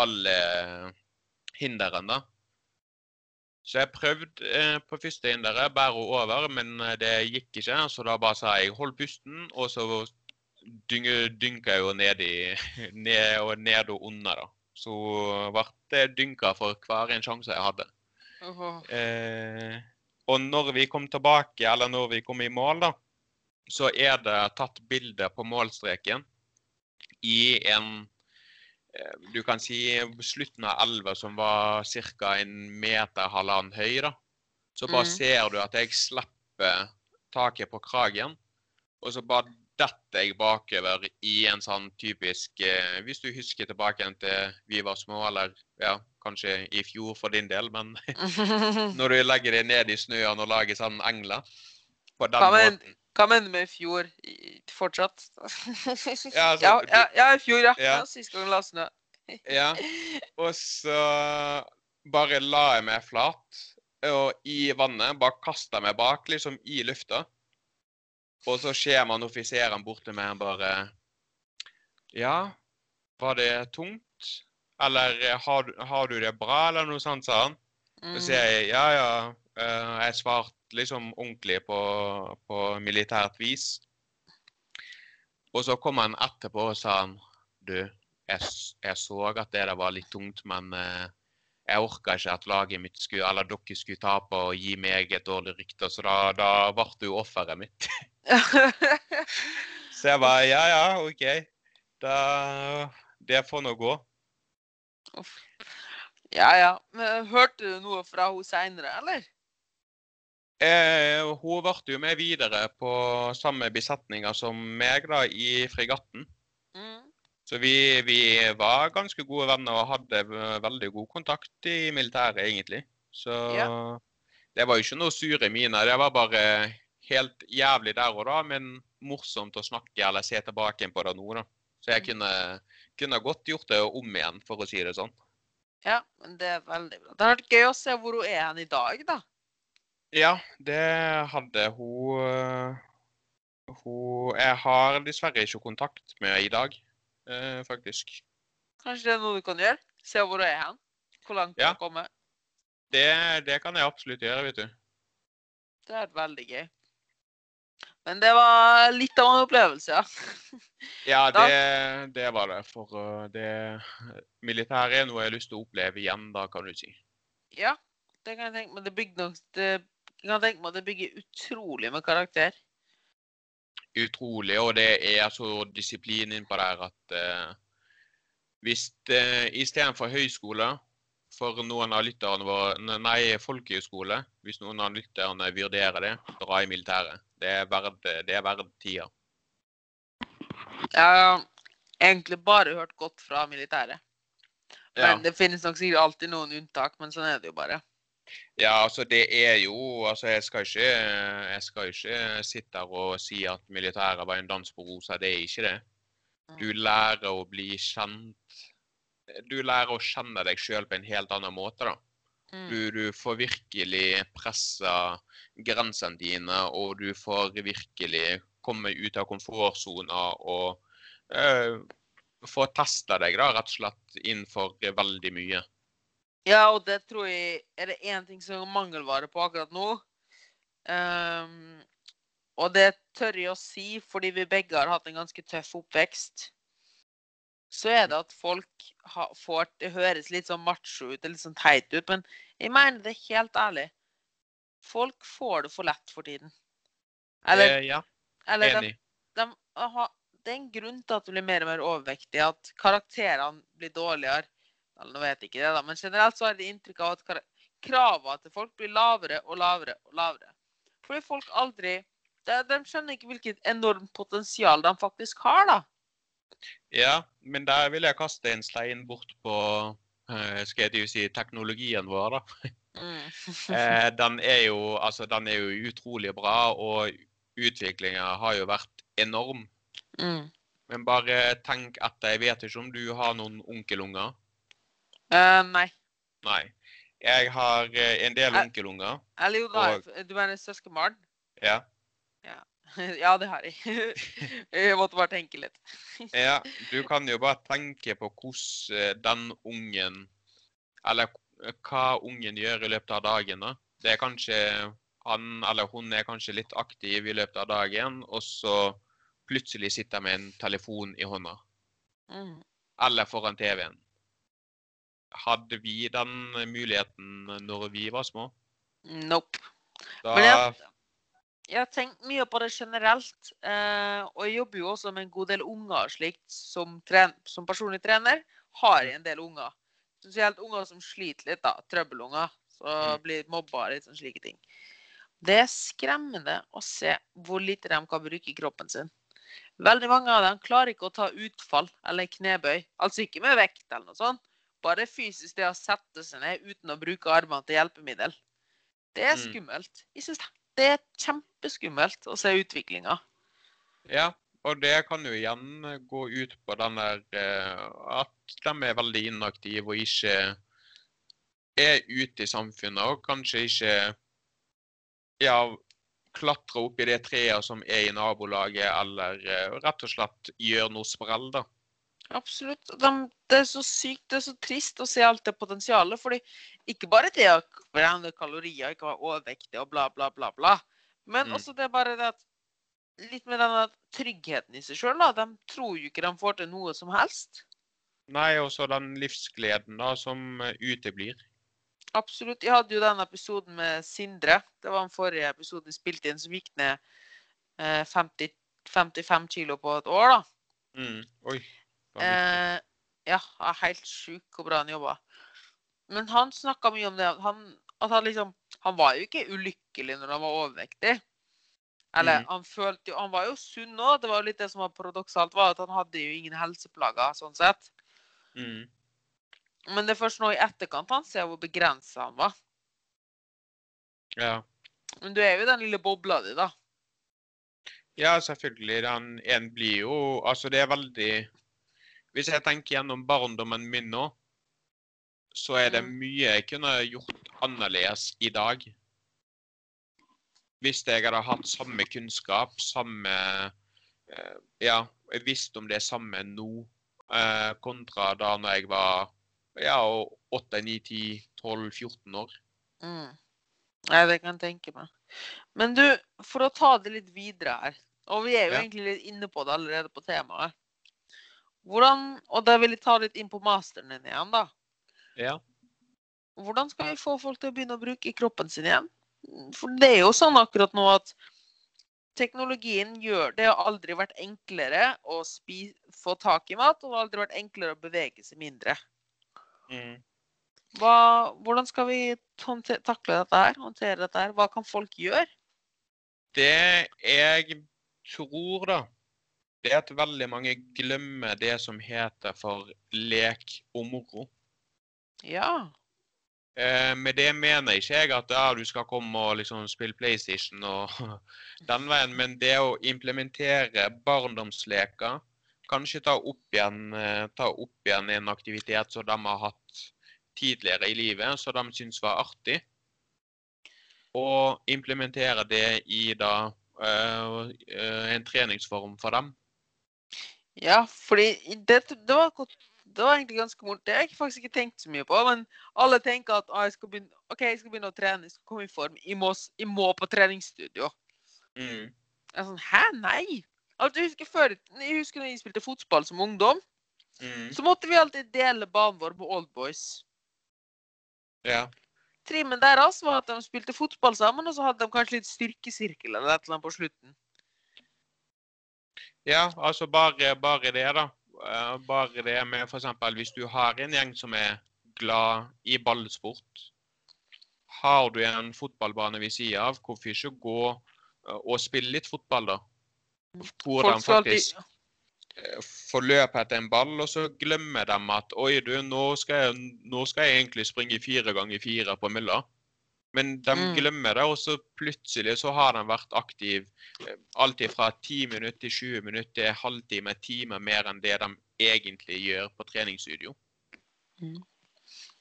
[0.00, 0.36] alle
[1.58, 2.20] hindrene.
[3.64, 7.78] Så jeg prøvde eh, på første hinderet, bære henne over, men eh, det gikk ikke.
[7.88, 10.04] Så da bare sa jeg hold pusten, og så
[10.90, 12.52] dynka jo ned, i,
[13.06, 14.50] ned, og ned og under, da.
[14.74, 14.92] Så
[15.54, 15.64] ble
[15.94, 17.86] det dynka for hver en sjanse jeg hadde.
[18.92, 19.80] Eh,
[20.28, 22.92] og når vi kom tilbake, eller når vi kom i mål, da,
[23.70, 26.24] så er det tatt bilde på målstreken
[27.24, 28.06] i en
[28.98, 31.84] eh, Du kan si slutten av elva som var
[32.18, 32.36] ca.
[32.38, 34.00] en meter, halvannen høy.
[34.02, 34.12] da.
[34.74, 35.12] Så bare mm.
[35.16, 36.88] ser du at jeg slipper
[37.32, 38.36] taket på kragen,
[39.02, 44.06] og så bare detter jeg bakover i en sånn typisk eh, Hvis du husker tilbake
[44.22, 47.96] til vi var små, eller ja, kanskje i fjor for din del, men
[48.98, 51.42] når du legger deg ned i snøen og lager sånn engler
[52.18, 52.94] på den måten.
[53.14, 54.08] Hva mener du med i fjor?
[54.74, 55.28] Fortsatt?
[56.34, 57.74] ja, altså, ja, ja, ja, i fjor, ja.
[57.78, 58.00] ja.
[58.10, 58.88] Sist gang la snø.
[59.58, 59.70] ja.
[60.36, 60.98] Og så
[62.12, 63.62] bare la jeg meg flat
[64.10, 65.18] og i vannet.
[65.20, 67.22] Bare kasta meg bak, liksom i lufta.
[68.50, 70.72] Og så ser man offiseren borte med en bare
[72.14, 72.50] Ja,
[73.22, 74.34] var det tungt?
[74.82, 77.56] Eller har, har, du det bra, eller noe sånt, sa han.
[78.02, 79.08] Så sier jeg ja, ja.
[79.54, 81.78] Eh, jeg svarte liksom ordentlig på,
[82.48, 83.78] på militært vis.
[85.54, 87.18] Og så kom han etterpå og sa han,
[87.62, 87.76] du,
[88.26, 88.48] jeg,
[88.82, 91.06] jeg så at det der var litt tungt, men uh,
[91.68, 95.26] jeg orka ikke at laget mitt skulle, eller dere skulle tape og gi meg et
[95.26, 97.88] dårlig rykte, så da, da ble du offeret mitt.
[100.00, 101.24] så jeg bare ja, ja, OK.
[102.02, 102.16] Da,
[103.22, 103.94] det får nå gå.
[106.34, 106.72] Ja, ja.
[106.92, 109.22] Men hørte du noe fra henne seinere, eller?
[110.62, 112.92] Eh, hun ble jo med videre på
[113.34, 116.26] samme besetninger som meg da, i fregatten.
[116.76, 117.02] Mm.
[117.44, 118.20] Så vi, vi
[118.56, 120.22] var ganske gode venner og hadde
[120.64, 122.84] veldig god kontakt i militæret, egentlig.
[123.12, 123.34] Så
[124.54, 125.84] det var jo ikke noe sure miner.
[125.86, 126.44] Det var bare
[127.10, 131.26] helt jævlig der og da, men morsomt å snakke eller se tilbake på det nå,
[131.36, 131.44] da.
[131.84, 132.30] Så jeg kunne,
[132.96, 135.12] kunne godt gjort det om igjen, for å si det sånn.
[135.84, 137.12] Ja, men det er veldig bra.
[137.12, 139.18] Det har vært gøy å se hvor hun er i dag, da.
[140.14, 140.78] Ja, det
[141.32, 142.76] hadde hun øh,
[143.82, 146.70] Hun Jeg har dessverre ikke kontakt med henne i dag,
[147.28, 148.10] eh, faktisk.
[148.84, 149.78] Kanskje det er noe du kan gjøre?
[150.04, 150.78] Se hvor hun er hen?
[151.26, 151.72] Hvor langt hun Ja.
[151.72, 152.06] har kommet?
[152.92, 154.66] Det, det kan jeg absolutt gjøre, vet du.
[155.88, 156.66] Det er veldig gøy.
[158.04, 160.02] Men det var litt av en opplevelse, ja.
[161.12, 162.60] Ja, det, det var det.
[162.68, 163.80] For øh, det
[164.44, 166.92] militæret er noe jeg har lyst til å oppleve igjen, da, kan du si.
[167.56, 167.72] Ja,
[168.26, 168.84] det kan jeg tenke meg.
[168.84, 169.70] Det bygde nok det,
[170.24, 172.54] jeg kan tenke meg at det bygger utrolig med karakter.
[174.00, 174.56] Utrolig.
[174.60, 177.50] Og det er så disiplin innpå der at uh,
[178.64, 180.70] hvis uh, istedenfor høyskole
[181.34, 184.22] for noen av lytterne våre Nei, folkehøyskole.
[184.46, 187.20] Hvis noen av lytterne vurderer det, dra i militæret.
[187.40, 189.08] Det er verdt, det er verdt tida.
[190.94, 191.44] Jeg har
[192.00, 194.00] egentlig bare hørt godt fra militæret.
[194.94, 195.10] Ja.
[195.10, 197.80] Men det finnes nok sikkert alltid noen unntak, men sånn er det jo bare.
[198.60, 200.90] Ja, altså det er jo Altså jeg skal ikke,
[201.50, 205.18] jeg skal ikke sitte her og si at militæret var en dans på rosa.
[205.18, 205.74] Det er ikke det.
[206.60, 208.58] Du lærer å bli kjent
[209.50, 211.94] Du lærer å kjenne deg sjøl på en helt annen måte, da.
[212.54, 212.66] Mm.
[212.70, 215.16] Du, du får virkelig pressa
[215.66, 220.76] grensene dine, og du får virkelig komme ut av komfortsona og
[221.34, 221.80] øh,
[222.46, 225.62] få testa deg, da, rett og slett, innenfor veldig mye.
[226.44, 229.94] Ja, og det tror jeg er det én ting som er mangelvare på akkurat nå.
[230.84, 231.80] Um,
[232.60, 236.50] og det tør jeg å si fordi vi begge har hatt en ganske tøff oppvekst.
[237.74, 241.42] Så er det at folk ha, får Det høres litt sånn macho ut, eller litt
[241.42, 242.22] sånn teit ut, men
[242.60, 243.88] jeg mener det helt ærlig.
[244.84, 246.52] Folk får det for lett for tiden.
[247.48, 248.02] Eller, Eh, ja,
[248.46, 248.92] eller de, enig.
[249.36, 250.06] de, aha,
[250.44, 253.92] det er en grunn til at du blir mer og mer overvektig, at karakterene blir
[253.96, 254.46] dårligere.
[255.00, 257.42] Eller, nå vet jeg ikke det, da, men generelt så har jeg inntrykk av at
[257.84, 260.52] kravene til folk blir lavere og lavere og lavere.
[261.04, 261.98] Fordi folk aldri
[262.44, 265.80] de, de skjønner ikke hvilket enormt potensial de faktisk har, da.
[266.94, 269.54] Ja, men der vil jeg kaste en stein bort på
[270.30, 272.72] eh, skal jeg si, teknologien vår, da.
[272.94, 273.22] Mm.
[273.74, 277.10] Eh, den, er jo, altså, den er jo utrolig bra, og
[277.58, 279.64] utviklinga har jo vært enorm.
[280.20, 280.46] Mm.
[280.92, 282.34] Men bare tenk etter.
[282.34, 284.34] Jeg vet ikke om du har noen onkelunger?
[285.34, 285.88] Eh, nei.
[286.46, 286.62] Nei.
[287.24, 288.60] Jeg har eh, en del Eh.
[288.62, 289.18] onkelunger.
[289.40, 291.16] Eller jo, da, Og- du mener søskenbarn?
[291.62, 291.80] Ja.
[293.24, 293.74] ja, det har jeg.
[294.72, 295.78] jeg måtte bare tenke litt.
[296.36, 296.58] ja.
[296.90, 300.28] Du kan jo bare tenke på hvordan den ungen
[301.04, 301.26] Eller
[301.88, 303.60] hva ungen gjør i løpet av dagen.
[303.64, 303.74] da.
[304.04, 304.58] Det er kanskje
[305.24, 308.92] han eller hun er kanskje litt aktiv i løpet av dagen, og så
[309.48, 311.54] plutselig sitter med en telefon i hånda.
[312.28, 312.62] Mm.
[313.06, 313.96] Eller foran TV-en.
[315.34, 316.30] Hadde vi den
[316.70, 318.48] muligheten når vi var små?
[319.04, 319.58] Nope.
[320.22, 320.74] Da, Men jeg,
[321.68, 323.50] jeg har tenkt mye på det generelt.
[323.62, 326.44] Eh, og jeg jobber jo også med en god del unger slikt.
[326.46, 328.44] Som, tren som personlig trener
[328.82, 329.74] har jeg en del unger.
[330.24, 331.74] Spesielt unger som sliter litt, da.
[331.90, 332.52] Trøbbelunger.
[332.74, 333.22] Så Mm.
[333.22, 334.56] blir mobba og litt sånn slike ting.
[335.44, 337.12] Det er skremmende å se
[337.46, 339.10] hvor lite de kan bruke kroppen sin.
[339.78, 342.84] Veldig mange av dem klarer ikke å ta utfall eller knebøy.
[342.98, 344.40] Altså ikke med vekt eller noe sånt.
[344.84, 348.34] Bare fysisk det å sette seg ned uten å bruke armene til hjelpemiddel.
[349.16, 349.44] Det er Mm.
[349.46, 350.04] skummelt.
[350.14, 350.40] Jeg synes
[350.76, 353.18] det er kjempeskummelt å se utviklinga.
[354.10, 354.32] Ja,
[354.64, 359.26] og det kan jo igjen gå ut på den der eh, at de er veldig
[359.30, 360.56] inaktive og ikke
[361.80, 363.94] er ute i samfunnet og kanskje ikke
[365.42, 365.56] ja,
[366.34, 370.92] klatre opp i det treet som er i nabolaget, eller eh, rett og slett gjøre
[370.94, 371.64] noe sprell, da.
[372.30, 372.94] Absolutt.
[372.98, 373.10] De,
[373.48, 376.20] det er så sykt, det er så trist å se alt det potensialet.
[376.20, 376.40] fordi
[376.88, 377.60] ikke bare det å
[377.92, 380.80] brenne kalorier, ikke være overvektig og bla, bla, bla, bla.
[381.26, 381.54] Men Mm.
[381.54, 382.40] også det er bare det at
[383.30, 385.20] Litt med denne tryggheten i seg sjøl.
[385.36, 387.62] De tror jo ikke de får til noe som helst.
[388.26, 391.36] Nei, og så den livsgleden da som eh, uteblir.
[392.14, 392.64] Absolutt.
[392.64, 394.62] Jeg hadde jo den episoden med Sindre.
[394.82, 396.98] Det var den forrige episoden jeg spilte inn, som gikk ned
[397.78, 398.50] eh, 50,
[398.90, 400.42] 55 kilo på et år, da.
[400.98, 401.22] Mm.
[401.52, 401.58] Oi.
[402.22, 402.78] Eh,
[403.26, 405.16] ja, er helt sjuk hvor bra han jobba.
[406.12, 407.30] Men han snakka mye om det.
[407.42, 407.62] Han,
[408.00, 408.54] at han liksom
[408.84, 411.20] Han var jo ikke ulykkelig når han var overvektig.
[412.14, 412.46] Eller Mm.
[412.48, 414.20] han følte jo Han var jo sunn òg.
[414.20, 417.32] Det var jo litt det som var paradoksalt, var at han hadde jo ingen helseplager
[417.34, 417.90] sånn sett.
[418.54, 418.84] Mm.
[419.88, 422.52] Men det er først nå i etterkant han ser hvor begrensa han var.
[424.36, 424.62] Ja.
[425.22, 426.70] Men du er jo i den lille bobla di, da.
[428.16, 429.02] Ja, selvfølgelig.
[429.02, 431.48] Den en blir jo Altså, det er veldig
[432.34, 434.26] Hvis jeg tenker gjennom barndommen min nå,
[435.54, 438.82] så er det mye jeg kunne gjort annerledes i dag.
[440.82, 443.30] Hvis jeg hadde hatt samme kunnskap, samme
[444.34, 446.82] eh, Ja, jeg visste om det samme nå,
[447.30, 449.30] eh, kontra da når jeg var
[449.80, 449.96] ja,
[450.54, 452.52] 8, 9, 10, 12, 14 år.
[453.02, 453.30] Mm.
[454.10, 455.10] Nei, det kan jeg tenke meg.
[455.78, 456.04] Men du,
[456.44, 457.96] for å ta det litt videre her,
[458.34, 458.80] og vi er jo Ja.
[458.82, 460.74] egentlig litt inne på det allerede på temaet.
[461.84, 464.64] Hvordan, og da vil jeg ta litt inn på masteren din igjen, da.
[465.36, 465.58] Ja.
[466.54, 469.08] Hvordan skal vi få folk til å begynne å bruke kroppen sin igjen?
[469.76, 471.34] For det er jo sånn akkurat nå at
[472.38, 477.18] teknologien gjør Det har aldri vært enklere å spi, få tak i mat, og det
[477.18, 478.96] har aldri vært enklere å bevege seg mindre.
[479.92, 480.16] Mm.
[480.98, 481.16] Hva,
[481.66, 482.20] hvordan skal vi
[482.60, 483.78] takle dette her?
[483.82, 484.54] Håndtere dette her?
[484.56, 485.46] Hva kan folk gjøre?
[486.54, 487.80] Det jeg
[488.30, 489.00] tror, da,
[489.84, 494.46] det er at veldig mange glemmer det som heter for lek og moro.
[495.44, 495.90] Ja.
[496.80, 500.82] Eh, med det mener ikke jeg at ja, du skal komme og liksom spille PlayStation
[500.88, 501.12] og
[501.90, 505.42] den veien, men det å implementere barndomsleker,
[505.90, 510.02] kanskje ta opp igjen, eh, ta opp igjen en aktivitet som de har hatt
[510.58, 512.80] tidligere i livet, som de syns var artig,
[514.34, 516.72] og implementere det i da
[517.04, 519.52] eh, eh, en treningsform for dem.
[520.82, 521.52] Ja, fordi
[521.88, 522.50] det, det, var,
[523.04, 524.06] det var egentlig ganske morsomt.
[524.06, 525.38] Det har jeg faktisk ikke tenkt så mye på.
[525.48, 528.56] Men alle tenker at ah, jeg, skal begynne, ok, jeg skal begynne å trene, jeg
[528.56, 529.20] skal komme i form.
[529.26, 531.12] Jeg må, jeg må på treningsstudio.
[531.78, 532.10] Mm.
[532.10, 533.62] Jeg er sånn, Hæ, nei?
[534.02, 536.82] Altså, jeg husker før, jeg husker når jeg spilte fotball som ungdom,
[537.42, 537.72] Mm.
[537.74, 540.22] så måtte vi alltid dele banen vår med oldboys.
[541.66, 541.88] Ja.
[542.46, 546.34] Trimmen deres var at de spilte fotball sammen, og så hadde de kanskje litt styrkesirkel
[546.34, 547.34] eller et eller annet på slutten.
[549.46, 551.28] Ja, altså bare, bare det, da.
[551.64, 553.06] Eh, Bare det med f.eks.
[553.36, 554.80] hvis du har en gjeng som er
[555.20, 556.88] glad i ballsport.
[558.02, 562.66] Har du en fotballbane ved siden av, hvorfor ikke gå eh, og spille litt fotball,
[562.66, 562.78] da?
[563.84, 564.90] Hvordan faktisk får
[566.10, 569.90] få løp etter en ball, og så glemmer de at oi, du, nå skal jeg,
[570.10, 572.62] nå skal jeg egentlig springe fire ganger fire på mølla.
[573.34, 573.94] Men de Mm.
[573.96, 576.86] glemmer det, og så plutselig så har de vært aktiv
[577.20, 581.48] alt alltid fra 10 minutter til 20 minutter til halvtime, time mer enn det de
[581.82, 583.54] egentlig gjør på treningsstudio.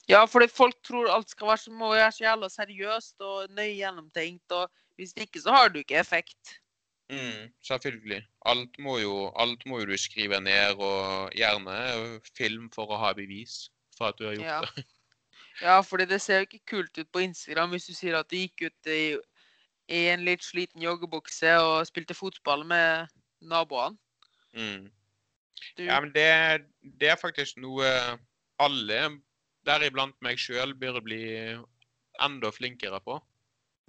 [0.09, 3.77] Ja, fordi folk tror alt skal være så, må være så jævla seriøst og nøye
[3.77, 4.51] gjennomtenkt.
[4.51, 6.57] Og hvis ikke, så har du ikke effekt.
[7.11, 8.23] Mm, selvfølgelig.
[8.45, 13.13] Alt må, jo, alt må jo du skrive ned, og gjerne film for å ha
[13.13, 14.59] bevis for at du har gjort Ja.
[14.61, 14.85] det.
[15.61, 18.39] Ja, fordi det ser jo ikke kult ut på Instagram hvis du sier at du
[18.39, 19.03] gikk ut i,
[19.93, 23.97] i en litt sliten joggebukse og spilte fotball med naboene.
[24.53, 24.89] Mm.
[25.77, 26.65] Ja, men det,
[26.99, 27.87] det er faktisk noe
[28.61, 28.99] alle,
[29.65, 31.23] deriblant meg sjøl, bør bli
[32.21, 33.17] enda flinkere på.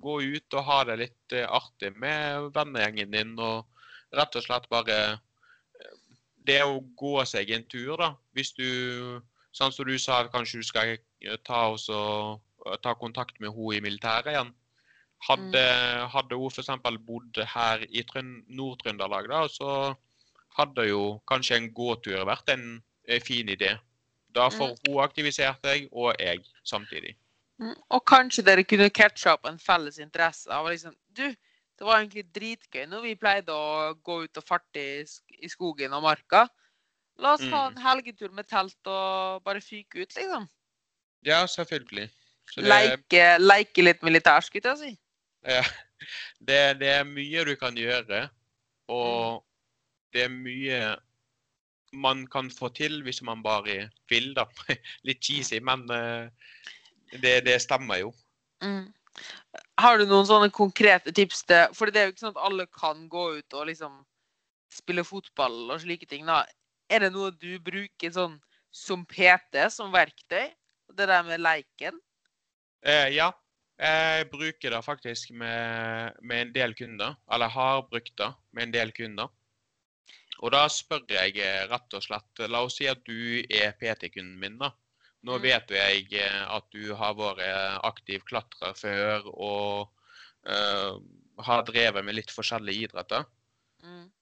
[0.04, 3.66] Gå ut og ha det litt eh, artig med vennegjengen din, og
[4.14, 6.00] rett og slett bare eh,
[6.44, 8.10] Det å gå seg en tur, da.
[8.36, 8.66] Hvis du
[9.55, 13.55] Sånn som du sa, kanskje du skal eh, ta, oss og, og ta kontakt med
[13.55, 14.52] henne i militæret igjen.
[15.24, 15.62] Hadde,
[16.12, 16.72] hadde hun f.eks.
[17.07, 19.94] bodd her i Nord-Trøndelag, da, så
[20.59, 22.66] hadde jo kanskje en gåtur vært en
[23.09, 23.76] eh, fin idé.
[24.34, 27.14] Da får hun aktivisert deg, og jeg samtidig.
[27.62, 31.22] Mm, Og kanskje dere kunne catche opp en felles interesse av liksom Du,
[31.78, 36.02] det var egentlig dritgøy når vi pleide å gå ut og farte i skogen og
[36.02, 36.48] marka.
[37.22, 37.76] La oss ta Mm.
[37.76, 40.48] en helgetur med telt og bare fyke ut, liksom.
[41.24, 42.10] Ja, selvfølgelig.
[42.50, 44.98] Så det, Leike, leike litt militærsk, skulle jeg si.
[45.46, 45.62] ja,
[46.40, 48.28] det, det er mye du kan gjøre,
[48.88, 49.44] og
[50.12, 50.96] det er mye
[51.94, 54.44] man kan få til hvis man bare vil, da.
[55.06, 56.28] Litt cheesy, men eh,
[57.22, 58.12] det, det stemmer jo.
[58.64, 58.92] Mm.
[59.78, 62.66] Har du noen sånne konkrete tips til For det er jo ikke sånn at alle
[62.66, 64.00] kan gå ut og liksom
[64.74, 66.26] spille fotball og slike ting.
[66.26, 66.40] da.
[66.95, 68.36] Er det noe du bruker sånn
[68.74, 70.53] som PT, som verktøy?
[70.95, 71.97] Det der med leiken?
[72.86, 73.30] Eh, ja,
[73.80, 77.16] jeg bruker det faktisk med, med en del kunder.
[77.34, 79.32] Eller har brukt det med en del kunder.
[80.42, 84.38] Og da spør jeg eh, rett og slett La oss si at du er PT-kunden
[84.42, 84.70] min, da.
[85.24, 85.42] Nå Mm.
[85.42, 87.42] vet jo jeg eh, at du har vært
[87.88, 89.88] aktiv klatrer før og
[90.45, 91.01] uh,
[91.47, 93.24] har drevet med litt forskjellige idretter,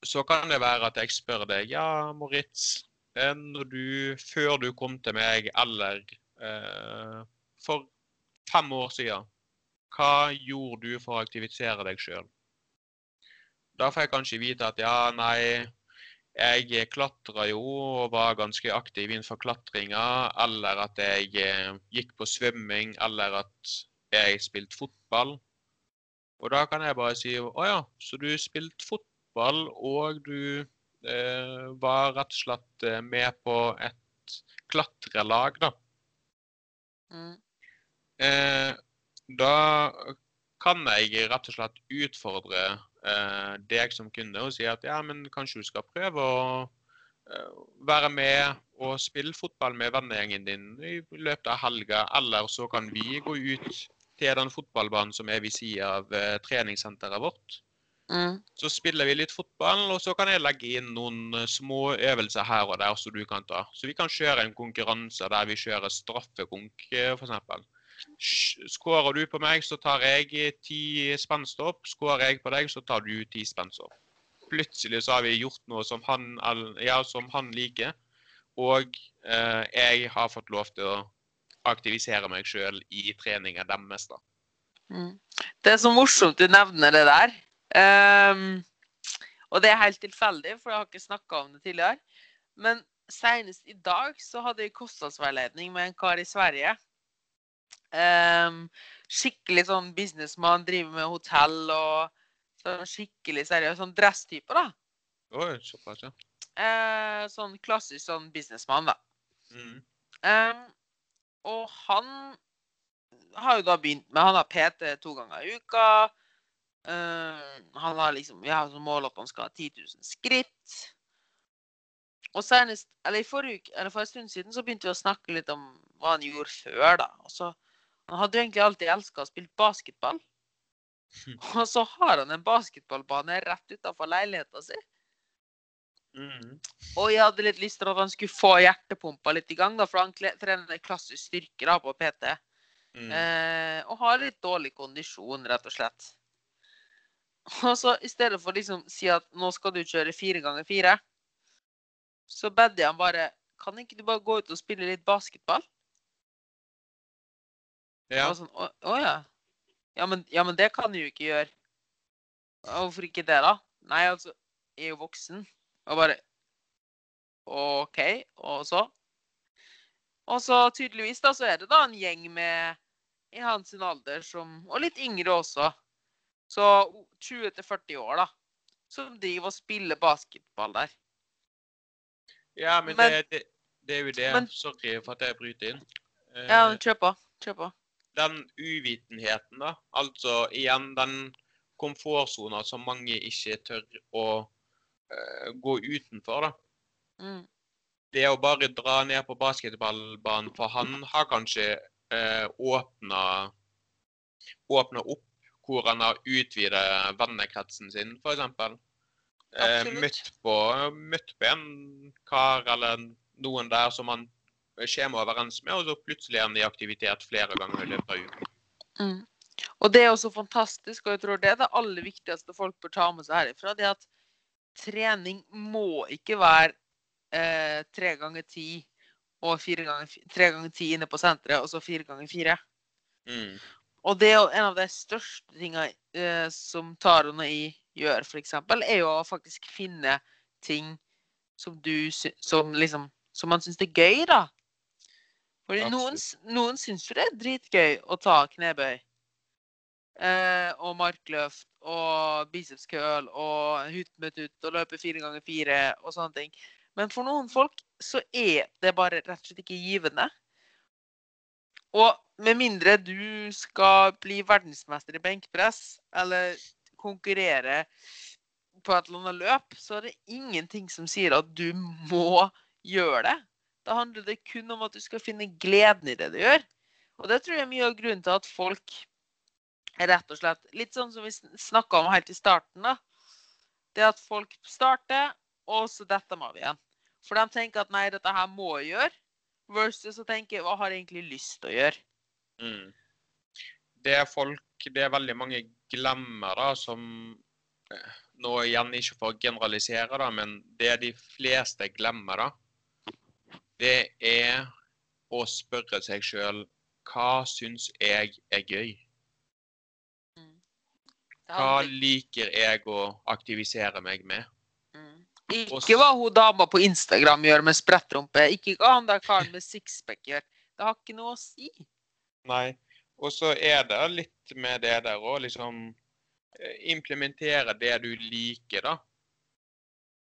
[0.05, 2.83] Så kan det være at jeg spør deg Ja, Moritz,
[3.15, 6.01] du, før du kom til meg, eller
[6.43, 7.21] eh,
[7.63, 7.87] for
[8.51, 9.29] fem år siden,
[9.93, 12.25] hva gjorde du for å aktivisere deg sjøl?
[13.79, 15.69] Da får jeg kanskje vite at ja, nei,
[16.33, 22.29] jeg klatra jo og var ganske aktiv innenfor klatringa, eller at jeg eh, gikk på
[22.29, 23.77] svømming, eller at
[24.13, 25.37] jeg spilte fotball.
[26.43, 31.67] Og da kan jeg bare si å ja, så du spilte fotball, og du eh,
[31.81, 34.37] var rett og slett eh, med på et
[34.73, 35.73] klatrelag, da.
[37.13, 37.37] Mm.
[38.23, 38.73] Eh,
[39.39, 39.55] da
[40.63, 42.63] kan jeg rett og slett utfordre
[43.05, 47.51] eh, deg som kunde og si at ja, men kanskje du skal prøve å eh,
[47.89, 52.89] være med og spille fotball med vennegjengen din i løpet av helga, eller så kan
[52.95, 53.69] vi gå ut
[54.23, 57.63] til den fotballbanen som er ved siden av eh, treningssenteret vårt.
[58.13, 58.41] Mm.
[58.61, 62.45] Så spiller vi litt fotball, og så kan jeg legge inn noen eh, små øvelser
[62.45, 63.63] her og der som du kan ta.
[63.73, 67.65] Så vi kan kjøre en konkurranse der vi kjører straffekonk, eh, f.eks.
[68.75, 70.83] Skårer du på meg, så tar jeg ti
[71.21, 71.87] spennstopp.
[71.89, 73.95] Skårer jeg på deg, så tar du ti spennstopp.
[74.53, 76.35] Plutselig så har vi gjort noe som han,
[76.83, 77.95] ja, som han liker,
[78.61, 80.99] og eh, jeg har fått lov til å
[81.71, 84.05] aktivisere meg sjøl i treninga deres.
[84.11, 84.21] da.
[84.93, 85.17] Mm.
[85.65, 87.33] Det er så morsomt du nevner det der.
[87.79, 88.63] Ehm,
[89.51, 91.99] og det er helt tilfeldig, for jeg har ikke snakka om det tidligere.
[92.57, 96.75] Men senest i dag så hadde jeg kostnadsveiledning med en kar i Sverige.
[97.93, 98.65] Um,
[99.13, 102.13] skikkelig sånn businessmann, driver med hotell og
[102.63, 104.71] sånn skikkelig seriøs sånn dresstype, da.
[105.37, 106.13] Oi, såpass, ja.
[106.53, 108.97] Uh, sånn klassisk sånn businessmann, da.
[109.53, 109.77] Mm.
[110.25, 110.65] Um,
[111.53, 112.09] og han
[113.37, 116.09] har jo da begynt med Han har PT to ganger i uka.
[116.89, 120.75] Ehm, han har liksom Vi har som mål at han skal ha 10 000 skritt.
[122.33, 124.97] Og senest, eller i forrige uke, eller for en stund siden så begynte vi å
[124.97, 125.67] snakke litt om
[126.01, 126.97] hva han gjorde før.
[127.05, 127.09] da.
[127.25, 127.53] Og så,
[128.09, 130.19] Han hadde jo egentlig alltid elska å spille basketball.
[131.61, 134.79] Og så har han en basketballbane rett utafor leiligheta si.
[136.17, 136.59] Mm.
[137.01, 139.87] Og jeg hadde litt lyst til at han skulle få hjertepumpa litt i gang, da,
[139.89, 142.33] for han trener klassisk styrke da, på PT.
[142.97, 143.13] Mm.
[143.17, 146.11] Eh, og har litt dårlig kondisjon, rett og slett.
[147.69, 150.97] Og så i stedet for liksom si at nå skal du kjøre fire ganger fire,
[152.31, 153.31] så bedde jeg han bare
[153.63, 155.63] Kan ikke du bare gå ut og spille litt basketball?
[158.11, 158.27] Ja.
[158.27, 159.13] Og sånn, å, å ja.
[159.95, 161.53] Ja men, ja, men det kan du jo ikke gjøre.
[162.67, 163.53] Hvorfor ikke det, da?
[163.87, 164.33] Nei, altså,
[164.75, 165.45] jeg er jo voksen.
[165.87, 166.17] Og bare
[167.47, 168.01] OK,
[168.43, 168.83] og så?
[170.31, 172.83] Og så tydeligvis, da, så er det da en gjeng med
[173.33, 175.71] i hans alder som Og litt yngre også.
[176.53, 176.65] Så
[177.25, 178.27] 20-40 år, da.
[178.93, 180.91] Som driver og spiller basketball der.
[182.57, 183.43] Ja, men, Men- det, det,
[183.89, 184.33] det er jo det.
[184.35, 185.81] men- Sorry for at jeg bryter inn.
[186.35, 187.15] Eh, Ja, kjør på.
[187.45, 187.71] Kjør på.
[188.17, 189.75] Den uvitenheten, da.
[189.97, 191.35] Altså igjen den
[191.81, 193.83] komfortsona som mange ikke tør
[194.13, 196.53] å uh, gå utenfor, da.
[197.19, 197.49] Mm.
[198.13, 201.79] Det å bare dra ned på basketballbanen, for han har kanskje
[202.13, 203.53] eh, åpna
[204.69, 205.25] åpna opp
[205.67, 206.85] hvor han har utvidet
[207.19, 208.79] vennekretsen sin, f.eks.
[209.53, 210.55] Eh, møtt, på,
[211.13, 211.67] møtt på en
[212.29, 213.03] kar eller
[213.45, 214.27] noen der som han
[214.79, 218.25] kommer overens med, og så plutselig er han i aktivitet flere ganger i løpet av
[218.25, 218.49] uka.
[219.01, 219.21] Mm.
[219.85, 222.95] Og det er også fantastisk, og jeg tror det er det aller viktigste folk bør
[222.95, 223.75] ta med seg herifra.
[223.79, 224.09] det at
[224.79, 226.73] trening må ikke være
[227.37, 228.83] eh, tre ganger ti
[229.43, 232.57] og fire ganger, tre ganger ti inne på senteret, og så fire ganger fire.
[233.29, 233.59] Mm.
[234.03, 238.27] Og det er jo en av de største tingene eh, som Taron og jeg gjør,
[238.27, 240.19] f.eks., er jo å faktisk finne
[240.65, 240.97] ting
[241.59, 244.43] som du som liksom Som man syns er gøy, da.
[245.65, 246.19] Fordi noen,
[246.53, 248.99] noen syns jo det er dritgøy å ta knebøy.
[250.21, 255.79] Eh, og markløft og biceps curl og hut med tut og løpe fire ganger fire
[256.03, 256.53] og sånne ting.
[257.01, 260.29] Men for noen folk så er det bare rett og slett ikke givende.
[261.93, 262.13] Og
[262.43, 266.57] med mindre du skal bli verdensmester i benkpress eller
[267.01, 267.85] konkurrere
[268.83, 271.71] på et eller annet løp, så er det ingenting som sier at du
[272.11, 272.49] må
[272.87, 273.37] gjøre det.
[273.87, 276.65] Da handler det kun om at du skal finne gleden i det du gjør.
[277.23, 278.95] Og det tror jeg er mye av grunnen til at folk
[280.01, 282.97] rett og slett Litt sånn som vi snakka om helt i starten, da.
[283.93, 285.35] Det at folk starter,
[285.69, 286.79] og så detter de av igjen.
[287.23, 289.22] For de tenker at nei, dette her må jeg gjøre.
[289.71, 292.03] Versus å tenke hva har jeg egentlig lyst til å gjøre?
[292.63, 292.93] Mm.
[294.05, 297.03] det folk Det er veldig mange glemmer, da, som
[297.91, 303.17] eh, Nå igjen ikke for å generalisere, da, men det de fleste glemmer, da,
[303.79, 304.67] det er
[305.31, 306.65] å spørre seg sjøl
[307.09, 308.93] hva syns jeg er gøy?
[310.39, 310.57] Mm.
[311.51, 314.47] Hva liker jeg å aktivisere meg med?
[315.53, 318.47] Ikke hva hun dama på Instagram gjør med sprettrumpe.
[318.55, 320.45] Ikke hva han der karen med sixpack gjør.
[320.79, 321.69] Det har ikke noe å si.
[322.49, 322.77] Nei.
[323.23, 325.95] Og så er det litt med det der å liksom
[326.59, 328.97] eh, implementere det du liker, da,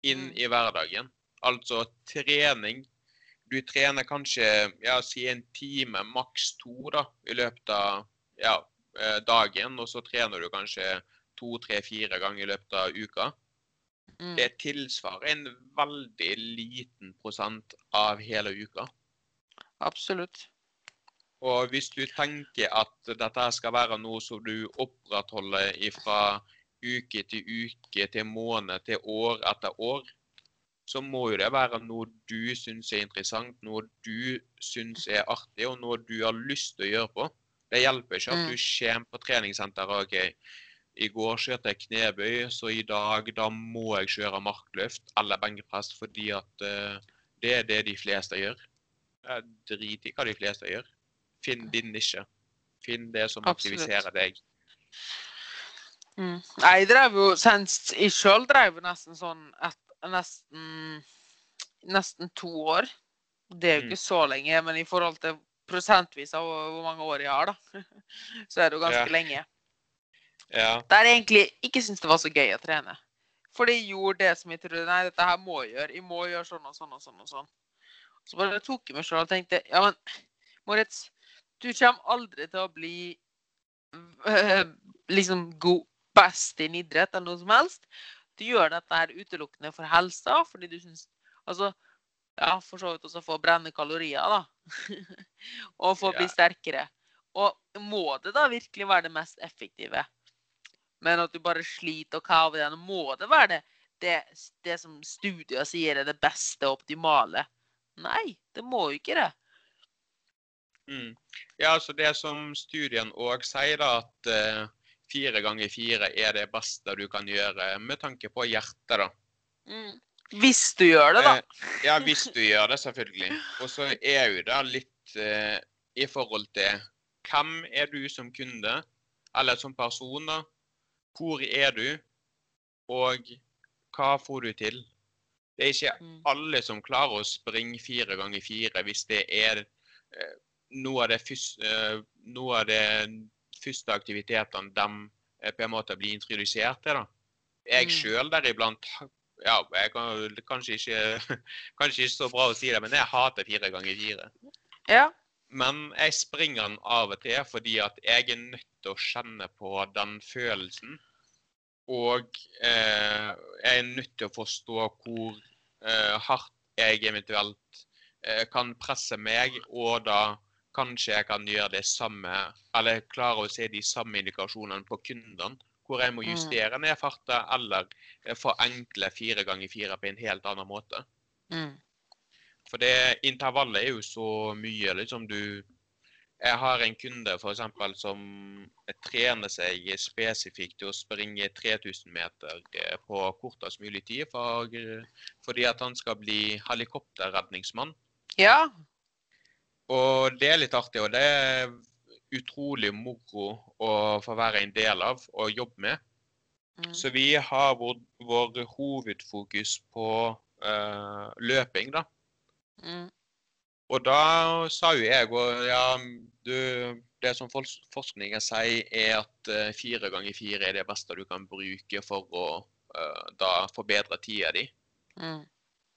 [0.03, 0.37] inn Mm.
[0.37, 1.11] i hverdagen.
[1.43, 2.85] Altså trening.
[3.51, 8.07] Du trener kanskje ja, si en time, maks to, da, i løpet av
[8.37, 8.57] ja,
[8.99, 9.79] eh, dagen.
[9.79, 11.01] Og så trener du kanskje
[11.37, 13.31] to, tre, fire ganger i løpet av uka.
[14.21, 14.35] Mm.
[14.37, 15.47] Det tilsvarer en
[15.77, 18.85] veldig liten prosent av hele uka.
[19.81, 20.47] Absolutt.
[21.41, 26.37] Og hvis du tenker at dette skal være noe som du opprettholder fra
[26.85, 30.05] uke til uke, til måned, til år etter år,
[30.85, 35.65] så må jo det være noe du syns er interessant, noe du syns er artig,
[35.69, 37.27] og noe du har lyst til å gjøre på.
[37.71, 38.49] Det hjelper ikke at Mm.
[38.51, 40.35] du kommer på treningssenteret og OK,
[40.95, 45.93] i går kjørte jeg knebøy, så i dag da må jeg kjøre markløft eller benkpress
[45.97, 46.97] fordi at eh,
[47.41, 48.59] det er det de fleste gjør.
[49.23, 50.85] Jeg driter i hva de fleste gjør.
[51.45, 52.25] Finn din nisje.
[52.85, 53.79] Finn det som Absolutt.
[53.81, 54.37] aktiviserer deg.
[56.19, 56.41] Mm.
[56.61, 59.77] Jeg drev jo senest Jeg sjøl drev nesten sånn et,
[60.11, 61.03] nesten
[61.89, 62.85] nesten to år.
[63.49, 63.91] Det er jo Mm.
[63.91, 67.55] ikke så lenge, men i forhold til prosentvis av hvor mange år jeg har, da,
[68.51, 69.11] så er det jo ganske Ja.
[69.17, 69.45] lenge.
[70.53, 70.81] Ja.
[70.91, 72.95] Der jeg egentlig ikke syntes det var så gøy å trene.
[73.55, 75.95] For jeg gjorde det som jeg trodde Nei, dette her må jeg gjøre.
[75.97, 77.19] Jeg må gjøre sånn og sånn og sånn.
[77.19, 77.49] og sånn.
[78.27, 79.97] Så bare tok jeg meg sjøl og tenkte Ja, men
[80.69, 81.07] Moritz,
[81.61, 82.95] du kommer aldri til å bli
[84.29, 84.65] øh,
[85.11, 87.87] liksom god best i en idrett eller noe som helst.
[88.37, 91.07] Du gjør dette her utelukkende for helsa, fordi du syns
[91.49, 91.71] Altså,
[92.37, 94.43] ja, for så vidt også for å brenne kalorier, da.
[95.83, 96.83] og for å bli sterkere.
[97.33, 100.03] Og må det da virkelig være det mest effektive?
[101.01, 103.61] Men at du bare sliter og kaver den, må det være det,
[104.01, 104.17] det,
[104.65, 107.45] det som studier sier er det beste og optimale?
[108.01, 109.29] Nei, det må jo ikke det.
[110.91, 111.15] Mm.
[111.57, 114.69] Ja, altså det som studien òg sier, da, at uh,
[115.11, 119.09] fire ganger fire er det beste du kan gjøre med tanke på hjertet, da.
[119.69, 119.99] Mm.
[120.41, 121.35] Hvis du gjør det, da.
[121.39, 123.33] Uh, ja, hvis du gjør det, selvfølgelig.
[123.61, 125.59] Og så er jo det litt uh,
[125.95, 126.81] i forhold til
[127.29, 128.79] hvem er du som kunde,
[129.37, 130.41] eller som person, da.
[131.17, 131.97] Hvor er du,
[132.91, 133.31] og
[133.95, 134.81] hva får du til?
[135.57, 136.21] Det er ikke Mm.
[136.25, 140.35] alle som klarer å springe fire ganger fire hvis det er eh,
[140.71, 143.09] noe av eh, noe av det
[143.63, 145.09] første aktivitetene de
[145.43, 146.93] eh, på en måte blir introdusert til.
[146.93, 147.05] da.
[147.67, 147.91] Jeg Mm.
[147.91, 148.85] sjøl deriblant
[149.45, 150.97] ja, jeg kan, kanskje, ikke,
[151.79, 154.31] kanskje ikke så bra å si det, men jeg hater fire ganger fire.
[154.89, 155.11] Ja.
[155.51, 159.47] Men jeg springer den av og til fordi at jeg er nødt til å kjenne
[159.59, 160.99] på den følelsen.
[161.91, 163.31] Og eh,
[163.65, 165.33] jeg er nødt til å forstå hvor
[165.83, 167.81] eh, hardt jeg eventuelt
[168.23, 170.37] eh, kan presse meg, og da
[170.77, 172.31] kanskje jeg kan gjøre det samme,
[172.79, 175.59] eller klare å se de samme indikasjonene på kundene.
[175.83, 176.29] Hvor jeg må Mm.
[176.31, 177.89] justere ned farta, eller
[178.23, 181.03] eh, forenkle fire ganger fire på en helt annen måte.
[181.51, 181.73] Mm.
[182.71, 185.61] For det intervallet er jo så mye, liksom du
[186.41, 188.21] Jeg har en kunde for eksempel som
[189.05, 194.65] trener seg spesifikt til å springe 3000 meter eh, på kortest mulig tid, for,
[195.45, 197.93] fordi at han skal bli helikopterredningsmann.
[198.41, 198.71] Ja.
[199.93, 201.75] Og det er litt artig, og det er
[202.33, 203.91] utrolig moro å
[204.25, 206.07] få være en del av og jobbe med.
[206.81, 206.93] Mm.
[206.95, 212.05] Så vi har vår, vår hovedfokus på uh, løping, da.
[212.85, 213.07] Mm.
[213.91, 214.21] Og da
[214.71, 215.85] sa jo jeg og ja,
[216.47, 216.55] du,
[217.21, 221.47] det som forskningen sier, er at eh, fire ganger fire er det beste du kan
[221.49, 222.45] bruke for å
[222.95, 224.63] uh, da forbedre tida di.
[225.19, 225.43] Mm.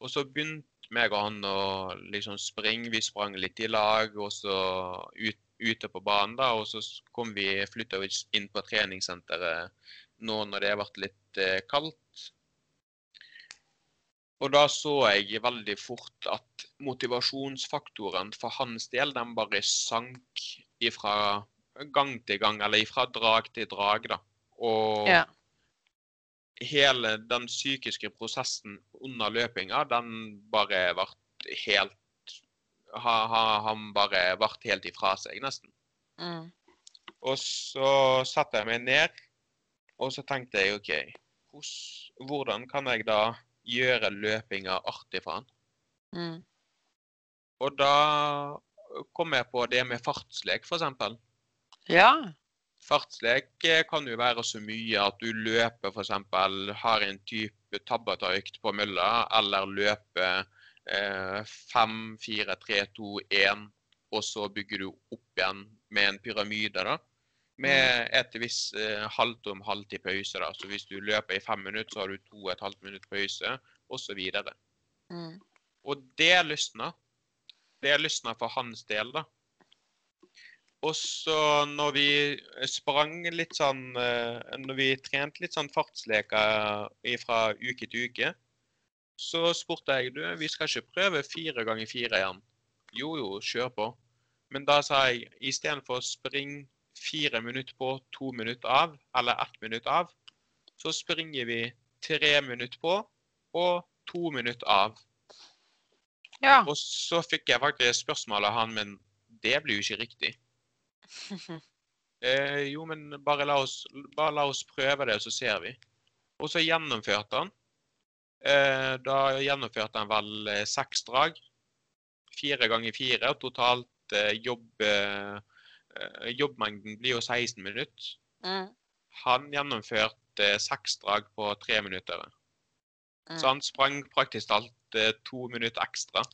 [0.03, 2.91] Og så begynte meg og han å liksom springe.
[2.93, 4.57] Vi sprang litt i lag, og så
[5.15, 6.53] ut, ute på banen, da.
[6.59, 6.83] Og så
[7.17, 9.73] kom vi, flytta vi inn på treningssenteret
[10.25, 12.27] nå når det ble litt eh, kaldt.
[14.43, 20.43] Og da så jeg veldig fort at motivasjonsfaktoren for hans del, den bare sank
[20.83, 21.45] ifra
[21.95, 24.19] gang til gang, eller ifra drag til drag, da.
[24.59, 25.25] Og Ja.
[26.61, 31.07] hele den psykiske prosessen under løpinga, den bare ble
[31.67, 31.99] helt
[32.95, 35.73] ha, ha, Han bare ble helt ifra seg, nesten.
[36.19, 36.53] Mm.
[37.23, 39.11] Og så satte jeg meg ned,
[39.99, 40.91] og så tenkte jeg OK,
[42.29, 45.47] hvordan kan jeg da gjøre løpinga artig for han?
[46.15, 46.39] Mm.
[47.65, 47.95] Og da
[49.17, 51.17] kom jeg på det med fartslek, f.eks.
[51.91, 52.11] Ja.
[52.85, 56.13] Fartslek eh, kan jo være så mye at du løper f.eks.
[56.83, 60.45] har en type tabbatøykt på mølla, eller løper
[60.85, 61.41] eh,
[61.73, 63.65] 5, 4, 3, 2, 1,
[64.15, 66.99] og så bygger du opp igjen med en pyramide, da.
[67.63, 70.41] Med et visst eh, halvtom halvtid pause.
[70.43, 70.51] da.
[70.59, 73.07] Så hvis du løper i fem minutter, så har du to og et halvt minutt
[73.11, 73.59] pause,
[73.95, 74.21] osv.
[75.13, 75.39] Mm.
[75.85, 76.91] Og det lysna.
[77.85, 79.23] Det lysna for hans del, da.
[80.85, 82.09] Og så når vi
[82.69, 86.91] sprang litt sånn eh, Når vi trente litt sånn fartsleker
[87.23, 88.35] fra uke til uke,
[89.17, 92.41] så spurte jeg du, vi skal ikke prøve fire ganger fire igjen.
[92.99, 93.87] Jo jo, kjør på.
[94.55, 96.67] Men da sa jeg istedenfor å springe
[96.99, 100.13] fire minutter på, to minutter av, eller ett minutt av,
[100.77, 101.59] så springer vi
[102.07, 102.97] tre minutter på
[103.55, 104.99] og to minutter av.
[106.43, 106.63] Ja.
[106.67, 108.97] Og så fikk jeg faktisk spørsmål av han, men
[109.45, 110.35] det blir jo ikke riktig.
[112.25, 113.83] Eh, jo, men bare la, oss,
[114.17, 115.75] bare la oss prøve det, så ser vi.
[116.41, 117.51] Og så gjennomførte han.
[118.45, 121.37] Eh, da gjennomførte han vel eh, seks drag.
[122.33, 123.35] Fire ganger fire.
[123.35, 124.87] og Totalt eh, jobb,
[126.39, 128.11] jobbmengden blir jo 16 minutter.
[128.45, 128.69] Mm.
[129.25, 132.25] Han gjennomførte eh, seks drag på tre minutter.
[133.31, 133.39] Mm.
[133.39, 136.25] Så han sprang praktisk talt eh, to minutter ekstra.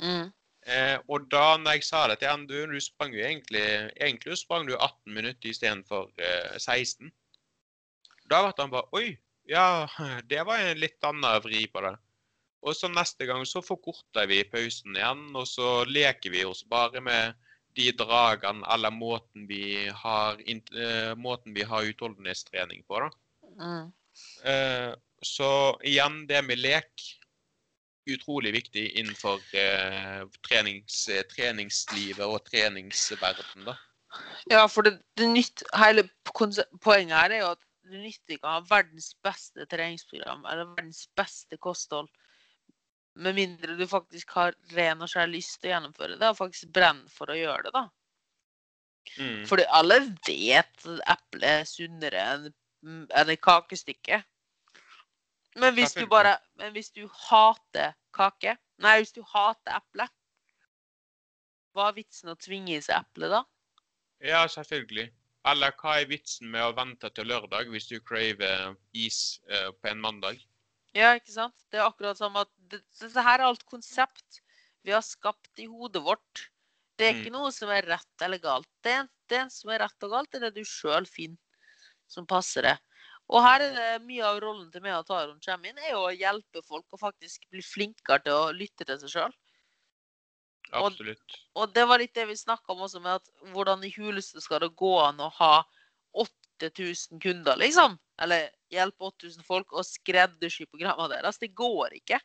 [0.00, 0.32] Mm.
[0.68, 3.62] Eh, og da når jeg sa det til han, du, du sprang jo egentlig
[3.96, 7.12] Egentlig sprang du 18 minutter istedenfor eh, 16.
[8.28, 9.16] Da ble han bare Oi,
[9.48, 9.88] ja,
[10.30, 11.94] det var en litt annen vri på det.
[12.66, 17.00] Og så neste gang så forkorter vi pausen igjen, og så leker vi oss bare
[17.00, 17.36] med
[17.78, 23.00] de dragene eller måten vi har, eh, måten vi har utholdenhetstrening på.
[23.04, 23.10] da.
[23.62, 23.92] Mm.
[24.44, 27.06] Eh, så igjen, det med lek
[28.08, 31.04] utrolig viktig innenfor eh, trenings,
[31.34, 33.76] treningslivet og treningsverden da.
[34.48, 38.54] Ja, for det, det nytt, hele poenget her er jo at det nytter ikke å
[38.56, 42.08] ha verdens beste treningsprogram eller verdens beste kosthold,
[43.18, 46.70] med mindre du faktisk har ren og skjær lyst til å gjennomføre det, og faktisk
[46.74, 47.84] brenner for å gjøre det, da.
[49.18, 49.44] Mm.
[49.48, 52.50] Fordi alle vet at eple er sunnere enn
[53.32, 54.20] et kakestykke.
[55.58, 58.52] Men hvis du bare Men hvis du hater kake
[58.84, 60.04] Nei, hvis du hater eple,
[61.74, 63.40] hva er vitsen å tvinge i seg eple da?
[64.22, 65.08] Ja, selvfølgelig.
[65.50, 69.90] Eller hva er vitsen med å vente til lørdag hvis du craver is eh, på
[69.90, 70.38] en mandag?
[70.96, 71.54] Ja, ikke sant?
[71.70, 74.40] Det er akkurat som at det, Dette her er alt konsept
[74.86, 76.48] vi har skapt i hodet vårt.
[76.98, 77.20] Det er Mm.
[77.22, 78.68] ikke noe som er rett eller galt.
[78.82, 81.38] Det, det som er rett og galt, er det du sjøl finner
[82.08, 82.78] som passer det.
[83.28, 86.06] Og her er det mye av rollen til meg og Taron kommer inn, er jo
[86.08, 89.34] å hjelpe folk å faktisk bli flinkere til å lytte til seg sjøl.
[90.72, 91.36] Og- Absolutt.
[91.54, 94.60] Og det var litt det vi snakka om også, med at hvordan i huleste skal
[94.60, 95.64] det gå an å ha
[96.14, 97.98] 8000 kunder, liksom?
[98.18, 101.40] Eller hjelpe 8000 folk og skreddersy programmene deres.
[101.40, 102.20] Det går ikke.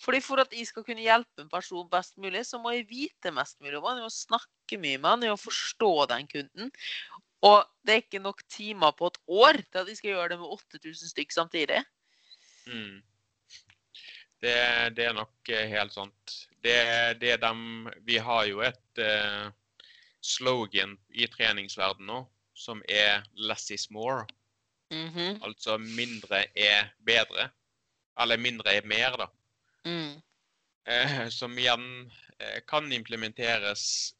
[0.00, 3.32] Fordi For at jeg skal kunne hjelpe en person best mulig, så må jeg vite
[3.36, 4.00] mest mulig om han.
[4.00, 6.72] Jeg må snakke mye med han, jeg må forstå den kunden.
[7.44, 10.40] Og det er ikke nok timer på et år til at jeg skal gjøre det
[10.40, 11.82] med 8000 stykk samtidig.
[12.66, 13.00] Mm.
[14.40, 14.56] Det,
[14.96, 16.36] det er nok eh, helt sant.
[16.64, 16.76] Det,
[17.20, 19.52] det dem Vi har jo et uh,
[20.20, 22.20] slogan i treningsverdenen nå
[22.60, 24.26] som er 'less is more'.
[24.90, 25.40] Mhm.
[25.46, 27.50] Altså mindre er bedre.
[28.20, 29.26] Eller mindre er mer, da.
[29.86, 30.16] mm.
[30.86, 34.14] eh, som igjen eh, kan implementeres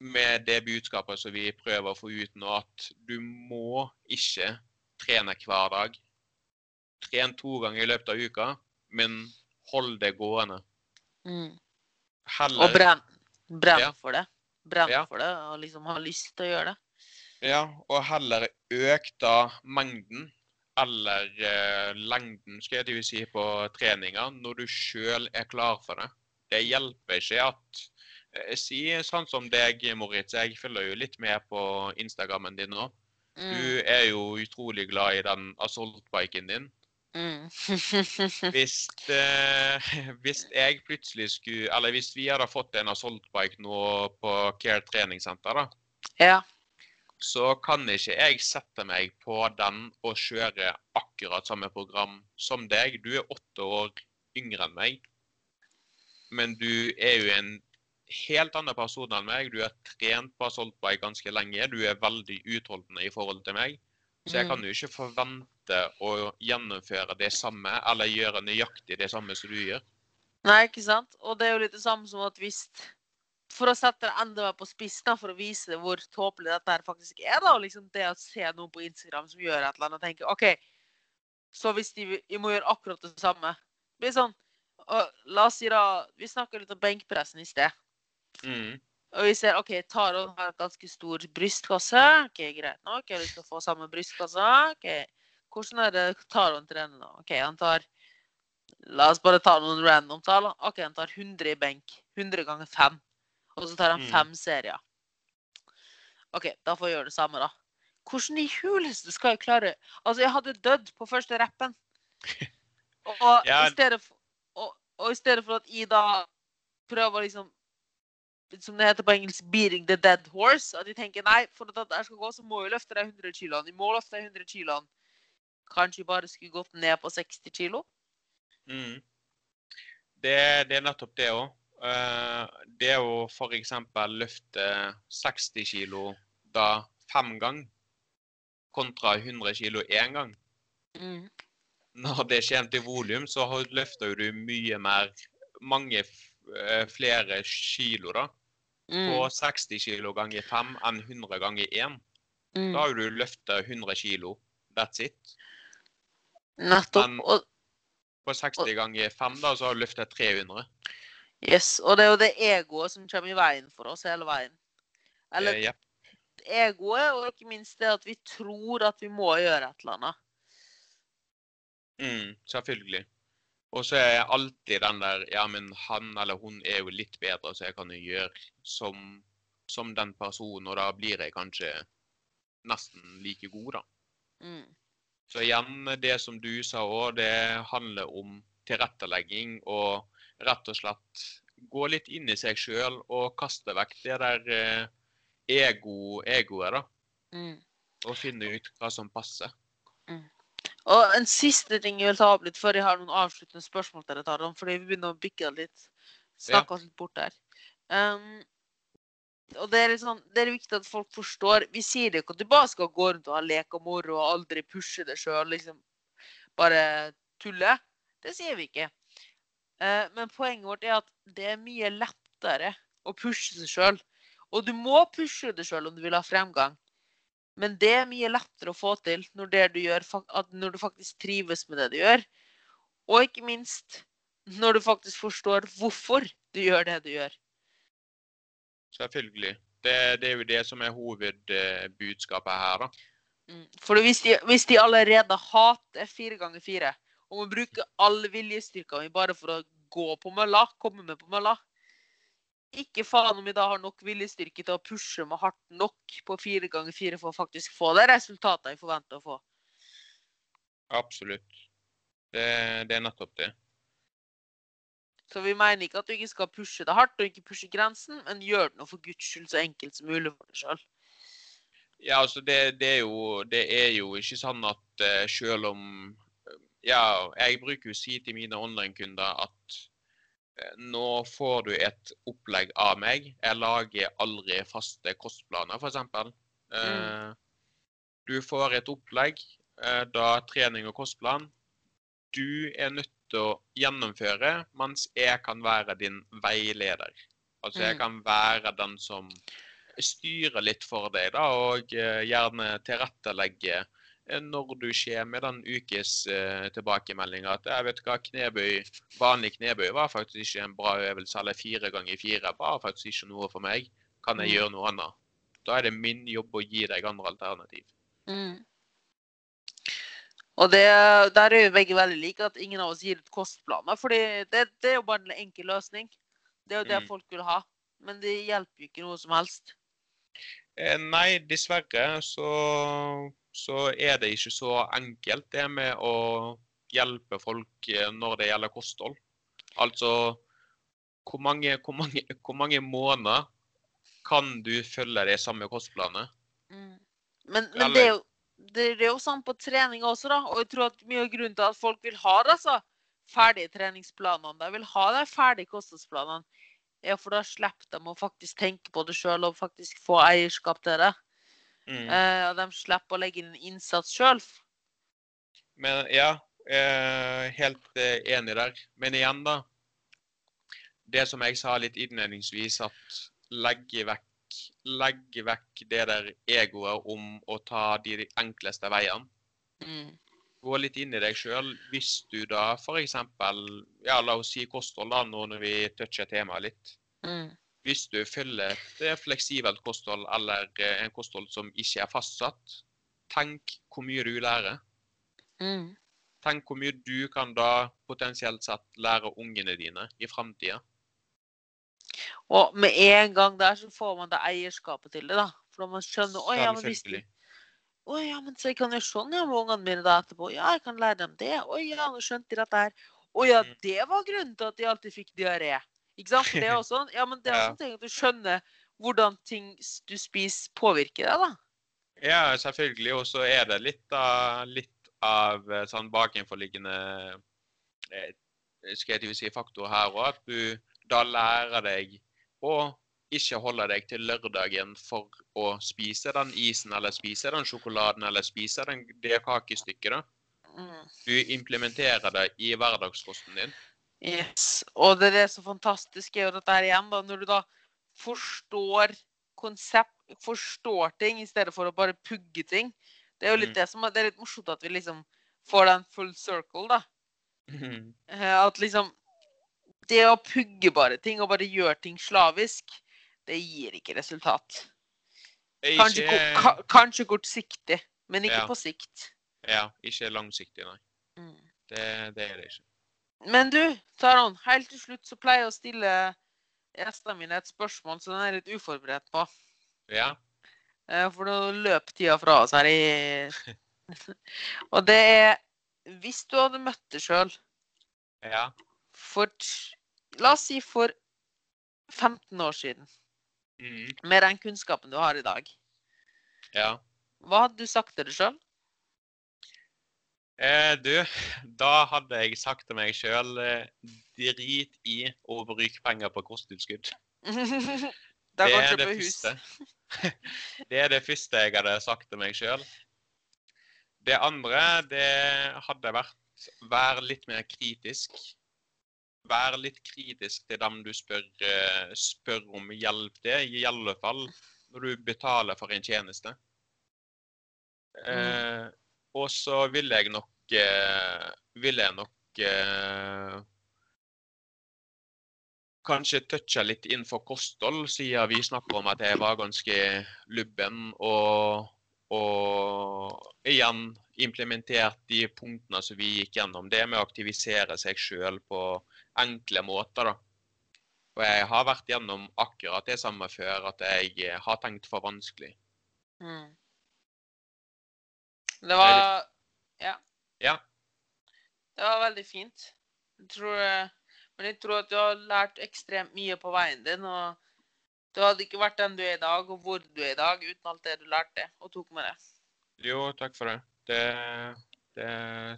[0.00, 4.54] med det budskapet som vi prøver å få ut nå, at du må ikke
[5.02, 5.98] trene hver dag.
[7.04, 8.46] Tren to ganger i løpet av uka,
[8.96, 9.18] men
[9.72, 10.60] hold det gående.
[11.28, 11.52] Mm.
[12.38, 13.00] Heller, Og brenn,
[13.60, 13.92] brenn Ja.
[13.92, 14.24] for det.
[14.64, 15.04] Brenn Ja.
[15.06, 16.76] for det, og liksom ha lyst til å gjøre det.
[17.50, 20.28] ja, og heller øk da mengden
[20.80, 23.44] eller eh, lengden skal jeg si, på
[23.76, 26.08] treninga når du sjøl er klar for det.
[26.50, 27.84] Det hjelper ikke at
[28.34, 30.34] jeg Si sånn som deg, Moritz.
[30.34, 31.60] Jeg følger jo litt med på
[32.02, 32.88] Instagrammen din nå.
[33.38, 33.52] Mm.
[33.54, 36.66] Du er jo utrolig glad i den assault-biken din.
[37.14, 37.46] Mm.
[38.56, 39.90] Hvis, eh,
[40.24, 43.82] hvis jeg plutselig skulle Eller hvis vi hadde fått en assault-bike nå
[44.18, 45.68] på Care treningssenter, da,
[46.18, 46.40] ja.
[47.22, 53.00] Så kan ikke jeg sette meg på den og kjøre akkurat samme program som deg.
[53.04, 53.92] Du er åtte år
[54.36, 55.00] yngre enn meg,
[56.34, 57.50] men du er jo en
[58.26, 59.50] helt annen person enn meg.
[59.54, 61.68] Du har trent på assaultbike ganske lenge.
[61.72, 63.78] Du er veldig utholdende i forhold til meg.
[64.26, 64.50] Så jeg Mm.
[64.50, 69.56] kan jo ikke forvente å gjennomføre det samme, eller gjøre nøyaktig det samme som du
[69.56, 69.82] gjør.
[70.44, 71.16] Nei, ikke sant?
[71.20, 72.68] Og det er jo litt det samme som at hvis
[73.54, 76.82] For å sette det enda mer på spissen, for å vise hvor tåpelig dette her
[76.86, 79.86] faktisk er, da, og liksom det å se noen på Instagram som gjør et eller
[79.86, 80.46] annet, og tenke OK,
[81.54, 84.32] så hvis de, vi må gjøre akkurat det samme Det blir sånn
[85.36, 87.70] La oss si da Vi snakka litt om benkpressen i sted.
[88.42, 88.74] Mm.
[89.14, 92.02] Og vi ser OK, Taron har et ganske stor brystkasse.
[92.26, 93.06] OK, greit nok.
[93.06, 94.48] Jeg har lyst til å få samme brystkasse.
[94.74, 94.88] OK,
[95.54, 97.12] hvordan er det Taron trener nå?
[97.22, 97.86] OK, han tar
[98.98, 100.50] La oss bare ta noen random tall.
[100.58, 101.94] OK, han tar 100 i benk.
[102.18, 102.98] 100 ganger 5.
[103.56, 104.10] Og så tar han Mm.
[104.10, 104.78] fem serier.
[106.32, 107.48] OK, da får jeg gjøre det samme, da.
[108.10, 109.74] Hvordan i huleste skal jeg klare
[110.04, 111.74] Altså, jeg hadde dødd på første rappen.
[113.06, 113.66] Og, Ja.
[113.66, 114.16] i for,
[114.56, 116.24] og, og i stedet for at jeg da
[116.88, 117.52] prøver å liksom
[118.60, 120.78] som det heter på engelsk 'beating the dead horse'.
[120.78, 123.32] At de tenker nei, for at dette skal gå, så må jeg løfte de 100
[123.32, 123.66] kiloene.
[123.66, 124.86] Jeg må løfte de 100 kiloene.
[125.70, 127.84] Kanskje jeg bare skulle gått ned på 60 kilo?
[128.68, 129.02] Mm.
[130.22, 131.50] Det, det er nettopp det òg.
[131.84, 133.72] Det å f.eks.
[134.08, 134.66] løfte
[135.12, 136.14] 60 kilo
[136.54, 137.66] da fem ganger,
[138.74, 140.32] kontra 100 kilo én gang.
[140.98, 141.28] Mm.
[141.94, 145.12] Når det kommer til volum, så løfter du mye mer
[145.64, 148.26] Mange eh, flere kilo da,
[148.90, 149.30] på Mm.
[149.32, 151.94] 60 kilo ganger 5 enn 100 ganger 1.
[152.54, 152.74] Da Mm.
[152.74, 154.38] har du løfta 100 kilo.
[154.76, 155.16] That's it.
[156.58, 157.08] Nettopp.
[157.08, 157.40] Men-
[158.26, 160.66] På 60 ganger 5 da, så har du løfta 300.
[161.48, 164.52] yes, og det er jo det egoet som kommer i veien for oss hele veien.
[165.34, 165.80] Eller Eh, jepp.
[166.44, 170.20] egoet, og ikke minst det at vi tror at vi må gjøre et eller annet.
[172.00, 173.04] Mm, selvfølgelig.
[173.74, 177.18] Og så er jeg alltid den der Ja, men han eller hun er jo litt
[177.20, 178.30] bedre, så jeg kan jo gjøre
[178.62, 179.22] som,
[179.66, 181.72] som den personen, og da blir jeg kanskje
[182.64, 183.82] nesten like god, da.
[184.40, 184.74] Mm.
[185.28, 190.06] Så igjen, det som du sa òg, det handler om tilrettelegging og
[190.42, 191.24] rett og slett
[191.70, 194.86] gå litt inn i seg sjøl og kaste vekk det der eh,
[195.48, 196.82] ego, egoet, da.
[197.34, 197.56] Mm.
[198.04, 199.52] Og finne ut hva som passer.
[200.84, 204.04] Og en siste ting jeg vil ta opp litt før jeg har noen avsluttende spørsmål
[204.04, 205.88] til deg, Taran, fordi vi begynner å bikke litt
[206.40, 207.34] Snakke oss litt bort der.
[207.88, 208.42] Um,
[209.60, 211.68] og det er, sånn, det er viktig at folk forstår.
[211.72, 214.18] Vi sier det ikke at du bare skal gå rundt og ha lek og moro
[214.18, 215.78] og aldri pushe det sjøl, liksom
[216.58, 217.12] bare
[217.42, 217.76] tulle.
[218.24, 218.88] Det sier vi ikke.
[219.84, 222.72] Eh, men poenget vårt er at det er mye lettere
[223.04, 224.00] å pushe seg sjøl.
[224.54, 226.76] Og du må pushe deg sjøl om du vil ha fremgang.
[227.60, 230.06] Men det er mye lettere å få til når, det du, gjør,
[230.54, 232.24] når du faktisk trives med det du gjør.
[233.10, 234.02] Og ikke minst
[234.58, 237.34] når du faktisk forstår hvorfor du gjør det du gjør.
[238.94, 239.54] Selvfølgelig.
[239.84, 242.88] Det, det er jo det som er hovedbudskapet her, da.
[243.52, 243.64] Mm.
[243.84, 246.94] For hvis de, hvis de allerede hater fire ganger fire,
[247.30, 249.62] og må bruke all viljestyrka mi bare for å
[249.94, 251.54] gå på mølla, komme med på mølla
[252.74, 256.36] Ikke faen om vi da har nok viljestyrke til å pushe meg hardt nok på
[256.42, 259.36] fire ganger fire for å faktisk få det resultatet jeg forventer å få.
[260.98, 261.60] Absolutt.
[262.34, 262.42] Det,
[262.90, 263.52] det er nettopp det.
[265.32, 268.20] Så vi mener ikke at du ikke skal pushe det hardt og ikke pushe grensen,
[268.26, 270.82] men gjør det nå for guds skyld så enkelt som mulig for deg sjøl.
[272.04, 275.86] Ja, altså det, det, er jo, det er jo ikke sånn at uh, selv om
[276.84, 279.76] Ja, jeg bruker jo å si til mine online-kunder at
[280.60, 283.30] eh, nå får du et opplegg av meg.
[283.42, 286.32] Jeg lager aldri faste kostplaner, f.eks.
[286.74, 287.34] Mm.
[288.26, 289.38] du får et opplegg,
[289.82, 291.46] eh, da trening og kostplan.
[292.34, 297.12] Du er nødt til å gjennomføre, mens jeg kan være din veileder.
[297.64, 298.00] Altså jeg Mm.
[298.00, 299.30] kan være den som
[300.00, 303.93] styrer litt for deg, da, og eh, gjerne tilrettelegge eh,
[304.26, 308.84] når du ser med den ukes eh, at jeg vet hva, knebøy,
[309.20, 313.28] vanlig knebøy var faktisk ikke en bra øvelse, eller fire ganger fire var faktisk ikke
[313.28, 313.90] noe for meg.
[314.24, 314.54] Kan jeg Mm.
[314.54, 315.12] gjøre noe annet?
[315.66, 317.84] Da er det min jobb å gi deg andre alternativ.
[318.26, 318.64] Mm.
[320.56, 320.84] Og det,
[321.34, 323.96] der er jo begge veldig like, at ingen av oss gir ut kostplaner.
[323.96, 326.08] fordi det, det er jo bare en enkel løsning.
[326.64, 327.08] Det er jo det Mm.
[327.08, 327.60] folk vil ha.
[328.00, 329.74] Men det hjelper jo ikke noe som helst.
[330.74, 332.48] Eh, nei, dessverre så,
[333.54, 336.14] så er det ikke så enkelt det med å
[336.94, 339.18] hjelpe folk eh, når det gjelder kosthold.
[339.82, 340.10] Altså,
[341.24, 343.46] hvor mange, hvor mange, hvor mange måneder
[344.26, 346.30] kan du følge det samme kostplanet?
[346.70, 346.98] Mm.
[347.44, 348.20] Men, men det, er jo,
[348.56, 350.40] det, det er jo sånn på trening også, da.
[350.50, 352.78] Og jeg tror at mye av grunnen til at folk vil ha altså,
[353.30, 356.44] ferdige treningsplanene, de vil ha de ferdige kostholdsplanene,
[357.04, 360.80] er for da slipper de å faktisk tenke på det sjøl og faktisk få eierskap
[360.84, 361.12] til det.
[361.88, 362.08] Mm.
[362.08, 364.40] Eh, og de slipper å legge inn en innsats sjøl.
[365.80, 366.30] Men ja,
[366.70, 368.84] eh, helt eh, enig der.
[369.00, 369.60] Men igjen, da.
[371.04, 373.20] Det som jeg sa litt innledningsvis, at
[373.52, 379.28] legge vekk, legge vekk det der egoet om å ta de enkleste veiene.
[379.84, 380.14] Mm.
[380.64, 381.74] Gå litt inn i deg sjøl.
[381.92, 383.16] Hvis du da f.eks.
[384.06, 386.94] Ja, la oss si kosthold, da, nå når vi toucher temaet litt.
[387.26, 387.50] Mm.
[387.84, 392.78] Hvis du følger et eh, fleksibelt kosthold eller eh, en kosthold som ikke er fastsatt,
[393.32, 394.80] tenk hvor mye du lærer.
[395.60, 395.92] Mm.
[396.44, 400.80] Tenk hvor mye du kan da potensielt sett lære ungene dine i framtida.
[402.48, 405.48] Og med en gang der så får man det eierskapet til det, da.
[405.74, 407.02] For man skjønner Å ja, men hvis.
[408.04, 410.50] Å ja, men så jeg kan gjøre sånn ja, med ungene mine da etterpå.
[410.52, 411.56] Ja, jeg kan lære dem det.
[411.64, 412.92] Å ja, nå skjønte de dette her.
[413.34, 413.74] Å ja, Mm.
[413.82, 415.78] det var grunnen til at de alltid fikk diaré.
[416.20, 416.52] Ikke sant?
[416.52, 418.60] Det er også, ja, men det er også en ting at du skjønner
[419.02, 419.72] hvordan ting
[420.06, 421.50] du spiser, påvirker deg, da.
[422.22, 423.14] Ja, selvfølgelig.
[423.16, 426.94] Og så er det litt av, litt av eh, sånn bakenforliggende
[428.12, 428.30] eh,
[428.94, 430.28] skal jeg si, faktor her òg.
[430.28, 430.76] At du
[431.10, 432.18] da lærer deg
[432.64, 432.92] å
[433.38, 435.28] ikke holde deg til lørdagen for
[435.58, 440.16] å spise den isen eller spise den sjokoladen eller spise den, det kakestykket.
[440.16, 440.22] da.
[440.74, 441.04] Mm.
[441.26, 443.74] Du implementerer det i hverdagskosten din.
[444.24, 444.84] Yes.
[444.96, 447.20] Og det er det så fantastiske er jo dette her igjen, da.
[447.22, 447.60] Når du da
[448.18, 449.14] forstår
[449.58, 452.92] konsept, forstår ting i stedet for å bare pugge ting.
[453.38, 453.80] Det er jo litt Mm.
[453.80, 455.24] det som er, det er litt morsomt at vi liksom
[455.68, 457.02] får den full circle, da.
[457.70, 458.14] Mm.
[458.68, 459.12] At liksom
[460.08, 462.84] Det å pugge bare ting og bare gjøre ting slavisk,
[463.46, 464.82] det gir ikke resultat.
[465.84, 467.98] Kanskje, ko- ka, kanskje kortsiktig,
[468.32, 468.66] men ikke Ja.
[468.66, 469.30] på sikt.
[469.68, 470.98] Ja, ikke langsiktig, nei.
[471.36, 471.58] Mm.
[471.88, 472.84] Det, det er det ikke.
[473.52, 473.82] Men du,
[474.18, 476.12] Taron, helt til slutt så pleier jeg å stille
[476.96, 479.44] gjestene mine et spørsmål som de er litt uforberedt på.
[480.08, 480.30] Ja.
[481.08, 483.50] Eh, For nå løp tida fra oss her i
[484.92, 485.58] Og det er
[486.20, 487.52] Hvis du hadde møtt deg sjøl
[488.44, 488.70] Ja.
[489.16, 489.48] for
[490.40, 491.12] La oss si for
[492.10, 493.06] 15 år siden,
[493.82, 494.12] Mm.
[494.22, 495.66] med den kunnskapen du har i dag,
[496.76, 496.92] ja.
[497.42, 498.58] hva hadde du sagt til deg sjøl?
[500.62, 501.10] Eh, du,
[501.80, 503.88] da hadde jeg sagt til meg sjøl eh,
[504.38, 507.10] drit i å bruke penger på kosttilskudd.
[508.54, 509.50] Det er det første.
[510.90, 512.82] Det er det første jeg hadde sagt til meg sjøl.
[514.24, 515.26] Det andre, det
[515.88, 518.36] hadde vært vær litt mer kritisk.
[519.50, 524.46] Vær litt kritisk til dem du spør, eh, spør om hjelp til, i alle fall
[524.94, 526.54] når du betaler for en tjeneste.
[528.24, 528.86] Eh,
[529.34, 531.48] og så ville jeg nok eh,
[531.82, 533.56] Ville jeg nok eh,
[536.06, 539.96] kanskje toucha litt inn for kosthold, siden vi snakker om at jeg var ganske
[540.54, 541.08] lubben.
[541.18, 541.88] Og,
[542.36, 544.12] og igjen
[544.44, 546.90] implementert de punktene som vi gikk gjennom.
[546.92, 548.84] Det med å aktivisere seg sjøl på
[549.40, 550.34] enkle måter, da.
[551.34, 555.72] Og jeg har vært gjennom akkurat det samme før, at jeg har tenkt for vanskelig.
[556.42, 556.68] Mm.
[558.84, 559.42] Det var
[560.00, 560.14] Ja.
[560.60, 560.76] Ja.
[561.96, 562.94] Det var veldig fint.
[563.38, 564.08] Jeg tror, eh,
[564.56, 567.24] men jeg tror at du har lært ekstremt mye på veien din.
[567.24, 567.56] Og
[568.34, 570.58] du hadde ikke vært den du er i dag, og hvor du er i dag,
[570.62, 572.36] uten alt det du lærte og tok med deg.
[573.10, 573.80] Jo, takk for det.
[574.06, 574.20] Det,
[575.16, 575.30] det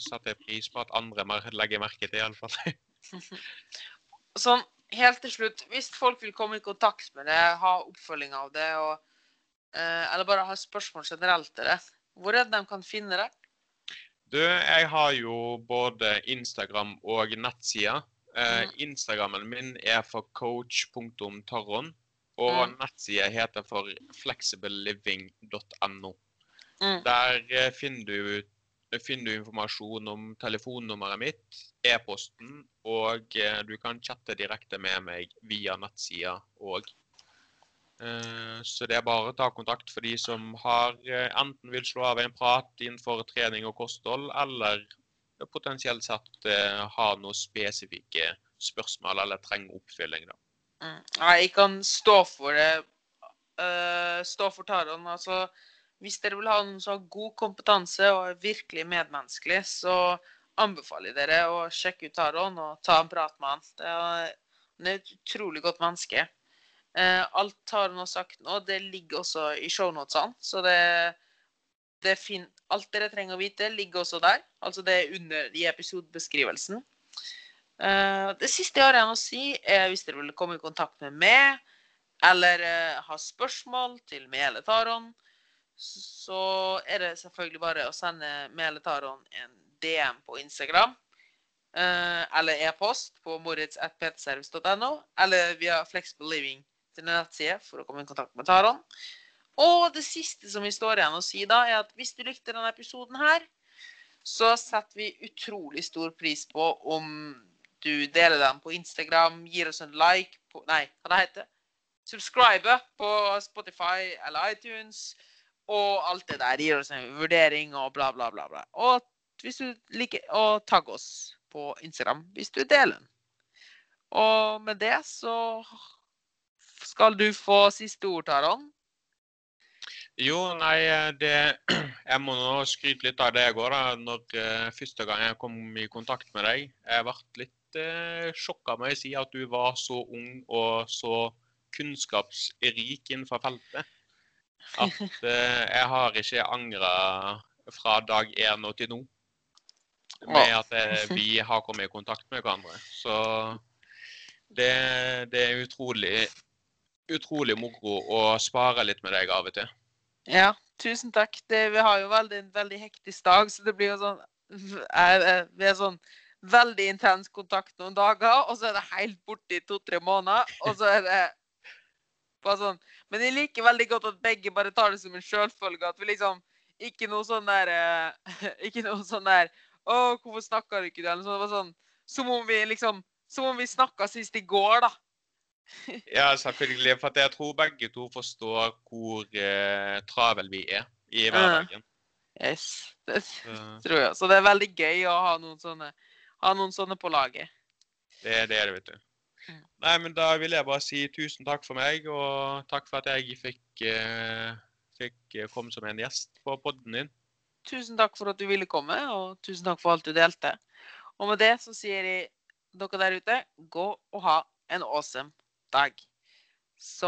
[0.03, 2.53] satte jeg pris på at andre mer- legger merke til, iallfall.
[4.37, 4.61] Sånn,
[4.93, 8.69] helt til slutt, hvis folk vil komme i kontakt med deg, ha oppfølging av det,
[8.77, 8.99] og,
[9.75, 11.79] eh, eller bare ha spørsmål generelt til det,
[12.17, 13.31] hvor er det de kan finne deg?
[14.33, 18.03] Du, jeg har jo både Instagram og nettsida.
[18.37, 18.73] Eh, Mm.
[18.91, 21.95] Instagrammen min er for coach.taron,
[22.37, 22.77] og Mm.
[22.81, 26.13] nettsida heter for flexibleliving.no.
[26.83, 27.05] Mm.
[27.05, 28.43] Der eh, finner du,
[29.03, 35.35] finner du informasjon om telefonnummeret mitt, e-posten, og eh, du kan chatte direkte med meg
[35.51, 36.87] via nettsida òg.
[38.01, 41.85] Eh, Så det er bare å ta kontakt for de som har eh, enten vil
[41.87, 44.87] slå av en prat innenfor trening og kosthold, eller
[45.53, 46.47] potensielt sett
[46.97, 50.25] har noen spesifikke spørsmål eller trenger oppfylling.
[50.31, 50.37] da.
[50.81, 51.01] Mm.
[51.21, 52.87] Nei, jeg kan stå for det.
[54.25, 55.05] stå for Taron.
[55.07, 55.43] Altså,
[56.05, 60.17] hvis dere vil ha noen som har god kompetanse og er virkelig medmenneskelig, så
[60.61, 63.63] anbefaler jeg dere å sjekke ut Taron og ta en prat med han.
[63.81, 64.35] Er,
[64.79, 66.27] han er et utrolig godt menneske.
[66.97, 70.37] Eh, alt Taron har sagt nå, det ligger også i shownotene.
[70.41, 70.77] Så det,
[72.05, 72.17] det
[72.73, 74.45] alt dere trenger å vite, ligger også der.
[74.65, 76.81] Altså det er under i episodebeskrivelsen.
[77.77, 81.01] Eh, det siste jeg har igjen å si, er hvis dere vil komme i kontakt
[81.05, 81.61] med meg,
[82.25, 85.11] eller eh, ha spørsmål til meg eller Taron,
[85.77, 89.53] så er det selvfølgelig bare å sende meg eller Taron en
[89.85, 90.97] DM på Instagram.
[91.77, 96.63] eh, eller e-post på moritz.ptservice.no, eller via Flexible Living
[96.97, 98.81] til nettside for å komme i kontakt med Taron.
[99.61, 102.55] Og det siste som vi står igjen å si da, er at hvis du likte
[102.55, 103.45] denne episoden her,
[104.27, 107.37] så setter vi utrolig stor pris på om
[107.85, 111.47] du deler den på Instagram, gir oss en like på Nei, hva det heter
[112.07, 113.11] Subscribe på
[113.43, 115.17] Spotify eller iTunes,
[115.69, 116.63] og alt det der.
[116.63, 118.47] Gir oss en vurdering og bla, bla, bla.
[118.51, 118.65] bla.
[118.73, 119.03] Og
[119.43, 121.09] hvis du liker å tagge oss
[121.53, 123.09] på Instagram hvis du deler den.
[124.17, 125.37] Og med det så
[126.87, 128.69] skal du få siste ord, Taron.
[130.17, 130.79] Jo, nei,
[131.21, 131.35] det
[132.07, 133.97] Jeg må nå skryte litt av det jeg går, da.
[133.99, 136.71] Når eh, første gang jeg kom i kontakt med deg.
[136.87, 141.27] Jeg ble litt eh, sjokka, må jeg si, at du var så ung og så
[141.77, 143.96] kunnskapsrik innenfor feltet.
[144.83, 144.97] At
[145.77, 146.95] jeg har ikke angra
[147.75, 149.03] fra dag én og til nå.
[150.27, 152.73] Med at vi har kommet i kontakt med hverandre.
[152.89, 153.15] Så
[154.49, 154.71] det,
[155.33, 156.27] det er utrolig
[157.13, 159.69] utrolig moro å spare litt med deg av og til.
[160.31, 160.53] Ja,
[160.83, 161.39] tusen takk.
[161.51, 165.67] Det, vi har jo veldig, en veldig hektisk dag, så det blir jo sånn Vi
[165.67, 165.97] er sånn
[166.47, 170.77] veldig intens kontakt noen dager, og så er det helt borte i to-tre måneder, og
[170.79, 171.23] så er det
[172.47, 172.79] bare sånn
[173.13, 175.89] Men jeg liker veldig godt at begge bare tar det som en sjølfølge.
[175.89, 176.43] At vi liksom
[176.89, 178.37] Ikke noe sånn der eh,
[178.69, 179.51] Ikke noe sånn der
[179.87, 181.13] Å, hvorfor snakker du ikke det?
[181.13, 181.75] Eller sånn, det var sånn
[182.17, 184.91] Som om vi liksom Som om vi snakka sist i går, da.
[186.19, 186.99] Ja, selvfølgelig.
[187.03, 191.83] For jeg tror begge to forstår hvor eh, travel vi er i hverdagen.
[192.39, 192.69] Yes.
[193.07, 193.23] Det
[193.85, 194.13] tror jeg.
[194.15, 195.91] Så det er veldig gøy å ha noen sånne,
[196.45, 197.51] ha noen sånne på laget.
[198.23, 198.97] det er det, vet du.
[199.47, 199.63] Mm.
[199.85, 203.11] Nei, men da vil jeg bare si tusen takk for meg, og takk for at
[203.13, 204.57] jeg fikk, eh,
[204.99, 207.13] fikk eh, komme som en gjest på podden din.
[207.67, 210.55] Tusen takk for at du ville komme, og tusen takk for alt du delte.
[211.19, 212.29] Og med det så sier jeg
[212.77, 213.39] dere der ute,
[213.73, 214.41] gå og ha
[214.73, 215.33] en awesome
[215.73, 215.93] dag.
[216.77, 217.05] Så